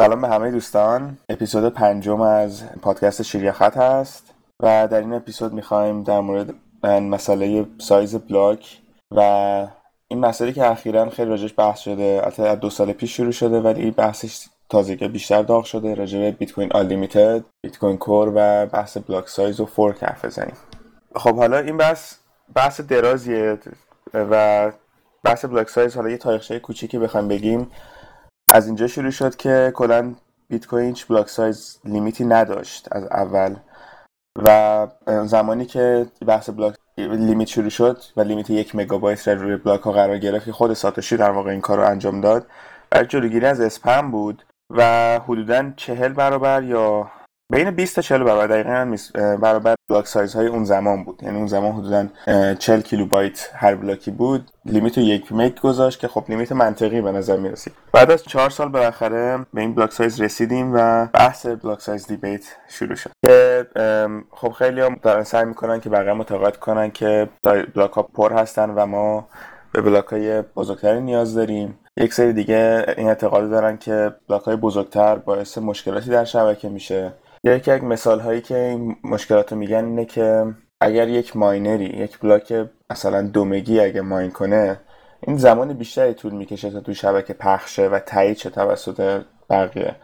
سلام 0.00 0.20
به 0.20 0.28
همه 0.28 0.50
دوستان. 0.50 1.18
اپیزود 1.28 1.74
پنجم 1.74 2.20
از 2.20 2.62
پادکست 2.82 3.22
شیر 3.22 3.46
یا 3.46 3.52
خط 3.52 3.76
هست 3.76 4.34
و 4.60 4.88
در 4.90 5.00
این 5.00 5.12
اپیزود 5.12 5.52
می‌خوایم 5.52 6.02
در 6.02 6.20
مورد 6.20 6.54
مسئله 6.84 7.66
سایز 7.78 8.14
block 8.14 8.78
و 9.10 9.20
این 10.08 10.20
مسئله 10.20 10.52
که 10.52 10.70
اخیرا 10.70 11.10
خیلی 11.10 11.30
راجبش 11.30 11.54
بحث 11.56 11.78
شده 11.80 12.22
از 12.38 12.60
دو 12.60 12.70
سال 12.70 12.92
پیش 12.92 13.16
شروع 13.16 13.32
شده 13.32 13.60
ولی 13.60 13.90
بحثش 13.90 14.46
تازگی 14.68 15.08
بیشتر 15.08 15.42
داغ 15.42 15.64
شده 15.64 15.94
راجع 15.94 16.18
به 16.18 16.30
Bitcoin 16.30 16.72
Unlimited 16.72 17.44
Bitcoin 17.60 17.96
Core 17.96 18.32
و 18.34 18.66
بحث 18.66 18.96
block 18.96 19.28
size 19.28 19.60
و 19.60 19.66
fork 19.66 20.04
حرف 20.04 20.24
بزنیم. 20.24 20.56
خب 21.16 21.36
حالا 21.36 21.58
این 21.58 21.76
بحث 21.76 22.14
بحث 22.54 22.80
درازیه 22.80 23.58
و 24.14 24.72
بحث 25.24 25.44
block 25.44 25.70
size 25.70 25.96
حالا 25.96 26.10
یه 26.10 26.16
تاریخچه 26.16 26.58
کوچیکی 26.58 26.98
بخوایم 26.98 27.28
بگیم. 27.28 27.70
از 28.54 28.66
اینجا 28.66 28.86
شروع 28.86 29.10
شد 29.10 29.36
که 29.36 29.72
کلا 29.74 30.14
بیت 30.48 30.66
کوین 30.66 30.86
هیچ 30.86 31.06
block 31.06 31.28
size 31.28 31.78
limit 31.84 32.17
ی 32.17 32.24
نداشت 32.24 32.88
از 32.92 33.04
اول. 33.04 33.56
و 34.42 34.88
زمانی 35.24 35.66
که 35.66 36.06
بحث 36.26 36.50
block 36.50 36.74
limit 36.98 37.48
شروع 37.48 37.68
شد 37.68 38.02
و 38.16 38.20
limit 38.20 38.50
یک 38.50 38.76
مگابایت 38.76 39.28
را 39.28 39.34
روی 39.34 39.56
block 39.56 39.80
ها 39.80 39.92
قرار 39.92 40.18
گرفت 40.18 40.50
خود 40.50 40.72
ساتوشی 40.72 41.16
در 41.16 41.30
واقع 41.30 41.50
این 41.50 41.60
کار 41.60 41.78
رو 41.78 41.86
انجام 41.86 42.20
داد 42.20 42.46
برای 42.90 43.06
جلوگیری 43.06 43.46
از 43.46 43.60
اسپم 43.60 44.10
بود 44.10 44.44
و 44.70 44.82
حدودا 45.24 45.72
چهل 45.76 46.12
برابر 46.12 46.62
یا 46.62 47.10
بین 47.54 47.70
20 47.70 47.96
تا 47.96 48.02
40 48.02 48.24
برابر 48.24 48.46
دقیقا 48.46 48.96
برابر 49.36 49.74
block 49.90 50.06
size 50.06 50.34
های 50.34 50.46
اون 50.46 50.64
زمان 50.64 51.04
بود. 51.04 51.22
یعنی 51.22 51.36
اون 51.36 51.46
زمان 51.46 51.72
حدودا 51.72 52.06
40 52.54 52.80
کیلوبایت 52.80 53.50
هر 53.54 53.74
بلاکی 53.74 54.10
بود. 54.10 54.50
limit 54.64 54.98
یک 54.98 55.32
مگ 55.32 55.60
گذاشت 55.60 56.00
که 56.00 56.08
خب 56.08 56.24
limit 56.28 56.52
منطقی 56.52 57.00
به 57.00 57.12
نظر 57.12 57.36
می 57.36 57.48
رسید 57.48 57.72
بعد 57.92 58.10
از 58.10 58.24
چهار 58.24 58.50
سال 58.50 58.68
بالاخره 58.68 59.46
به 59.54 59.60
این 59.60 59.74
block 59.74 59.92
size 59.92 60.20
رسیدیم 60.20 60.72
و 60.74 61.06
بحث 61.06 61.46
block 61.46 61.80
size 61.80 62.06
debate 62.06 62.44
شروع 62.68 62.94
شد. 62.94 63.10
که 63.26 63.66
خب 64.30 64.50
خیلی 64.50 64.80
هم 64.80 64.96
دارن 65.02 65.22
سعی 65.22 65.44
می‌کنن 65.44 65.80
که 65.80 65.90
بقیه 65.90 66.12
متقاعد 66.12 66.56
کنن 66.56 66.90
که 66.90 67.28
بلاک 67.74 67.92
ها 67.92 68.02
پر 68.02 68.32
هستن 68.32 68.70
و 68.70 68.86
ما 68.86 69.28
به 69.72 69.82
بلاک 69.82 70.06
های 70.06 70.42
بزرگتری 70.42 71.00
نیاز 71.00 71.34
داریم. 71.34 71.78
یک 71.96 72.14
سری 72.14 72.32
دیگه 72.32 72.84
این 72.96 73.08
اعتقاد 73.08 73.50
دارن 73.50 73.76
که 73.76 74.14
بلاک 74.28 74.42
های 74.42 74.56
بزرگتر 74.56 75.16
باعث 75.16 75.58
مشکلاتی 75.58 76.10
در 76.10 76.24
شبکه 76.24 76.68
میشه. 76.68 77.12
یکی 77.44 77.70
از 77.70 77.82
مثال 77.82 78.20
هایی 78.20 78.40
که 78.40 78.56
این 78.56 78.96
مشکلات 79.04 79.52
رو 79.52 79.58
میگن 79.58 79.84
اینه 79.84 80.04
که 80.04 80.54
اگر 80.80 81.08
یک 81.08 81.36
ماینری 81.36 81.84
یک 81.84 82.18
بلاک 82.18 82.66
مثلا 82.90 83.22
دومگی 83.22 83.80
اگه 83.80 84.00
mine 84.00 84.30
کنه 84.30 84.80
این 85.20 85.36
زمان 85.36 85.72
بیشتری 85.72 86.14
طول 86.14 86.32
می‌کشه 86.32 86.70
تا 86.70 86.80
تو 86.80 86.94
شبکه 86.94 87.32
پخش 87.32 87.67
شه 87.67 87.88
و 87.88 87.98
تایید 87.98 88.36
شه 88.36 88.50
توسط 88.50 89.22
بقیه. 89.50 89.96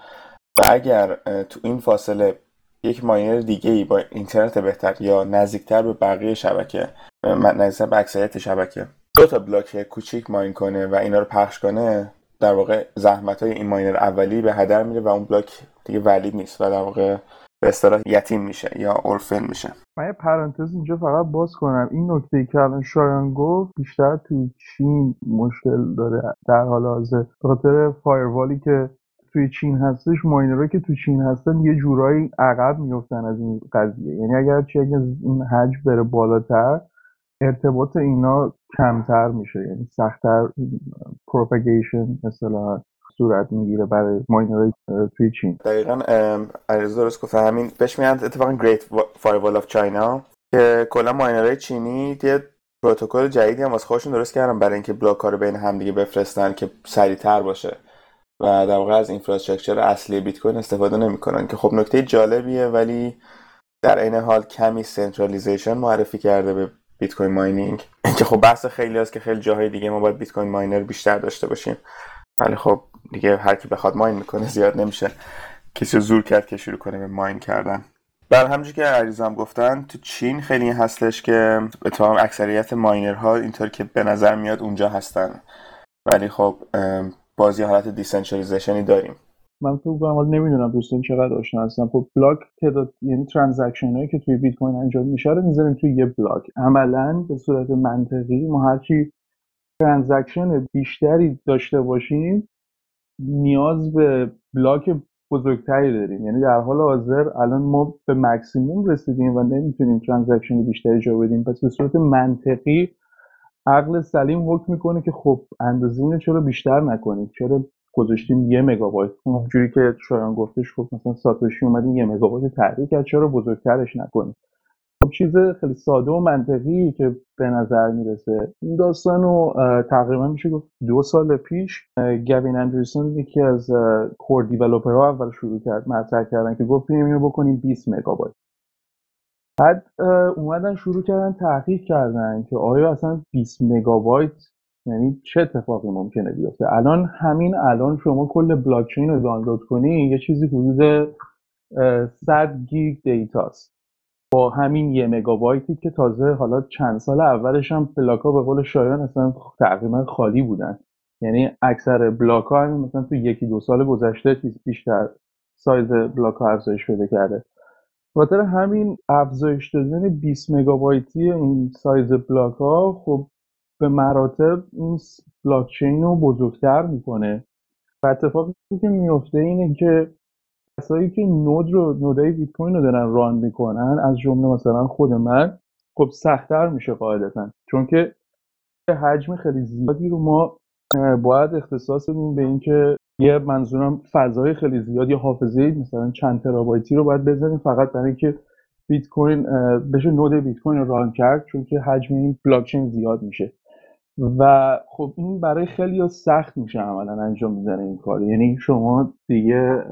و 0.59 0.63
اگر 0.65 1.15
تو 1.43 1.61
این 1.65 1.79
فاصله 1.79 2.39
یک 2.83 3.05
ماینر 3.05 3.41
دیگه 3.41 3.71
ای 3.71 3.85
با 3.85 4.03
اینترنت 4.11 4.59
بهتر 4.59 4.97
یا 5.01 5.25
نزدیکتر 5.25 5.83
به 5.83 5.93
بقیه 5.93 6.35
شبکه 6.35 6.89
نزدیکتر 7.25 7.87
به 7.87 7.97
اکثریت 7.97 8.39
شبکه 8.39 8.87
دو 9.17 9.27
تا 9.27 9.39
بلاک 9.39 9.83
کوچیک 9.83 10.31
mine 10.31 10.53
کنه 10.53 10.87
و 10.87 10.95
اینا 10.95 11.19
رو 11.19 11.25
پخش 11.25 11.59
کنه 11.59 12.13
در 12.41 12.55
واقع 12.55 12.87
زحمت 12.95 13.43
های 13.43 13.53
این 13.53 13.67
ماینر 13.67 13.97
اولی 13.97 14.43
به 14.43 14.53
هدر 14.55 14.83
میره 14.83 15.01
و 15.01 15.09
اون 15.09 15.25
بلاک 15.25 15.61
دیگه 15.91 16.01
ولید 16.01 16.37
نیست 16.37 16.61
و 16.61 16.65
در 16.65 16.83
واقع 16.83 17.17
به 17.63 17.69
اصطلاح 17.69 18.01
یتیم 18.07 18.41
میشه 18.41 18.81
یا 18.81 18.95
اورفن 19.05 19.43
میشه. 19.49 19.73
من 19.99 20.07
یه 20.07 20.13
پرانتز 20.13 20.75
اینجا 20.75 20.97
فقط 20.97 21.27
باز 21.27 21.53
کنم. 21.53 21.89
این 21.91 22.13
نکته 22.13 22.37
ای 22.37 22.47
که 22.47 22.59
الان 22.59 22.83
شایان 22.83 23.35
گفت 23.35 23.73
بیشتر 23.77 24.17
تو 24.17 24.49
چین 24.59 25.15
مشکل 25.27 25.95
داره. 25.95 26.23
در 26.49 26.65
حال 26.65 26.87
حاضر. 26.87 27.25
خاطر 27.43 27.91
فایروالی 27.91 28.59
که 28.59 28.91
توی 29.33 29.49
چین 29.61 29.79
هستش 29.79 30.25
ماینرها 30.25 30.67
که 30.67 30.81
تو 30.81 30.95
چین 31.05 31.23
هستن 31.23 31.61
یه 31.61 31.77
جورایی 31.77 32.31
عقب 32.39 32.79
میفتن 32.79 33.25
از 33.25 33.41
این 33.41 33.61
قضیه. 33.73 34.15
یعنی 34.15 34.35
اگر 34.35 34.55
اگه 34.55 34.97
این 35.23 35.43
حجم 35.43 35.81
بره 35.87 36.03
بالاتر 36.03 36.81
ارتباط 37.43 37.97
اینا 37.97 38.55
کمتر 38.77 39.29
میشه. 39.29 39.59
یعنی 39.59 39.89
سختتر 39.91 40.49
propagation 41.29 42.19
مثلا 42.25 42.83
صورت 43.21 43.53
می‌گیره 43.53 43.87
برای 43.87 44.21
ماینرهای 44.29 44.73
توی 45.17 45.31
چین. 45.41 45.59
دقیقا 45.65 46.01
علیرضا 46.69 46.97
درست 46.97 47.21
گفت 47.21 47.35
همین 47.35 47.73
بهش 47.79 47.99
میگن 47.99 48.21
اتفاقا 48.23 48.53
Great 48.53 48.85
Firewall 49.19 49.57
of 49.57 49.67
China 49.67 50.23
که 50.53 50.87
کلا 50.91 51.13
ماینرهای 51.13 51.57
چینی 51.57 52.19
یه 52.23 52.43
پروتکل 52.83 53.29
جدیدی 53.29 53.63
هم 53.63 53.73
واسه 53.73 53.87
خودشون 53.87 54.13
درست 54.13 54.35
کردن 54.35 54.59
برای 54.59 54.75
اینکه 54.75 54.93
بلاک 54.93 55.21
ها 55.21 55.29
رو 55.29 55.39
بین 55.39 55.57
همدیگه 55.57 55.93
بفرستن 55.93 56.53
که 56.53 56.71
سریعتر 56.87 57.43
باشه 57.43 57.77
و 58.41 58.45
در 58.45 58.77
واقع 58.77 58.95
از 58.95 59.11
infrastructure 59.11 59.79
اصلی 59.79 60.21
بیت 60.21 60.39
کوین 60.39 60.57
استفاده 60.57 60.97
نمی‌کنن 60.97 61.47
که 61.47 61.57
خب 61.57 61.75
نکته 61.75 62.03
جالبیه 62.03 62.67
ولی 62.67 63.17
در 63.83 63.99
عین 63.99 64.15
حال 64.15 64.43
کمی 64.43 64.83
centralization 64.83 65.75
معرفی 65.75 66.19
کرده 66.19 66.55
به 66.55 66.71
Bitcoin 66.99 67.33
mining. 67.33 67.83
که 68.19 68.25
خب 68.25 68.37
بحث 68.37 68.67
خیلی 68.67 68.99
هست 68.99 69.13
که 69.13 69.21
خیلی 69.21 69.41
جاهای 69.41 69.69
دیگه 69.69 69.91
ما 69.91 70.01
باید 70.01 70.19
بیت 70.19 70.33
کوین 70.33 70.51
ماینر 70.51 70.81
بیشتر 70.81 71.19
داشته 71.19 71.47
باشیم. 71.47 71.77
ولی 72.41 72.57
خب 72.57 72.81
دیگه 73.13 73.37
هر 73.37 73.55
کی 73.55 73.69
بخواد 73.69 73.97
mine 73.97 74.17
می‌کنه 74.17 74.49
زیاد 74.49 74.81
نمیشه. 74.81 75.11
کسی 75.75 76.01
زور 76.01 76.23
کرد 76.23 76.47
که 76.47 76.57
شروع 76.57 76.79
کنه 76.79 76.99
به 76.99 77.07
mine 77.07 77.39
کردن. 77.39 77.85
بر 78.31 78.47
همونجوری 78.47 78.77
که 78.77 78.85
علیرضام 78.85 79.35
گفتن 79.35 79.83
تو 79.83 79.99
چین 80.03 80.41
خیلی 80.41 80.71
هستش 80.71 81.23
که 81.23 81.61
به 81.83 81.91
تمام 81.91 82.17
اکثریت 82.21 82.73
ماینرها 82.73 83.37
اینطور 83.37 83.69
که 83.69 83.85
به 83.85 84.05
نظر 84.05 84.35
میاد 84.35 84.61
اونجا 84.61 84.89
هستن. 84.89 85.41
ولی 86.07 86.29
خب 86.29 86.57
بازی 87.37 87.63
حالت 87.63 87.89
decentralization 87.89 88.77
ی 88.77 88.83
داریم. 88.83 89.15
من 89.63 89.77
فکر 89.77 89.99
کنم 89.99 90.15
حالا 90.15 90.29
نمی‌دونم 90.29 90.73
دوستان 90.73 91.03
چقدر 91.03 91.35
آشنا 91.35 91.65
هستن. 91.65 91.87
خب 91.87 92.09
بلاک 92.17 92.39
تعداد 92.61 92.95
یعنی 93.03 93.27
transaction 93.27 93.93
هایی 93.93 94.09
که 94.09 94.19
توی 94.19 94.37
بیت 94.37 94.55
کوین 94.55 94.77
انجام 94.77 95.07
میشه 95.07 95.31
رو 95.31 95.43
می‌ذاریم 95.43 95.75
توی 95.75 95.95
یه 95.95 96.07
بلاک. 96.07 96.43
عملا 96.57 97.25
به 97.29 97.37
صورت 97.37 97.71
منطقی 97.71 98.47
ما 98.47 98.71
هرچی 98.71 99.13
transaction 99.81 100.67
بیشتری 100.73 101.39
داشته 101.47 101.81
باشیم 101.81 102.49
نیاز 103.19 103.93
به 103.93 104.31
بلاک 104.55 104.97
بزرگتری 105.31 105.93
داریم. 105.93 106.27
یعنی 106.27 106.41
در 106.41 106.61
حال 106.61 106.77
حاضر 106.77 107.29
الان 107.39 107.63
ما 107.63 107.95
به 108.07 108.15
مکسیموم 108.15 108.91
رسیدیم 108.91 109.37
و 109.37 109.43
نمی‌تونیم 109.43 109.99
transaction 109.99 110.65
بیشتری 110.65 111.01
جا 111.01 111.19
بدیم. 111.19 111.45
پس 111.45 111.61
به 111.61 111.69
صورت 111.69 111.97
منطقی 111.97 112.89
عقل 113.67 114.01
سلیم 114.01 114.51
حکم 114.51 114.73
می‌کنه 114.73 115.03
که 115.03 115.13
خب 115.13 115.41
اندازه 115.61 116.03
اینو 116.03 116.19
چرا 116.19 116.41
بیشتر 116.41 116.81
نکنیم؟ 116.81 117.31
چرا 117.39 117.65
گذاشتیم 117.93 118.53
یه 118.53 118.63
مگابایت 118.63 119.11
اونجوری 119.25 119.71
که 119.71 119.97
شایان 120.09 120.35
گفتش 120.35 120.73
خب 120.77 120.89
مثلا 120.93 121.15
ساتوشی 121.15 121.67
اومد 121.67 121.97
یه 121.97 122.05
مگابایت 122.05 122.55
تعریف 122.55 122.91
کرد 122.91 123.05
چرا 123.05 123.29
بزرگترش 123.29 123.97
نکنیم؟ 123.97 124.37
خب 125.05 125.11
چیز 125.11 125.37
خیلی 125.61 125.75
ساده 125.75 126.11
و 126.11 126.21
منطقی 126.21 126.93
که 126.93 127.17
به 127.39 127.51
نظر 127.51 127.91
می‌رسه. 127.91 128.55
این 128.63 128.77
داستان 128.77 129.23
رو 129.23 129.55
تقریبا 129.91 130.29
میشه 130.29 130.51
گفت 130.51 130.69
دو 130.87 131.03
سال 131.03 131.37
پیش 131.37 131.89
گوین 132.27 132.57
اندرسون 132.57 133.19
یکی 133.19 133.41
از 133.41 133.71
کور 134.19 134.45
دیولوپرها 134.45 135.09
اول 135.09 135.31
شروع 135.31 135.61
کرد 135.61 135.89
مطرح 135.89 136.25
کردن 136.25 136.55
که 136.55 136.65
گفت 136.65 136.91
اینو 136.91 137.29
بکنیم 137.29 137.57
20 137.57 137.89
مگابایت. 137.89 138.35
بعد 139.61 139.87
اومدن 140.37 140.75
شروع 140.75 141.03
کردن 141.03 141.33
تحقیق 141.33 141.81
کردن 141.81 142.47
که 142.51 142.57
آیا 142.57 142.91
اصلا 142.91 143.21
20 143.33 143.63
مگابایت 143.63 144.33
یعنی 144.87 145.21
چه 145.25 145.41
اتفاقی 145.41 145.89
ممکنه 145.89 146.33
بیفته. 146.33 146.73
الان 146.73 147.05
همین 147.05 147.55
الان 147.55 147.97
شما 147.97 148.27
کل 148.27 148.55
بلاکچین 148.55 149.11
رو 149.11 149.21
دانلود 149.21 149.61
کنی 149.61 150.09
یه 150.09 150.19
چیزی 150.19 150.47
حدود 150.47 151.09
100 152.27 152.57
گیگ 152.69 153.03
دیتاست 153.03 153.80
با 154.33 154.51
همین 154.51 154.95
یه 154.95 155.07
مگابایتی 155.07 155.77
که 155.77 155.91
تازه 155.91 156.33
حالا 156.33 156.61
چند 156.61 156.99
سال 156.99 157.21
اولش 157.21 157.73
هم 157.73 157.89
بلاک 157.97 158.21
ها 158.21 158.33
به 158.33 158.43
قول 158.43 158.63
شایان 158.63 159.01
اصلا 159.01 159.35
تقریبا 159.59 160.05
خالی 160.05 160.43
بودن. 160.43 160.79
یعنی 161.21 161.51
اکثر 161.63 162.11
بلاک 162.11 162.45
ها 162.45 162.67
مثلا 162.67 163.03
تو 163.03 163.15
یکی 163.15 163.47
دو 163.47 163.61
سال 163.61 163.85
گذشته 163.85 164.37
بیشتر 164.67 165.09
سایز 165.57 165.89
بلاک 165.93 166.35
ها 166.35 166.51
افزایش 166.51 166.87
پیدا 166.87 167.07
کرده. 167.07 167.45
خاطر 168.15 168.41
همین 168.41 168.97
افزایش 169.09 169.75
دادن 169.75 170.09
20 170.09 170.51
مگابایتی 170.51 171.33
این 171.33 171.71
سایز 171.71 172.13
بلاک 172.13 172.55
ها 172.55 173.03
خب 173.05 173.27
به 173.81 173.89
مراتب 173.89 174.63
این 174.73 174.99
بلاکچین 175.45 176.03
رو 176.03 176.17
بزرگتر 176.17 176.83
می‌کنه. 176.87 177.45
و 178.03 178.07
اتفاقی 178.07 178.53
که 178.81 178.89
میفته 178.89 179.39
اینه 179.39 179.75
که 179.75 180.11
کسایی 180.81 181.11
که 181.11 181.23
نود 181.27 181.73
رو 181.73 181.93
نودای 182.01 182.31
بیت 182.31 182.53
کوین 182.53 182.75
رو 182.75 182.83
دارن 182.83 183.13
ران 183.13 183.35
می‌کنن 183.35 183.99
از 184.05 184.19
جمله 184.19 184.47
مثلا 184.47 184.87
خود 184.87 185.13
من 185.13 185.59
خب 185.97 186.09
سختتر 186.13 186.69
میشه 186.69 186.95
قاعدتا. 186.95 187.51
چون 187.71 187.87
که 187.87 188.15
حجم 189.03 189.37
خیلی 189.37 189.63
زیادی 189.63 190.09
رو 190.09 190.19
ما 190.19 190.57
باید 191.23 191.55
اختصاص 191.55 192.09
بدیم 192.09 192.35
به 192.35 192.43
اینکه 192.43 192.97
یه 193.19 193.39
منظورم 193.39 194.01
فضای 194.13 194.55
خیلی 194.55 194.81
زیاد 194.81 195.11
یا 195.11 195.19
حافظه 195.19 195.75
مثلا 195.81 196.11
چند 196.11 196.43
ترابایتی 196.43 196.95
رو 196.95 197.05
باید 197.05 197.25
بزنیم 197.25 197.59
فقط 197.59 197.93
برای 197.93 198.07
اینکه 198.07 198.35
بیت 198.89 199.09
کوین 199.09 199.43
بشه 199.93 200.11
نود 200.11 200.35
بیت 200.35 200.59
کوین 200.59 200.79
رو 200.79 200.85
ران 200.85 201.13
کرد 201.13 201.45
چون 201.47 201.65
که 201.65 201.81
حجم 201.81 202.15
این 202.15 202.39
بلاکچین 202.45 202.89
زیاد 202.89 203.23
میشه. 203.23 203.53
و 204.19 204.79
خب 204.89 205.15
این 205.17 205.41
برای 205.41 205.67
خیلی 205.67 206.09
سخت 206.09 206.57
میشه 206.57 206.81
عملا 206.81 207.23
انجام 207.23 207.53
میدن 207.53 207.79
این 207.79 207.97
کار 207.97 208.23
یعنی 208.23 208.57
شما 208.61 209.13
دیگه 209.29 209.85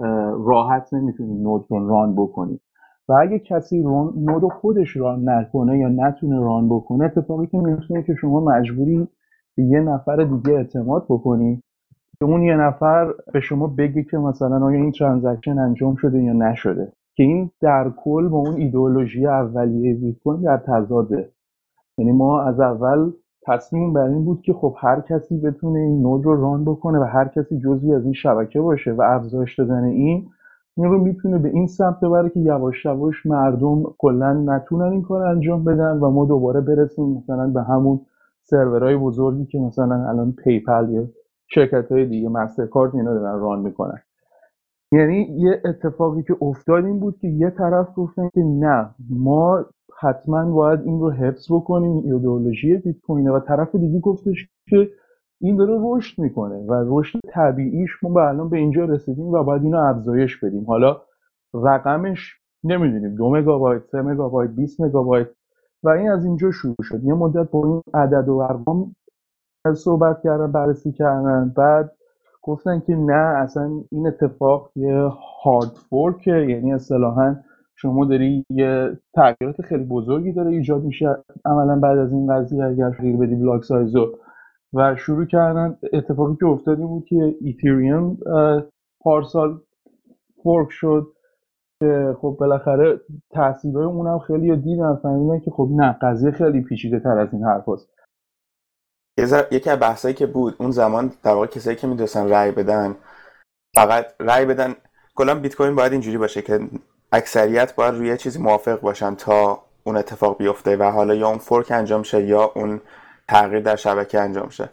راحت 0.47 0.95
نمی‌تونید 0.95 1.43
نود 1.43 1.67
رو 1.69 1.89
ران 1.89 2.15
بکنید 2.15 2.61
و 3.09 3.13
اگه 3.13 3.39
کسی 3.39 3.79
نود 4.17 4.53
خودش 4.53 4.97
ران 4.97 5.29
نکنه 5.29 5.79
یا 5.79 5.89
نتونه 5.89 6.41
ران 6.41 6.69
بکنه 6.69 7.05
اتفاقی 7.05 7.47
که 7.47 7.59
میفته 7.59 8.03
که 8.03 8.15
شما 8.15 8.41
مجبوری 8.41 9.09
به 9.57 9.65
یه 9.65 9.81
نفر 9.81 10.17
دیگه 10.17 10.55
اعتماد 10.55 11.07
بکنی. 11.09 11.63
که 12.19 12.25
اون 12.25 12.43
یه 12.43 12.57
نفر 12.57 13.13
به 13.33 13.41
شما 13.41 13.67
بگه 13.67 14.03
که 14.03 14.19
مثلا 14.19 14.67
آیا 14.67 14.79
این 14.79 14.93
ترانزکشن 14.93 15.59
انجام 15.59 15.97
شده 15.97 16.23
یا 16.23 16.33
نشده. 16.33 16.93
که 17.17 17.23
این 17.23 17.51
در 17.61 17.91
کل 17.97 18.29
با 18.29 18.39
اون 18.39 18.57
ایدئولوژی 18.57 19.27
اولیه 19.27 19.95
بیت 19.95 20.19
کوین 20.19 20.41
در 20.41 20.57
تضاده. 20.57 21.31
یعنی 21.99 22.13
ما 22.13 22.43
از 22.43 22.61
اول 22.61 23.13
تصمیم 23.49 23.93
بر 23.93 24.09
این 24.09 24.25
بود 24.25 24.43
که 24.43 24.53
خب 24.53 24.75
هر 24.79 25.01
کسی 25.01 25.39
بتونه 25.39 25.79
این 25.79 26.03
نود 26.03 26.25
رو 26.25 26.41
ران 26.41 26.65
بکنه 26.65 26.99
و 26.99 27.03
هر 27.03 27.29
کسی 27.29 27.59
جزوی 27.59 27.95
از 27.95 28.05
این 28.05 28.13
شبکه 28.13 28.61
باشه 28.61 28.93
و 28.93 29.03
افزایش 29.03 29.59
دادن 29.59 29.85
این 29.85 30.29
این 30.77 30.91
رو 30.91 30.99
می‌تونه 30.99 31.39
به 31.39 31.49
این 31.49 31.67
سمت 31.67 32.01
ببره 32.01 32.31
که 32.31 32.41
یواش 32.41 32.85
یواش 32.85 33.27
مردم 33.27 33.83
کلا 33.99 34.33
نتونن 34.33 34.93
این 34.93 35.03
کار 35.03 35.23
انجام 35.23 35.65
بدن 35.65 35.99
و 35.99 36.11
ما 36.11 36.25
دوباره 36.25 36.61
برسیم 36.61 37.05
مثلا 37.05 37.47
به 37.47 37.63
همون 37.63 38.01
سرورهای 38.43 38.97
بزرگی 38.97 39.47
که 39.47 39.59
مثلا 39.59 40.09
الان 40.09 40.33
پیپل 40.33 40.89
یا 40.91 41.05
شرکت 41.47 41.93
های 41.93 42.07
دیگه 42.07 42.29
مسترکارد 42.29 42.97
اینا 42.97 43.15
دارن 43.15 43.41
ران 43.41 43.61
می‌کنن. 43.61 43.99
یعنی 44.93 45.23
یه 45.37 45.63
اتفاقی 45.65 46.23
که 46.23 46.37
افتاد 46.41 46.85
این 46.85 47.01
بود 47.01 47.19
که 47.19 47.29
یه 47.29 47.51
طرف 47.51 47.89
گفتن 47.97 48.29
که 48.29 48.41
نه 48.41 48.91
ما 49.11 49.65
حتما 50.01 50.51
باید 50.51 50.81
این 50.81 51.01
رو 51.01 51.11
حفظ 51.11 51.53
بکنیم 51.53 51.97
ایدئولوژی 51.97 52.77
بیت 52.77 53.01
کوینه 53.07 53.31
و 53.31 53.41
طرف 53.41 53.75
دیگه 53.75 54.01
گفتش 54.01 54.49
که 54.69 54.91
این 55.41 55.57
داره 55.57 55.79
رشد 55.83 56.23
می‌کنه 56.23 56.57
و 56.57 56.85
رشد 56.87 57.19
طبیعیش 57.29 57.91
ما 58.03 58.11
به 58.11 58.21
الان 58.21 58.49
به 58.49 58.59
اینجا 58.59 58.85
رسیدیم 58.85 59.27
و 59.27 59.43
باید 59.43 59.63
اینو 59.63 59.79
افزایش 59.79 60.45
بدیم. 60.45 60.65
حالا 60.65 61.03
رقمش 61.55 62.35
نمی‌دونیم 62.65 63.15
دو 63.15 63.31
مگابایت 63.31 63.83
سه 63.85 64.03
مگابایت 64.03 64.51
20 64.51 64.81
مگابایت 64.81 65.29
و 65.83 65.89
این 65.89 66.11
از 66.11 66.25
اینجا 66.25 66.51
شروع 66.51 66.77
شد. 66.83 67.05
یه 67.05 67.15
مدت 67.15 67.51
با 67.51 67.65
این 67.65 67.83
عدد 67.95 68.29
و 68.29 68.37
ارقام 68.37 68.95
صحبت 69.75 70.23
کردن 70.23 70.53
بررسی 70.53 70.93
کردن 70.93 71.53
بعد 71.57 71.93
گفتن 72.43 72.81
که 72.81 72.97
نه 72.97 73.37
اصلا 73.37 73.71
این 73.91 74.07
اتفاق 74.07 74.71
یه 74.77 75.11
هارد 75.45 75.73
فورکه 75.91 76.31
یعنی 76.31 76.73
اصطلاحا 76.73 77.37
شما 77.81 78.05
داری 78.05 78.45
یه 78.51 78.99
تغییرات 79.15 79.63
خیلی 79.63 79.85
بزرگی 79.85 80.33
داره 80.33 80.51
ایجاد 80.51 80.83
میشه 80.83 81.17
عملا 81.45 81.77
بعد 81.77 81.99
از 81.99 82.13
این 82.13 82.35
قضیه 82.35 82.65
اگر 82.65 82.91
تغییر 82.91 83.17
بدی 83.17 83.35
بلاک 83.35 83.65
سایزو 83.65 84.19
و 84.73 84.97
شروع 84.97 85.27
کردن 85.27 85.79
اتفاقی 85.93 86.37
که 86.41 86.47
افتادی 86.47 86.83
بود 86.83 87.05
که 87.05 87.35
ایتریوم 87.41 88.17
پارسال 89.01 89.61
فورک 90.43 90.69
شد 90.71 91.13
که 91.81 92.17
خب 92.21 92.37
بالاخره 92.41 93.01
تاثیرهای 93.31 93.85
اونم 93.85 94.19
خیلی 94.19 94.57
دیدن 94.57 94.97
فهمیدن 94.97 95.41
که 95.41 95.51
خب 95.51 95.69
نه 95.73 95.99
قضیه 96.03 96.31
خیلی 96.31 96.61
پیچیده 96.61 97.01
تر 97.01 97.19
از 97.19 97.29
این 97.33 97.45
حرف 97.45 97.69
هست. 97.69 97.89
یکی 99.53 99.71
از 99.71 99.81
بحثایی 99.81 100.15
که 100.15 100.27
بود 100.27 100.55
اون 100.59 100.71
زمان 100.71 101.13
در 101.23 101.33
واقع 101.33 101.47
کسایی 101.47 101.77
که 101.77 101.87
می‌دونستن 101.87 102.29
رأی 102.29 102.53
بدن 102.53 102.95
فقط 103.75 104.07
رأی 104.21 104.45
بدن 104.45 104.75
کلا 105.15 105.35
بیت 105.35 105.57
کوین 105.57 105.75
باید 105.75 105.93
اینجوری 105.93 106.19
باشه 106.19 106.43
که 106.43 106.61
اکثریت 107.13 107.75
باید 107.75 107.95
روی 107.95 108.17
چیزی 108.17 108.39
موافق 108.39 108.81
باشن 108.81 109.15
تا 109.15 109.63
اون 109.85 109.97
اتفاق 109.97 110.39
بیفته 110.39 110.77
و 110.77 110.83
حالا 110.83 111.15
یا 111.15 111.29
اون 111.29 111.39
fork 111.39 111.71
انجام 111.71 112.03
شه 112.03 112.23
یا 112.23 112.53
اون 112.55 112.81
تغییر 113.29 113.61
در 113.61 113.77
شبکه 113.77 114.21
انجام 114.21 114.49
شه. 114.49 114.69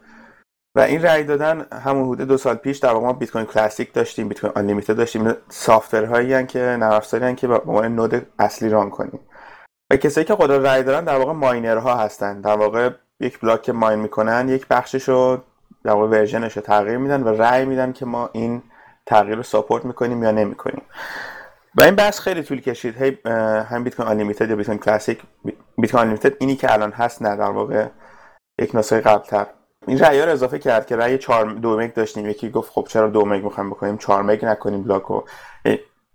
و 0.76 0.80
این 0.80 1.02
رأی 1.02 1.24
دادن 1.24 1.66
همون 1.86 2.14
حدود 2.14 2.28
دو 2.28 2.38
سال 2.38 2.56
پیش 2.56 2.78
در 2.78 2.94
واقع 2.94 3.06
ما 3.06 3.14
بیت 3.14 3.32
کوین 3.32 3.46
کلاسیک 3.46 3.94
داشتیم 3.94 4.30
بیت 4.30 4.40
کوین 4.40 4.54
آنلیمیتد 4.56 4.98
داشتیم. 4.98 5.36
هایی 5.94 6.46
که 6.46 6.60
نرم 6.60 6.92
افزاری 6.92 7.36
که 7.36 7.48
با 7.48 7.58
عنوان 7.58 7.96
node 7.96 8.28
اصلی 8.40 8.70
run 8.70 8.90
کنیم. 8.90 9.20
و 9.92 9.98
کسایی 9.98 10.26
که 10.26 10.36
حق 10.36 10.58
رأی 10.58 10.84
دارن 10.84 11.04
در 11.04 11.18
واقع 11.18 11.32
ماینرها 11.32 11.96
هستن. 11.96 12.42
در 12.42 12.56
واقع 12.58 12.90
یک 13.20 13.40
بلاک 13.40 13.62
که 13.62 13.74
mine 13.74 14.00
می‌کنن 14.00 14.50
یک 14.50 14.68
بخشش 14.68 15.10
رو 15.10 15.38
در 15.84 15.92
واقع 15.92 16.08
version 16.08 16.47
ش 16.47 16.58
رو 16.58 16.62
تغییر 16.62 16.98
میدن 16.98 17.24
و 17.24 17.28
رأی 17.28 17.66
میدن 17.66 17.92
که 17.92 18.06
ما 18.06 18.30
این 18.34 18.64
تغییر 19.06 19.36
رو 19.36 19.44
support 19.44 19.86
می‌کنیم 19.86 20.24
یا 20.24 20.32
نمی‌کنیم. 20.32 20.82
و 21.78 21.84
این 21.84 21.96
بحث 21.96 22.20
خیلی 22.20 22.44
طول 22.44 22.62
کشید. 22.62 23.02
هی 23.02 23.18
هم 23.70 23.84
بیت 23.84 23.96
کوین 23.96 24.08
آنلیمیتد 24.08 24.50
یا 24.50 24.56
بیت 24.56 24.66
کوین 24.66 24.78
کلاسیک 24.78 25.22
بیت 25.78 25.92
کوین 25.92 26.02
آنلیمیتد 26.02 26.34
اینی 26.40 26.56
که 26.56 26.74
الان 26.74 26.92
هست 26.92 27.22
نه 27.22 27.36
در 27.36 27.50
واقع 27.50 27.88
یک 28.62 28.76
نسخه 28.76 29.02
قبلتر. 29.02 29.46
این 29.88 30.00
رأی 30.00 30.22
رو 30.22 30.32
اضافه 30.32 30.60
کرد 30.60 30.86
که 30.86 30.96
رأی 30.96 31.18
4 31.18 31.46
دو 31.46 31.78
مگ 31.78 31.94
داشتیم. 31.94 32.30
یکی 32.30 32.50
گفت 32.50 32.72
خب 32.72 32.88
چرا 32.90 33.08
دو 33.08 33.26
مگ 33.26 33.44
می‌خوایم 33.44 33.70
بکنیم؟ 33.70 33.98
4 33.98 34.24
مگ 34.24 34.46
نکنیم 34.46 34.84
بلاکو 34.84 35.22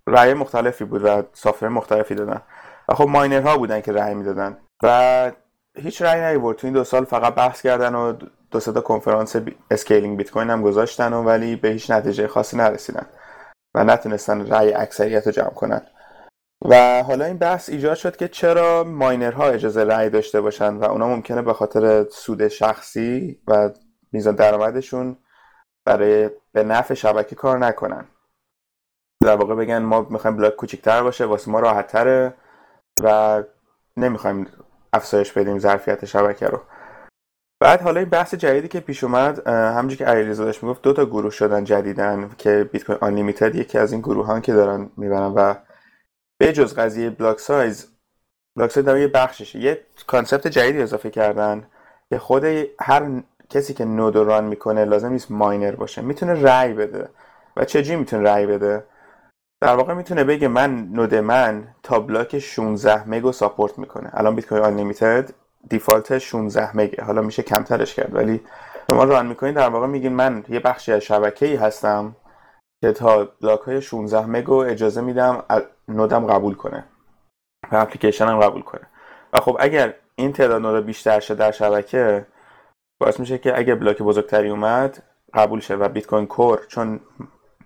رأی 0.07 0.33
مختلفی 0.33 0.85
بود 0.85 1.05
و 1.05 1.23
software 1.33 1.67
مختلفی 1.67 2.15
دادن. 2.15 2.41
و 2.89 2.93
خب 2.93 3.07
ماینرها 3.07 3.57
بودن 3.57 3.81
که 3.81 3.91
رأی 3.91 4.13
می‌دادن. 4.13 4.57
و 4.83 5.31
هیچ 5.75 6.01
رأی 6.01 6.21
نیورد. 6.21 6.57
تو 6.57 6.67
این 6.67 6.73
دو 6.73 6.83
سال 6.83 7.05
فقط 7.05 7.35
بحث 7.35 7.61
کردن 7.61 7.95
و 7.95 8.13
دو 8.51 8.59
تا 8.59 8.81
کنفرانس 8.81 9.35
Scaling 9.71 10.17
Bitcoin 10.17 10.49
هم 10.49 10.61
گذاشتن 10.61 11.13
و 11.13 11.23
ولی 11.23 11.55
به 11.55 11.69
هیچ 11.69 11.91
نتیجه 11.91 12.27
خاصی 12.27 12.57
نرسیدن. 12.57 13.05
و 13.75 13.83
نتونستن 13.83 14.47
رأی 14.47 14.73
اکثریت 14.73 15.25
رو 15.25 15.31
جمع 15.31 15.49
کنن. 15.49 15.81
و 16.69 17.03
حالا 17.03 17.25
این 17.25 17.37
بحث 17.37 17.69
ایجاد 17.69 17.95
شد 17.95 18.15
که 18.15 18.27
چرا 18.27 18.83
ماینرها 18.83 19.49
اجازه 19.49 19.83
رأی 19.83 20.09
داشته 20.09 20.41
باشن 20.41 20.73
و 20.73 20.83
اونا 20.83 21.07
ممکنه 21.07 21.41
به 21.41 21.53
خاطر 21.53 22.03
سود 22.09 22.47
شخصی 22.47 23.41
و 23.47 23.69
میزان 24.11 24.35
درآمدشون 24.35 25.17
برای 25.85 26.29
به 26.53 26.63
نفع 26.63 26.93
شبکه 26.93 27.35
کار 27.35 27.57
نکنن. 27.57 28.05
در 29.23 29.35
واقع 29.35 29.55
بگن 29.55 29.77
ما 29.77 30.01
می‌خوایم 30.01 30.37
بلاک 30.37 30.55
کوچیکتر 30.55 31.03
باشه 31.03 31.25
واسه 31.25 31.51
ما 31.51 31.59
راحتتره 31.59 32.33
و 33.03 33.43
نمی‌خوایم 33.97 34.47
افزایش 34.93 35.31
بدیم 35.31 35.59
ظرفیت 35.59 36.05
شبکه 36.05 36.47
رو. 36.47 36.61
بعد 37.61 37.81
حالا 37.81 37.99
این 37.99 38.09
بحث 38.09 38.35
جدیدی 38.35 38.67
که 38.67 38.79
پیش 38.79 39.03
اومد 39.03 39.47
همونجوری 39.47 39.95
که 39.97 40.05
علیرضا 40.05 40.45
داشت 40.45 40.63
می‌گفت 40.63 40.81
دو 40.81 40.93
تا 40.93 41.05
گروه 41.05 41.31
شدن 41.31 41.63
جدیدن 41.63 42.29
که 42.37 42.69
بیت 42.71 42.83
کوین 42.83 42.97
آنلیمیتد 43.01 43.55
یکی 43.55 43.77
از 43.77 43.91
این 43.91 44.01
گروه 44.01 44.41
که 44.41 44.53
دارن 44.53 44.89
می‌برن 44.97 45.31
و 45.35 45.55
به 46.39 46.53
جز 46.53 46.75
قضیه 46.75 47.09
block 47.09 47.39
size 47.39 47.87
block 48.57 48.71
size 48.71 48.87
یه 48.87 49.07
بخششه. 49.07 49.59
یه 49.59 49.81
concept 50.07 50.47
جدیدی 50.47 50.81
اضافه 50.81 51.09
کردن. 51.09 51.67
که 52.09 52.17
خود 52.17 52.43
هر 52.79 53.23
کسی 53.49 53.73
که 53.73 53.85
node 53.85 54.15
run 54.15 54.43
می‌کنه 54.43 54.85
لازم 54.85 55.11
نیست 55.11 55.31
ماینر 55.31 55.75
باشه. 55.75 56.01
می‌تونه 56.01 56.33
رای 56.33 56.73
بده. 56.73 57.09
و 57.57 57.65
چجوری 57.65 57.99
می‌تونه 57.99 58.23
رای 58.23 58.45
بده؟ 58.45 58.83
در 59.61 59.75
واقع 59.75 59.93
می‌تونه 59.93 60.23
بگه 60.23 60.47
من 60.47 60.87
node 60.93 61.15
من 61.15 61.67
تا 61.83 61.99
بلاک 61.99 62.39
16 62.39 63.09
مگو 63.09 63.31
support 63.31 63.79
می‌کنه. 63.79 64.09
الان 64.13 64.35
بیت 64.35 64.47
کوین 64.47 64.61
آنلیمیتد 64.61 65.29
default 65.69 66.17
16 66.17 66.77
مگه؟ 66.77 67.03
حالا 67.03 67.21
میشه 67.21 67.43
کمترش 67.43 67.95
کرد 67.95 68.15
ولی 68.15 68.41
شما 68.91 69.03
run 69.03 69.25
می‌کنید 69.25 69.55
در 69.55 69.69
واقع 69.69 69.87
میگین 69.87 70.13
من 70.13 70.43
یه 70.49 70.59
بخشی 70.59 70.91
از 70.91 71.01
شبکه 71.01 71.45
ای 71.45 71.55
هستم 71.55 72.15
که 72.81 72.91
تا 72.91 73.25
بلاک 73.41 73.59
های 73.59 73.81
16 73.81 74.25
مگو 74.25 74.53
اجازه 74.53 75.01
میدم 75.01 75.43
node 75.87 76.19
م 76.19 76.27
قبول 76.27 76.55
کنه. 76.55 76.83
و 77.71 77.75
اپلیکیشن 77.75 78.27
هم 78.27 78.39
قبول 78.39 78.61
کنه. 78.61 78.87
و 79.33 79.39
خب 79.39 79.57
اگر 79.59 79.93
این 80.15 80.33
تعداد 80.33 80.61
node 80.61 80.85
بیشتر 80.85 81.19
شه 81.19 81.35
در 81.35 81.51
شبکه 81.51 82.25
باعث 83.01 83.19
میشه 83.19 83.37
که 83.37 83.57
اگر 83.59 83.75
بلاک 83.75 84.01
بزرگتری 84.01 84.49
اومد 84.49 85.03
قبول 85.33 85.59
شه. 85.59 85.75
و 85.75 85.89
بیت 85.89 86.07
کوین 86.07 86.27
کور 86.27 86.59
چون 86.67 86.99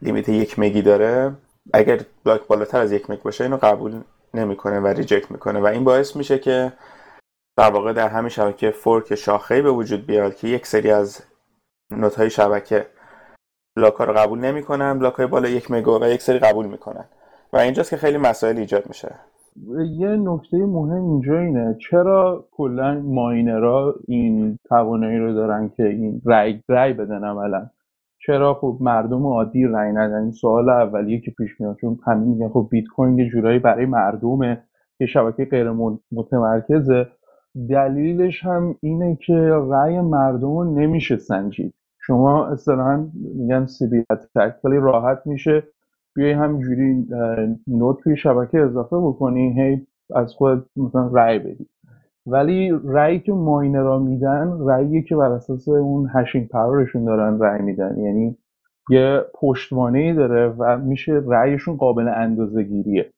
limit 0.02 0.30
یک 0.30 0.60
مگی 0.60 0.82
داره 0.82 1.36
اگر 1.74 2.00
بلاک 2.24 2.48
بالاتر 2.48 2.80
از 2.80 2.92
یک 2.92 3.10
مگ 3.10 3.22
باشه 3.22 3.44
اینو 3.44 3.58
قبول 3.58 4.02
نمی‌کنه 4.34 4.80
و 4.80 4.88
reject 4.88 5.32
می‌کنه. 5.32 5.60
و 5.60 5.66
این 5.66 5.84
باعث 5.84 6.16
میشه 6.16 6.40
که 6.40 6.74
در 7.58 7.72
واقع 7.72 7.94
در 7.94 8.08
همین 8.08 8.30
شبکه 8.30 8.72
fork 8.72 9.16
شاخه‌ای 9.16 9.62
به 9.62 9.72
وجود 9.72 10.06
بیاد 10.06 10.36
که 10.36 10.48
یک 10.48 10.68
سری 10.68 10.92
از 10.92 11.22
های 12.18 12.30
شبکه 12.30 12.86
بلاک 13.76 13.94
رو 13.94 14.14
قبول 14.14 14.40
نمی‌کنن 14.40 15.00
بلاک 15.00 15.14
های 15.14 15.28
بالا 15.28 15.50
یک 15.50 15.72
مگا 15.72 16.00
و 16.00 16.04
یک 16.04 16.22
سری 16.22 16.40
قبول 16.40 16.66
می‌کنن. 16.66 17.06
و 17.54 17.58
اینجاست 17.58 17.90
که 17.90 17.98
خیلی 17.98 18.18
مسائل 18.18 18.58
ایجاد 18.58 18.88
میشه. 18.88 19.16
یه 19.98 20.08
نکته 20.08 20.58
مهم 20.58 21.04
اینجا 21.04 21.40
اینه. 21.40 21.78
چرا 21.90 22.48
کلا 22.52 23.02
ماینرها 23.06 23.94
این 24.08 24.60
توانایی 24.70 25.18
رو 25.18 25.34
دارن 25.34 25.70
که 25.78 25.84
این 25.84 26.22
رای, 26.26 26.62
رای 26.68 26.94
بدن 26.94 27.24
عملا؟ 27.24 27.70
چرا 28.26 28.54
خب 28.54 28.78
مردم 28.82 29.26
عادی 29.26 29.64
رای 29.64 29.92
ندن؟ 29.92 30.22
این 30.22 30.32
سوال 30.32 30.70
اولیه 30.70 31.22
که 31.22 31.32
پیش 31.32 31.50
میاد 31.60 31.78
چون 31.82 32.00
همین 32.08 32.28
میگن 32.28 32.50
خب 32.50 32.68
بیت 32.72 32.86
کوین 32.96 33.20
یه 33.20 33.30
جورایی 33.30 33.60
برای 33.60 33.86
مردمه. 33.86 34.64
یه 35.00 35.08
شبکه 35.08 35.46
غیر 35.46 35.72
متمرکزه 36.12 37.08
دلیلش 37.70 38.44
هم 38.44 38.76
اینه 38.82 39.16
که 39.16 39.34
رأی 39.70 40.02
مردم 40.02 40.58
رو 40.58 40.64
نمیشه 40.64 41.18
سنجید. 41.18 41.74
شما 42.02 42.48
اصطلاحا 42.48 43.08
میگن 43.36 43.66
سی 43.66 44.06
خیلی 44.62 44.78
راحت 44.78 45.22
میشه. 45.26 45.64
بیای 46.16 46.32
همینجوری 46.32 47.08
node 47.68 48.00
توی 48.04 48.18
شبکه 48.18 48.60
اضافه 48.60 48.98
بکنی 48.98 49.62
هی 49.62 49.88
از 50.16 50.34
خود 50.34 50.70
مثلا 50.76 51.08
رأی 51.14 51.40
بدی. 51.40 51.68
ولی 52.26 52.72
رأیی 52.86 53.20
که 53.20 53.32
miner 53.34 53.89
ا 53.89 54.00
میدن 54.00 54.58
رأیی 54.60 55.04
که 55.04 55.16
بر 55.16 55.32
اساس 55.32 55.68
اون 55.68 56.10
hashing 56.14 56.48
power 56.48 56.80
شون 56.80 57.06
دارن 57.06 57.40
رأی 57.40 57.62
میدن. 57.62 57.98
یعنی 58.00 58.38
یه 58.90 59.22
پشتوانه 59.34 60.00
ای 60.00 60.14
داره 60.14 60.50
و 60.58 60.78
میشه 60.78 61.22
رأیشون 61.28 61.78
قابل 61.78 62.08
اندازه 62.08 62.64
گیریه 62.64 63.12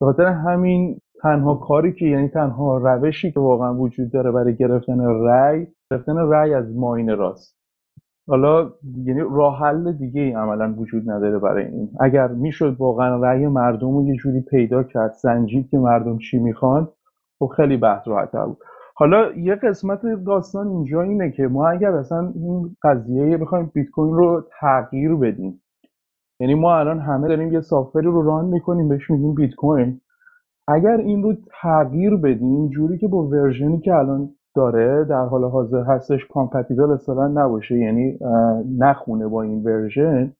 به 0.00 0.06
خاطر 0.06 0.26
همین 0.26 1.00
تنها 1.24 1.54
کاری 1.54 1.92
که 1.92 2.06
یعنی 2.06 2.28
تنها 2.28 2.78
روشی 2.78 3.32
که 3.32 3.40
واقعا 3.40 3.74
وجود 3.74 4.12
داره 4.12 4.30
برای 4.30 4.56
گرفتن 4.56 5.00
رأی 5.00 5.66
گرفتن 5.90 6.16
رأی 6.16 6.54
از 6.54 6.76
ماینراست 6.76 7.56
حالا 8.28 8.70
یعنی 9.04 9.20
راه 9.30 9.58
حل 9.58 9.92
دیگه 9.92 10.20
ای 10.20 10.32
عملا 10.32 10.74
وجود 10.78 11.10
نداره 11.10 11.38
برای 11.38 11.64
این. 11.64 11.88
اگر 12.00 12.28
می‌شد 12.28 12.76
واقعا 12.78 13.16
رأی 13.16 13.46
مردم 13.46 13.96
رو 13.96 14.08
یه 14.08 14.16
جوری 14.16 14.40
پیدا 14.40 14.82
کرد 14.82 15.12
سنجید 15.12 15.68
که 15.68 15.78
مردم 15.78 16.18
چی 16.18 16.38
می‌خوان 16.38 16.88
خب 17.38 17.46
خیلی 17.56 17.76
بحث 17.76 18.08
راحت‌تر 18.08 18.46
بود. 18.46 18.58
حالا 18.94 19.32
یه 19.32 19.54
قسمت 19.54 20.00
داستان 20.26 20.68
اینجا 20.68 21.02
اینه 21.02 21.30
که 21.30 21.48
ما 21.48 21.68
اگر 21.68 21.90
اصلا 21.90 22.32
این 22.34 22.76
قضیه 22.82 23.36
بخوایم 23.36 23.70
بیت 23.74 23.90
کوین 23.90 24.14
رو 24.14 24.44
تغییر 24.60 25.14
بدیم. 25.14 25.62
یعنی 26.40 26.54
ما 26.54 26.76
الان 26.76 26.98
همه 26.98 27.28
داریم 27.28 27.52
یه 27.52 27.60
software 27.60 28.01
ی 28.01 28.06
رو 28.06 28.22
run 28.22 28.44
می‌کنیم 28.44 28.88
بهش 28.88 29.10
میگیم 29.10 29.34
بیت 29.34 29.54
کوین. 29.54 30.00
اگر 30.68 30.96
این 30.96 31.22
رو 31.22 31.34
تغییر 31.62 32.16
بدیم 32.16 32.68
جوری 32.68 32.98
که 32.98 33.08
با 33.08 33.22
version 33.22 33.73
ی 33.73 33.80
که 33.80 33.94
الان 33.94 34.30
داره 34.54 35.04
در 35.04 35.24
حال 35.24 35.44
حاضر 35.44 35.82
هستش 35.82 36.26
compatible 36.26 36.90
اصلا 36.90 37.28
نباشه 37.28 37.78
یعنی 37.78 38.18
نخونه 38.78 39.26
با 39.26 39.42
این 39.42 39.62
version 39.64 40.32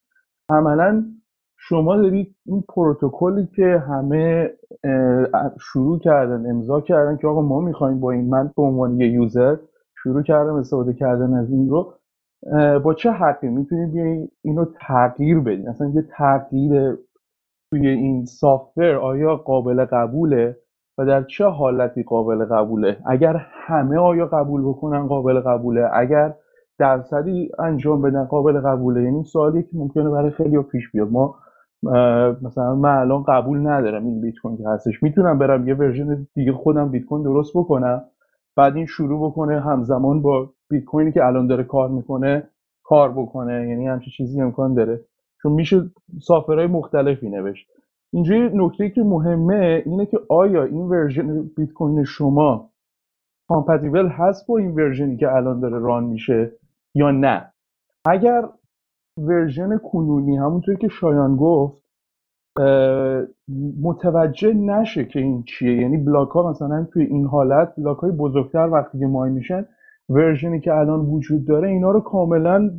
عملا 0.49 1.05
شما 1.57 1.97
دارید 1.97 2.35
این 2.47 2.65
پروتکلی 2.69 3.49
که 3.57 3.79
همه 3.89 4.51
شروع 5.61 5.99
کردن 5.99 6.51
امضا 6.51 6.81
کردن 6.81 7.17
که 7.17 7.27
آقا 7.27 7.43
ما 7.43 7.61
می‌خوایم 7.61 8.01
با 8.01 8.11
این 8.11 8.31
من 8.31 8.51
به 8.57 8.63
عنوان 8.63 9.01
یه 9.01 9.09
user 9.09 9.57
شروع 10.03 10.23
کردم 10.23 10.55
استفاده 10.55 10.93
کردن 10.93 11.35
از 11.35 11.51
این 11.51 11.69
رو 11.69 11.95
با 12.79 12.95
چه 12.95 13.11
حقی؟ 13.11 13.49
می‌تونید 13.49 13.93
بیاین 13.93 14.29
اینو 14.43 14.65
تغییر 14.81 15.41
بدین 15.41 15.69
اصلا 15.69 15.89
یه 15.89 16.03
تغییر 16.03 16.99
توی 17.75 17.89
این 17.89 18.25
سافتور 18.25 18.95
آیا 18.95 19.37
قابل 19.37 19.85
قبوله 19.85 20.57
و 20.99 21.07
در 21.07 21.23
چه 21.23 21.45
حالتی 21.45 22.03
قابل 22.03 22.45
قبوله؟ 22.45 22.97
اگر 23.07 23.37
همه 23.51 23.99
آیا 23.99 24.27
قبول 24.27 24.63
بکنن 24.63 25.07
قابل 25.07 25.41
قبوله؟ 25.41 25.89
اگر 25.93 26.35
درصدی 26.79 27.51
انجام 27.59 28.03
بدن 28.03 28.25
قابل 28.25 28.61
قبوله؟ 28.61 29.03
یعنی 29.03 29.25
سوالی 29.25 29.63
که 29.63 29.69
ممکنه 29.73 30.11
برای 30.11 30.31
خیلی 30.31 30.63
پیش 30.63 30.91
بیاد. 30.93 31.11
ما 31.11 31.35
مثلا 32.43 32.75
من 32.75 32.99
الان 32.99 33.23
قبول 33.23 33.67
ندارم 33.67 34.05
این 34.05 34.21
بیت 34.21 34.35
کوین 34.43 34.57
که 34.57 34.69
هستش. 34.69 35.03
می‌تونم 35.03 35.39
برم 35.39 35.69
یه 35.69 35.75
ورژن 35.75 36.27
دیگه 36.35 36.53
خودم 36.53 36.89
بیت 36.89 37.05
کوین 37.05 37.23
درست 37.23 37.53
بکنم 37.57 38.03
بعد 38.57 38.77
این 38.77 38.87
شروع 38.87 39.31
بکنه 39.31 39.61
همزمان 39.61 40.23
با 40.23 40.51
بیت 40.71 40.85
کوینی 40.85 41.13
که 41.13 41.27
الان 41.27 41.47
داره 41.47 41.65
کار 41.65 41.89
می‌کنه 41.89 42.49
کار 42.85 43.13
بکنه. 43.13 43.69
یعنی 43.69 43.87
همچین 43.87 44.13
چیزی 44.17 44.41
امکان 44.41 44.75
داره. 44.75 45.01
چون 45.45 45.53
میشه 45.53 45.91
software 46.23 46.58
های 46.58 46.67
مختلفی 46.67 47.29
نوشت. 47.29 47.67
اینجا 48.13 48.35
نکته 48.37 48.91
که 48.91 49.03
مهمه 49.03 49.83
اینه 49.87 50.07
که 50.07 50.19
آیا 50.29 50.65
این 50.65 50.83
version 50.83 51.43
بیت 51.57 51.73
کوین 51.73 52.05
شما 52.05 52.71
compatible 53.49 54.09
هست 54.09 54.47
با 54.47 54.59
این 54.59 54.71
version 54.71 55.11
ی 55.11 55.17
که 55.17 55.33
الان 55.33 55.61
داره 55.61 55.79
run 55.79 56.05
میشه 56.05 56.53
یا 56.95 57.11
نه؟ 57.11 57.53
اگر 58.05 58.49
version 59.19 59.79
کنونی 59.79 60.37
همونطور 60.37 60.75
که 60.75 60.89
شایان 60.89 61.37
گفت 61.37 61.85
متوجه 63.83 64.55
نشه 64.55 65.05
که 65.05 65.19
این 65.19 65.43
چیه. 65.43 65.81
یعنی 65.81 65.97
بلاک 65.97 66.29
ها 66.29 66.51
مثلا 66.51 66.87
توی 66.93 67.05
این 67.05 67.27
حالت 67.27 67.75
بلاک 67.79 67.99
های 67.99 68.11
بزرگتر 68.11 68.69
وقتی 68.73 68.99
که 68.99 69.07
مای 69.07 69.31
میشن 69.31 69.67
ورژنی 70.09 70.61
که 70.61 70.75
الان 70.75 71.01
وجود 71.01 71.45
داره 71.45 71.69
اینا 71.69 71.91
رو 71.91 72.01
کاملا 72.01 72.71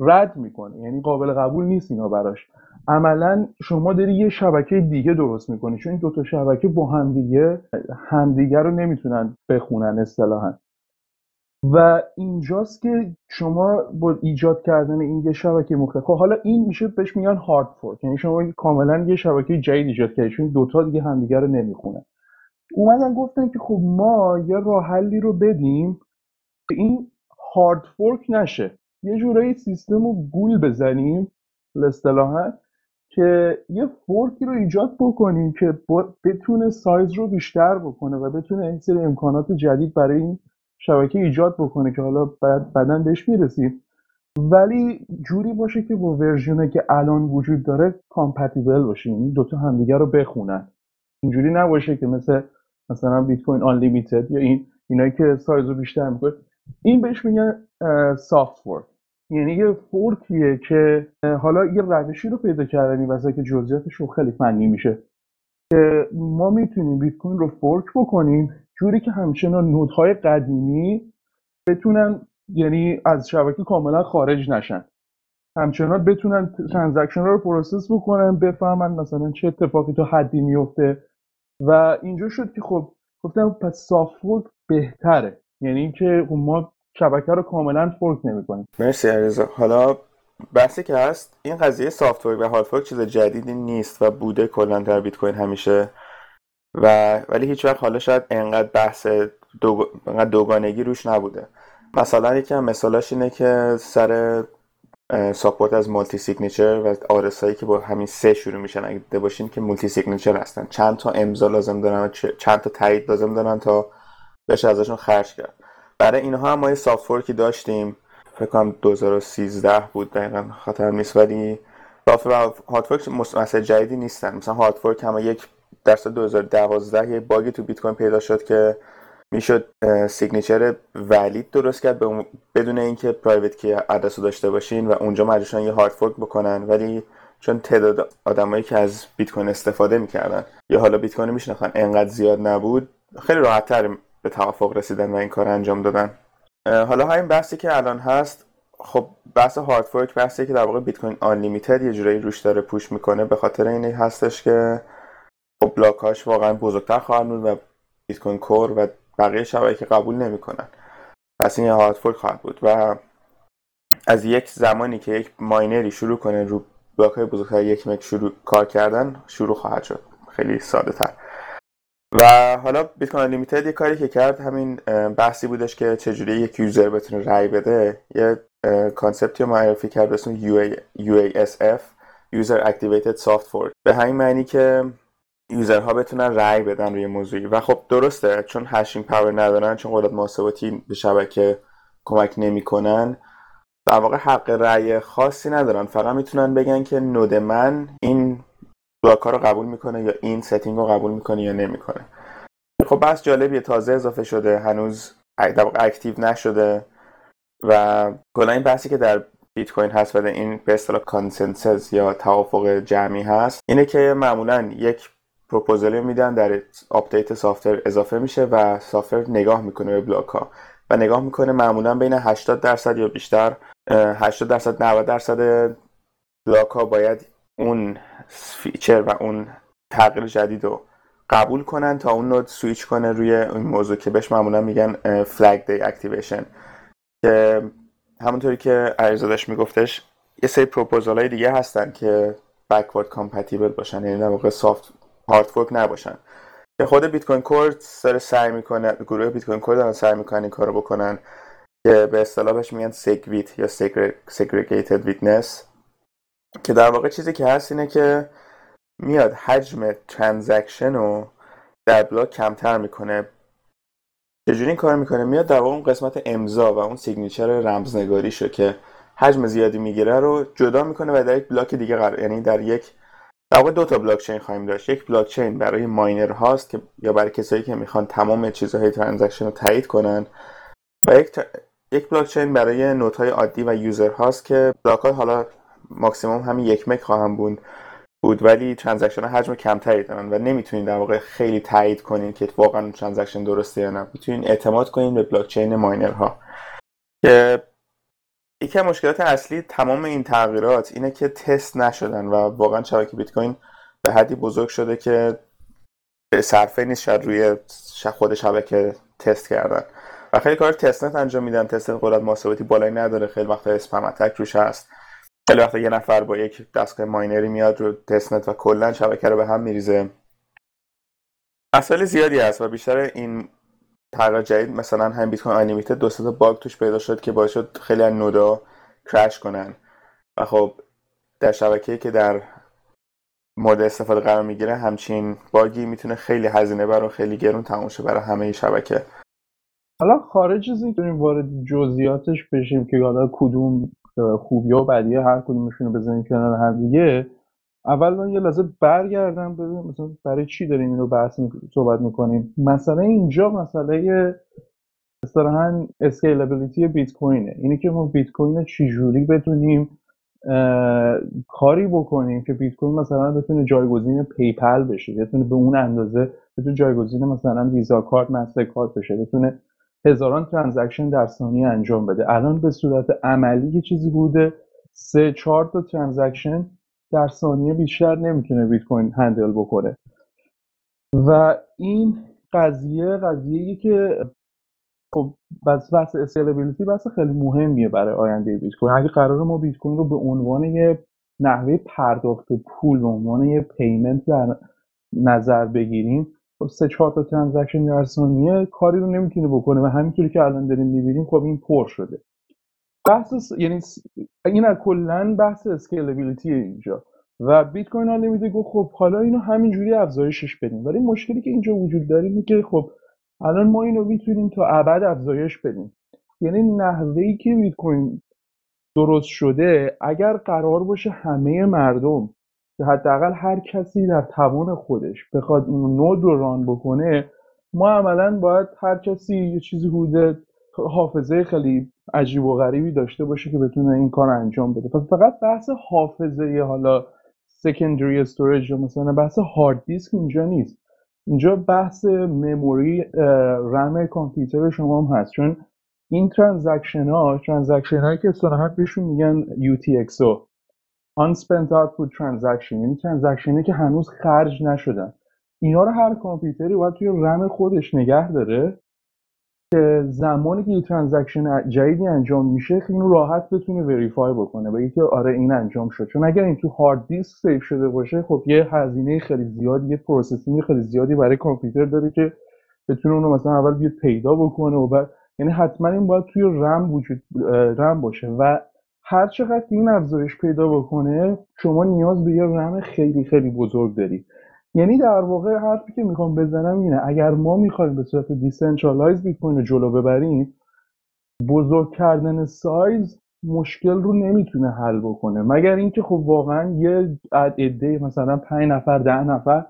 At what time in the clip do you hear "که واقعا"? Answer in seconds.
292.32-292.90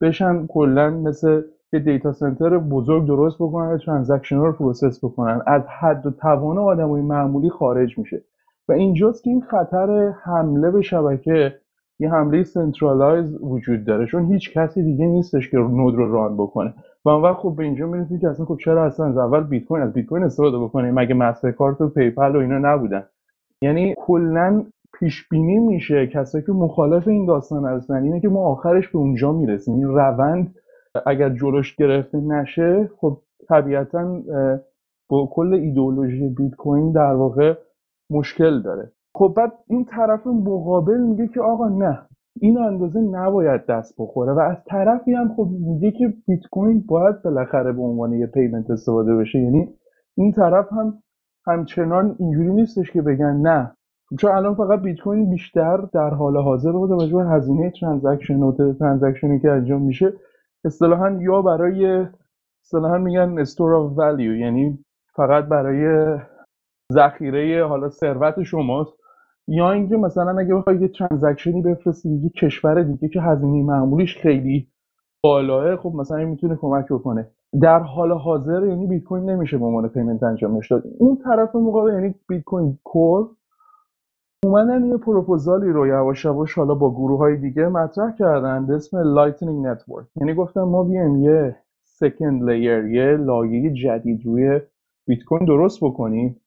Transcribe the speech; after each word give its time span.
بشن 0.00 0.46
کلا 0.46 0.90
مثل 0.90 1.42
یه 1.72 1.80
data 1.80 2.12
center 2.12 2.58
بزرگ 2.58 3.06
درست 3.06 3.36
بکنن 3.36 3.72
و 3.72 3.78
transaction 3.78 4.36
رو 4.36 4.52
process 4.52 5.04
بکنن. 5.04 5.42
از 5.46 5.62
حد 5.80 6.06
و 6.06 6.10
توان 6.10 6.58
آدمای 6.58 7.02
معمولی 7.02 7.50
خارج 7.50 7.98
میشه. 7.98 8.22
و 8.68 8.72
اینجاست 8.72 9.24
که 9.24 9.30
این 9.30 9.40
خطر 9.40 10.08
حمله 10.08 10.70
به 10.70 10.82
شبکه 10.82 11.54
یه 12.00 12.10
حمله 12.10 12.42
centralize 12.42 13.42
وجود 13.42 13.84
داره. 13.84 14.06
چون 14.06 14.32
هیچ 14.32 14.52
کسی 14.52 14.82
دیگه 14.82 15.06
نیستش 15.06 15.50
که 15.50 15.56
node 15.56 15.94
رو 15.94 16.12
run 16.12 16.36
بکنه. 16.36 16.74
و 17.04 17.08
اون 17.08 17.34
خب 17.34 17.54
به 17.56 17.64
اینجا 17.64 17.86
می‌رسید 17.86 18.20
که 18.20 18.28
اصلا 18.28 18.46
خب 18.46 18.56
چرا 18.64 18.84
اصلا 18.84 19.06
از 19.06 19.16
اول 19.16 19.40
بیت 19.40 19.64
کوین 19.64 19.82
از 19.82 19.92
بیت 19.92 20.06
کوین 20.06 20.22
استفاده 20.22 20.58
بکنیم؟ 20.58 20.94
مگه 20.94 21.14
مسترکارت 21.14 21.80
و 21.80 21.88
پیپل 21.88 22.36
و 22.36 22.38
اینا 22.38 22.58
نبودن؟ 22.58 23.02
یعنی 23.62 23.94
کلا 23.98 24.64
پیش 24.98 25.28
بینی 25.28 25.58
میشه 25.58 26.06
کسایی 26.06 26.44
که 26.44 26.52
مخالف 26.52 27.08
این 27.08 27.26
داستان 27.26 27.64
هستن. 27.64 28.02
اینه 28.02 28.20
که 28.20 28.28
ما 28.28 28.40
آخرش 28.40 28.88
به 28.88 28.98
اونجا 28.98 29.32
می‌رسیم. 29.32 29.74
این 29.74 29.88
روند 29.88 30.54
اگر 31.06 31.28
جلوش 31.28 31.76
گرفته 31.76 32.20
نشه 32.20 32.90
خب 33.00 33.18
طبیعتا 33.48 34.20
با 35.08 35.28
کل 35.32 35.54
ایدئولوژی 35.54 36.28
بیت 36.28 36.54
کوین 36.54 36.92
در 36.92 37.12
واقع 37.12 37.54
مشکل 38.10 38.62
داره. 38.62 38.92
خب 39.14 39.34
بعد 39.36 39.52
این 39.66 39.84
طرف 39.84 40.26
مقابل 40.26 40.98
میگه 40.98 41.28
که 41.28 41.40
آقا 41.40 41.68
نه 41.68 42.08
این 42.40 42.58
اندازه 42.58 43.00
نباید 43.00 43.66
دست 43.66 43.94
بخوره 43.98 44.32
و 44.32 44.38
از 44.38 44.56
طرفی 44.66 45.12
هم 45.12 45.34
خب 45.34 45.48
میگه 45.50 45.90
که 45.90 46.14
بیت 46.26 46.40
کوین 46.52 46.84
باید 46.88 47.22
بالاخره 47.22 47.72
به 47.72 47.82
عنوان 47.82 48.12
یه 48.12 48.26
payment 48.26 48.70
استفاده 48.70 49.16
بشه. 49.16 49.38
یعنی 49.38 49.68
این 50.16 50.32
طرف 50.32 50.72
هم 50.72 51.02
همچنان 51.46 52.16
اینجوری 52.18 52.52
نیستش 52.52 52.90
که 52.90 53.02
بگن 53.02 53.36
نه. 53.36 53.72
چون 54.18 54.30
الان 54.30 54.54
فقط 54.54 54.80
بیت 54.80 55.00
کوین 55.00 55.30
بیشتر 55.30 55.76
در 55.76 56.10
حال 56.10 56.36
حاضر 56.36 56.72
بود 56.72 56.98
توجه 56.98 57.24
هزینه 57.24 57.72
transaction 57.80 58.42
و 58.42 58.74
transaction 58.74 59.35
ی 59.35 59.40
که 59.40 59.50
انجام 59.50 59.82
میشه 59.82 60.12
اصطلاحا 60.64 61.10
یا 61.20 61.42
برای 61.42 62.06
اصطلاحا 62.64 62.98
میگن 62.98 63.38
store 63.38 63.74
of 63.74 63.98
value 63.98 64.36
یعنی 64.36 64.78
فقط 65.14 65.44
برای 65.44 66.18
ذخیره 66.92 67.66
حالا 67.66 67.88
ثروت 67.88 68.42
شماست. 68.42 68.92
یا 69.48 69.72
اینکه 69.72 69.96
مثلا 69.96 70.38
اگه 70.38 70.54
بخوای 70.54 70.80
یه 70.80 70.88
transaction 70.88 71.56
ی 71.56 71.62
بفرستی 71.62 72.08
دیگه 72.08 72.28
کشور 72.28 72.82
دیگه 72.82 73.08
که 73.08 73.20
هزینه 73.20 73.62
معمولیش 73.62 74.16
خیلی 74.16 74.68
بالاه 75.22 75.76
خب 75.76 75.92
مثلا 75.94 76.24
می‌تونه 76.24 76.56
کمک 76.56 76.86
بکنه. 76.90 77.30
در 77.62 77.78
حال 77.78 78.12
حاضر 78.12 78.66
یعنی 78.66 78.86
بیت 78.86 79.04
کوین 79.04 79.30
نمیشه 79.30 79.58
به 79.58 79.64
عنوان 79.64 79.88
payment 79.88 80.22
انجامش 80.22 80.70
داد. 80.70 80.84
اون 80.98 81.16
طرف 81.16 81.56
مقابل 81.56 81.92
یعنی 81.92 82.14
بیت 82.28 82.44
کوین 82.44 82.78
کور 82.84 83.28
اومدن 84.44 84.84
یه 84.84 84.96
پروپوزالی 84.96 85.70
رو 85.70 85.86
یواش 85.86 86.24
یواش 86.24 86.54
حالا 86.54 86.74
با 86.74 86.90
گروه 86.90 87.18
های 87.18 87.36
دیگه 87.36 87.68
مطرح 87.68 88.12
کردن 88.12 88.66
به 88.66 88.74
اسم 88.74 88.98
Lightning 88.98 89.66
Network 89.66 90.06
یعنی 90.16 90.34
گفتن 90.34 90.60
ما 90.60 90.84
بیایم 90.84 91.24
یه 91.24 91.56
second 91.84 92.50
layer 92.50 92.84
یه 92.86 93.16
لایه 93.16 93.72
جدید 93.72 94.26
روی 94.26 94.60
بیت 95.06 95.24
کوین 95.24 95.44
درست 95.44 95.84
بکنیم. 95.84 96.40